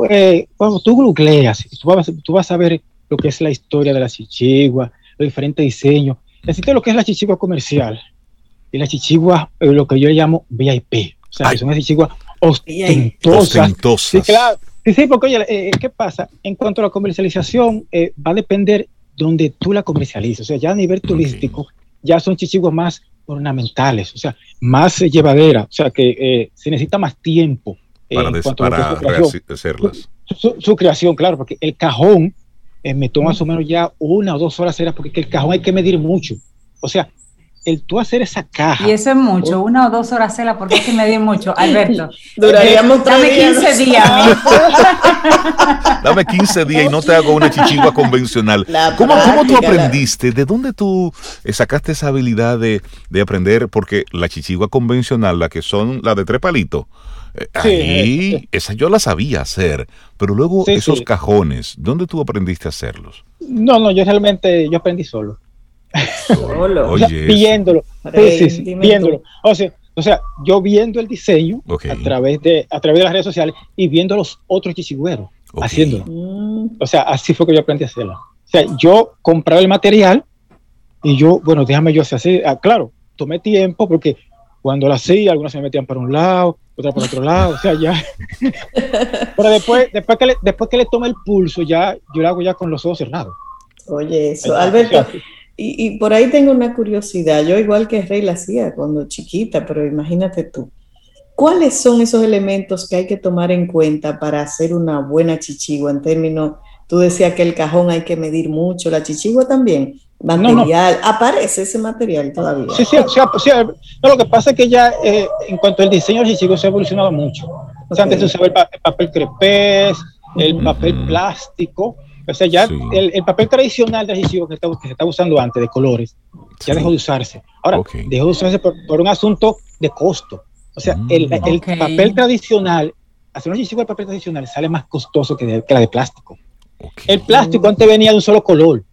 cuando 0.56 0.80
tú 0.80 0.96
googleas, 0.96 1.64
tú 1.80 1.88
vas, 1.88 2.10
tú 2.24 2.32
vas 2.32 2.50
a 2.50 2.56
ver 2.56 2.82
lo 3.08 3.16
que 3.16 3.28
es 3.28 3.40
la 3.40 3.50
historia 3.50 3.94
de 3.94 4.00
la 4.00 4.08
chichigua, 4.08 4.90
los 5.18 5.28
diferentes 5.28 5.64
diseños. 5.64 6.16
Existe 6.44 6.74
lo 6.74 6.82
que 6.82 6.90
es 6.90 6.96
la 6.96 7.04
chichigua 7.04 7.38
comercial 7.38 8.00
y 8.72 8.78
la 8.78 8.88
chichigua, 8.88 9.52
lo 9.60 9.86
que 9.86 10.00
yo 10.00 10.08
llamo 10.08 10.46
VIP. 10.48 11.14
O 11.22 11.32
sea, 11.32 11.50
que 11.50 11.58
son 11.58 11.68
las 11.68 11.78
chichiguas 11.78 12.08
ostentosas. 12.48 14.00
Sí, 14.00 14.20
claro. 14.22 14.58
Sí, 14.94 15.06
porque 15.08 15.26
oye, 15.26 15.44
eh, 15.48 15.70
¿qué 15.80 15.90
pasa? 15.90 16.28
En 16.42 16.54
cuanto 16.54 16.80
a 16.80 16.84
la 16.84 16.90
comercialización, 16.90 17.86
eh, 17.90 18.12
va 18.24 18.30
a 18.30 18.34
depender 18.34 18.88
donde 19.16 19.50
tú 19.50 19.72
la 19.72 19.82
comercialices. 19.82 20.42
O 20.42 20.44
sea, 20.44 20.56
ya 20.56 20.70
a 20.70 20.74
nivel 20.74 21.00
turístico, 21.00 21.66
ya 22.02 22.20
son 22.20 22.36
chichiguas 22.36 22.72
más 22.72 23.02
ornamentales, 23.24 24.14
o 24.14 24.18
sea, 24.18 24.36
más 24.60 25.02
eh, 25.02 25.10
llevadera, 25.10 25.62
o 25.62 25.72
sea, 25.72 25.90
que 25.90 26.50
se 26.54 26.70
necesita 26.70 26.98
más 26.98 27.16
tiempo. 27.16 27.76
Para, 28.08 28.28
hacerlas. 29.48 30.08
Su, 30.36 30.76
creación, 30.76 31.16
claro, 31.16 31.36
porque 31.36 31.56
el 31.60 31.74
cajón 31.76 32.32
me 32.84 33.08
toma 33.08 33.30
más 33.30 33.40
o 33.40 33.46
menos 33.46 33.66
ya 33.66 33.92
una 33.98 34.36
o 34.36 34.38
dos 34.38 34.60
horas, 34.60 34.80
porque 34.94 35.10
el 35.20 35.28
cajón 35.28 35.52
hay 35.52 35.60
que 35.60 35.72
medir 35.72 35.98
mucho. 35.98 36.36
O 36.80 36.88
sea, 36.88 37.08
el 37.66 37.82
tú 37.82 37.98
hacer 37.98 38.22
esa 38.22 38.44
caja. 38.44 38.88
Y 38.88 38.92
eso 38.92 39.10
es 39.10 39.16
mucho, 39.16 39.60
una 39.60 39.88
o 39.88 39.90
dos 39.90 40.12
horas 40.12 40.36
cela, 40.36 40.56
porque 40.56 40.76
es 40.76 40.82
que 40.82 40.92
me 40.92 41.04
di 41.06 41.18
mucho, 41.18 41.52
Alberto. 41.58 42.08
Duraríamos 42.36 43.04
Dame 43.04 43.28
15 43.28 43.84
días. 43.84 44.08
Dame 46.04 46.24
15 46.24 46.64
días 46.64 46.84
y 46.84 46.88
no 46.88 47.02
te 47.02 47.14
hago 47.14 47.34
una 47.34 47.50
chichigua 47.50 47.92
convencional. 47.92 48.64
¿Cómo, 48.96 49.14
¿Cómo, 49.20 49.44
tú 49.44 49.56
aprendiste? 49.56 50.30
¿De 50.30 50.44
dónde 50.44 50.72
tú 50.72 51.12
eh, 51.42 51.52
sacaste 51.52 51.92
esa 51.92 52.06
habilidad 52.08 52.58
de, 52.58 52.82
de 53.10 53.20
aprender? 53.20 53.68
Porque 53.68 54.04
la 54.12 54.28
chichigua 54.28 54.68
convencional, 54.68 55.40
la 55.40 55.48
que 55.48 55.60
son 55.60 56.00
las 56.04 56.14
de 56.14 56.24
tres 56.24 56.38
palitos, 56.38 56.86
eh, 57.34 57.48
ahí, 57.54 58.48
esa 58.52 58.74
yo 58.74 58.88
la 58.88 59.00
sabía 59.00 59.40
hacer, 59.40 59.88
pero 60.16 60.36
luego 60.36 60.62
esos 60.68 61.02
cajones, 61.02 61.74
¿dónde 61.78 62.06
tú 62.06 62.20
aprendiste 62.20 62.68
a 62.68 62.70
hacerlos? 62.70 63.24
No, 63.40 63.80
no, 63.80 63.90
yo 63.90 64.04
realmente, 64.04 64.68
yo 64.70 64.78
aprendí 64.78 65.02
solo. 65.02 65.40
Solo. 66.26 66.92
o 66.92 66.98
sea, 66.98 67.08
viéndolo. 67.08 67.84
Sí, 68.14 68.50
sí, 68.50 68.74
viéndolo. 68.74 69.22
O 69.42 69.54
sea, 69.54 69.72
o 69.94 70.02
sea, 70.02 70.20
yo 70.44 70.60
viendo 70.60 71.00
el 71.00 71.08
diseño 71.08 71.62
a, 71.66 71.96
través 72.02 72.40
de, 72.42 72.66
a 72.68 72.80
través 72.80 72.98
de 72.98 73.04
las 73.04 73.12
redes 73.12 73.24
sociales 73.24 73.54
y 73.76 73.88
viendo 73.88 74.14
a 74.14 74.18
los 74.18 74.38
otros 74.46 74.74
chichigüeros 74.74 75.30
haciéndolo. 75.62 76.04
Mm. 76.06 76.76
O 76.78 76.86
sea, 76.86 77.02
así 77.02 77.32
fue 77.32 77.46
que 77.46 77.54
yo 77.54 77.60
aprendí 77.60 77.84
a 77.84 77.86
hacerlo. 77.86 78.12
O 78.12 78.48
sea, 78.48 78.66
yo 78.78 79.14
compraba 79.22 79.60
el 79.60 79.68
material 79.68 80.24
y 81.02 81.16
yo, 81.16 81.40
bueno, 81.40 81.64
déjame 81.64 81.92
yo 81.92 82.02
hacer 82.02 82.42
Ah, 82.46 82.58
claro, 82.60 82.92
tomé 83.16 83.38
tiempo 83.38 83.88
porque 83.88 84.16
cuando 84.60 84.86
lo 84.86 84.94
hacía, 84.94 85.30
algunos 85.30 85.52
se 85.52 85.58
me 85.58 85.64
metían 85.64 85.86
para 85.86 86.00
un 86.00 86.12
lado, 86.12 86.58
otras 86.76 86.92
por 86.92 87.04
otro 87.04 87.22
lado, 87.22 87.54
o 87.54 87.58
sea, 87.58 87.74
ya. 87.80 87.94
Pero 89.36 89.48
después, 89.48 89.90
después, 89.92 90.18
que 90.18 90.26
le, 90.26 90.36
después 90.42 90.68
que 90.68 90.76
le 90.76 90.86
tome 90.86 91.08
el 91.08 91.14
pulso, 91.24 91.62
ya 91.62 91.96
yo 92.14 92.22
lo 92.22 92.28
hago 92.28 92.42
ya 92.42 92.54
con 92.54 92.70
los 92.70 92.84
ojos 92.84 92.98
cerrados. 92.98 93.34
Oye, 93.88 94.32
eso, 94.32 94.54
Alberto, 94.56 95.06
y, 95.58 95.98
por 95.98 96.12
ahí 96.12 96.30
tengo 96.30 96.52
una 96.52 96.74
curiosidad. 96.74 97.42
Yo 97.42 97.58
igual 97.58 97.88
que 97.88 98.02
Rey 98.02 98.20
la 98.20 98.32
hacía 98.32 98.74
cuando 98.74 99.08
chiquita, 99.08 99.64
pero 99.64 99.86
imagínate 99.86 100.44
tú. 100.44 100.70
¿Cuáles 101.34 101.80
son 101.80 102.00
esos 102.00 102.22
elementos 102.22 102.88
que 102.88 102.96
hay 102.96 103.06
que 103.06 103.16
tomar 103.16 103.50
en 103.50 103.66
cuenta 103.66 104.18
para 104.18 104.42
hacer 104.42 104.74
una 104.74 105.00
buena 105.00 105.38
chichigua 105.38 105.90
en 105.90 106.02
términos, 106.02 106.52
tú 106.86 106.98
decías 106.98 107.34
que 107.34 107.42
el 107.42 107.54
cajón 107.54 107.90
hay 107.90 108.02
que 108.02 108.16
medir 108.16 108.48
mucho, 108.48 108.90
la 108.90 109.02
chichigua 109.02 109.46
también, 109.46 110.00
material, 110.22 110.98
aparece 111.02 111.62
ese 111.62 111.78
material 111.78 112.32
todavía. 112.32 112.74
Sí, 112.74 112.84
sí, 112.84 112.96
sí, 113.06 113.50
no, 114.02 114.08
lo 114.08 114.16
que 114.16 114.24
pasa 114.26 114.50
es 114.50 114.56
que 114.56 114.68
ya 114.68 114.92
eh, 115.04 115.28
en 115.48 115.56
cuanto 115.58 115.82
al 115.82 115.90
diseño 115.90 116.22
del 116.22 116.32
chichigua 116.32 116.56
se 116.56 116.66
ha 116.66 116.70
evolucionado 116.70 117.12
mucho. 117.12 117.46
O 117.88 117.94
sea, 117.94 118.04
antes 118.04 118.18
se 118.20 118.26
usaba 118.26 118.46
el, 118.46 118.52
papel 118.82 119.10
crepés, 119.10 119.96
el 120.36 120.62
papel 120.62 121.06
plástico, 121.06 121.96
o 122.28 122.34
sea, 122.34 122.46
ya 122.46 122.68
el, 122.92 123.22
papel 123.24 123.48
tradicional 123.48 124.06
de 124.06 124.14
adhesivo 124.14 124.48
que, 124.48 124.56
se 124.56 124.90
está 124.90 125.04
usando 125.04 125.38
antes, 125.38 125.60
de 125.60 125.68
colores, 125.68 126.16
ya 126.66 126.74
dejó 126.74 126.90
de 126.90 126.96
usarse. 126.96 127.42
Ahora, 127.62 127.82
dejó 128.08 128.24
de 128.26 128.30
usarse 128.30 128.58
por, 128.58 129.00
un 129.00 129.08
asunto 129.08 129.58
de 129.78 129.90
costo. 129.90 130.44
O 130.74 130.80
sea, 130.80 130.98
el, 131.08 131.28
mm. 131.28 131.78
papel 131.78 132.14
tradicional, 132.14 132.92
hacer 133.32 133.52
un 133.52 133.56
adhesivo 133.56 133.80
de 133.80 133.86
papel 133.86 134.06
tradicional 134.06 134.46
sale 134.46 134.68
más 134.68 134.86
costoso 134.86 135.36
que, 135.36 135.62
la 135.68 135.80
de 135.80 135.88
plástico. 135.88 136.38
El 137.06 137.20
plástico 137.20 137.68
antes 137.68 137.86
venía 137.86 138.10
de 138.10 138.16
un 138.16 138.22
solo 138.22 138.42
color, 138.42 138.84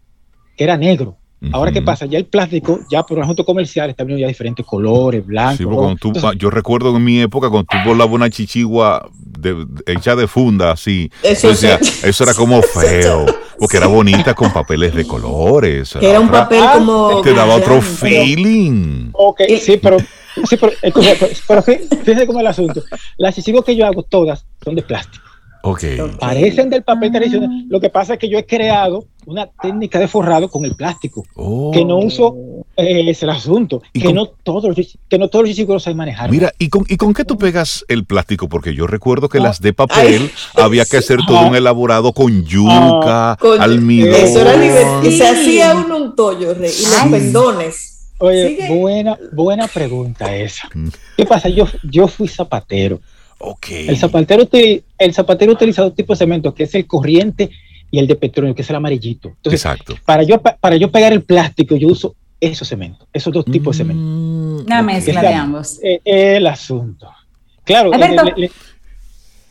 que 0.55 0.63
era 0.63 0.77
negro. 0.77 1.17
Ahora, 1.51 1.71
¿qué 1.71 1.81
pasa? 1.81 2.05
Ya 2.05 2.17
el 2.17 2.25
plástico, 2.25 2.79
ya 2.89 3.03
por 3.03 3.17
un 3.17 3.23
asunto 3.23 3.43
comercial, 3.45 3.89
está 3.89 4.03
viendo 4.03 4.21
ya 4.21 4.27
diferentes 4.27 4.65
colores, 4.65 5.25
blancos. 5.25 5.97
yo 6.37 6.49
recuerdo 6.49 6.95
en 6.95 7.03
mi 7.03 7.21
época 7.21 7.49
cuando 7.49 7.67
tú 7.69 7.77
volabas 7.85 8.13
una 8.13 8.29
chichigua 8.29 9.09
hecha 9.85 10.15
de 10.15 10.27
funda, 10.27 10.71
así. 10.71 11.11
Eso, 11.21 11.49
eso 11.51 12.23
era 12.23 12.33
como 12.33 12.61
feo, 12.61 13.25
porque 13.59 13.77
era 13.77 13.87
bonita 13.87 14.33
con 14.33 14.51
papeles 14.53 14.93
de 14.93 15.05
colores. 15.05 15.95
era 15.99 16.19
un 16.19 16.29
papel 16.29 16.63
ah, 16.63 16.73
como. 16.75 17.21
Te 17.21 17.33
daba 17.33 17.55
otro 17.55 17.81
feeling. 17.81 19.09
Ok, 19.13 19.41
sí, 19.59 19.77
pero. 19.81 19.97
Sí, 20.49 20.57
pero, 20.57 20.73
pero, 21.47 21.61
fíjate 21.61 22.25
cómo 22.25 22.39
es 22.39 22.41
el 22.41 22.47
asunto. 22.47 22.83
Las 23.17 23.35
chichiguas 23.35 23.63
que 23.63 23.75
yo 23.75 23.85
hago, 23.85 24.01
todas 24.01 24.43
son 24.63 24.73
de 24.73 24.81
plástico. 24.81 25.23
Okay. 25.65 25.97
Parecen 26.19 26.69
del 26.69 26.83
papel 26.83 27.09
tradicional. 27.09 27.49
Lo 27.69 27.79
que 27.79 27.89
pasa 27.89 28.13
es 28.13 28.19
que 28.19 28.27
yo 28.27 28.37
he 28.37 28.45
creado 28.45 29.05
una 29.25 29.47
técnica 29.47 29.97
de 29.97 30.09
forrado 30.09 30.49
con 30.49 30.65
el 30.65 30.75
plástico. 30.75 31.23
Que 31.71 31.85
no 31.85 31.99
uso, 31.99 32.35
eh, 32.75 33.09
es 33.09 33.23
el 33.23 33.29
asunto. 33.29 33.81
Que 33.93 34.11
no, 34.11 34.27
todos, 34.27 34.75
que 35.07 35.17
no 35.17 35.29
todos 35.29 35.47
los 35.47 35.55
chicos 35.55 35.83
saben 35.83 35.95
manejar. 35.95 36.29
Mira, 36.29 36.51
¿y 36.59 36.67
con, 36.67 36.83
¿y 36.89 36.97
con 36.97 37.13
qué 37.13 37.23
tú 37.23 37.37
pegas 37.37 37.85
el 37.87 38.03
plástico? 38.03 38.49
Porque 38.49 38.75
yo 38.75 38.87
recuerdo 38.87 39.29
que 39.29 39.39
las 39.39 39.61
de 39.61 39.71
papel 39.71 40.29
había 40.55 40.83
que 40.83 40.97
hacer 40.97 41.19
todo 41.25 41.47
un 41.47 41.55
elaborado 41.55 42.11
con 42.11 42.43
yuca, 42.43 43.37
almidón. 43.57 44.15
Eso 44.15 44.41
era 44.41 45.01
Y 45.01 45.11
se 45.17 45.25
hacía 45.25 45.75
uno 45.75 45.95
un 45.95 46.15
tollo, 46.17 46.51
y 46.51 46.59
los 46.59 47.07
pendones. 47.09 48.09
Oye, 48.17 48.67
buena, 48.69 49.17
buena 49.31 49.67
pregunta 49.69 50.35
esa. 50.35 50.69
Mm. 50.73 50.89
¿Qué 51.15 51.25
pasa? 51.25 51.47
Yo, 51.47 51.67
yo 51.83 52.09
fui 52.09 52.27
zapatero. 52.27 52.99
El 53.69 53.97
zapatero, 53.97 54.47
el 54.97 55.13
zapatero 55.13 55.53
utiliza 55.53 55.81
dos 55.83 55.95
tipos 55.95 56.17
de 56.17 56.25
cemento, 56.25 56.53
que 56.53 56.63
es 56.63 56.75
el 56.75 56.87
corriente 56.87 57.49
y 57.91 57.99
el 57.99 58.07
de 58.07 58.15
petróleo, 58.15 58.55
que 58.55 58.61
es 58.61 58.69
el 58.69 58.75
amarillito. 58.75 59.35
Exacto. 59.43 59.95
Para 60.05 60.23
yo, 60.23 60.41
para 60.41 60.75
yo 60.77 60.91
pegar 60.91 61.13
el 61.13 61.23
plástico, 61.23 61.75
yo 61.75 61.89
uso 61.89 62.15
esos 62.39 62.67
cementos, 62.67 63.07
esos 63.13 63.33
dos 63.33 63.45
tipos 63.45 63.77
de 63.77 63.83
cemento. 63.83 64.03
Mm, 64.03 64.65
Una 64.65 64.81
mezcla 64.81 65.21
de 65.21 65.33
ambos. 65.33 65.79
Eh, 65.81 66.01
el 66.03 66.47
asunto. 66.47 67.09
Claro. 67.63 67.91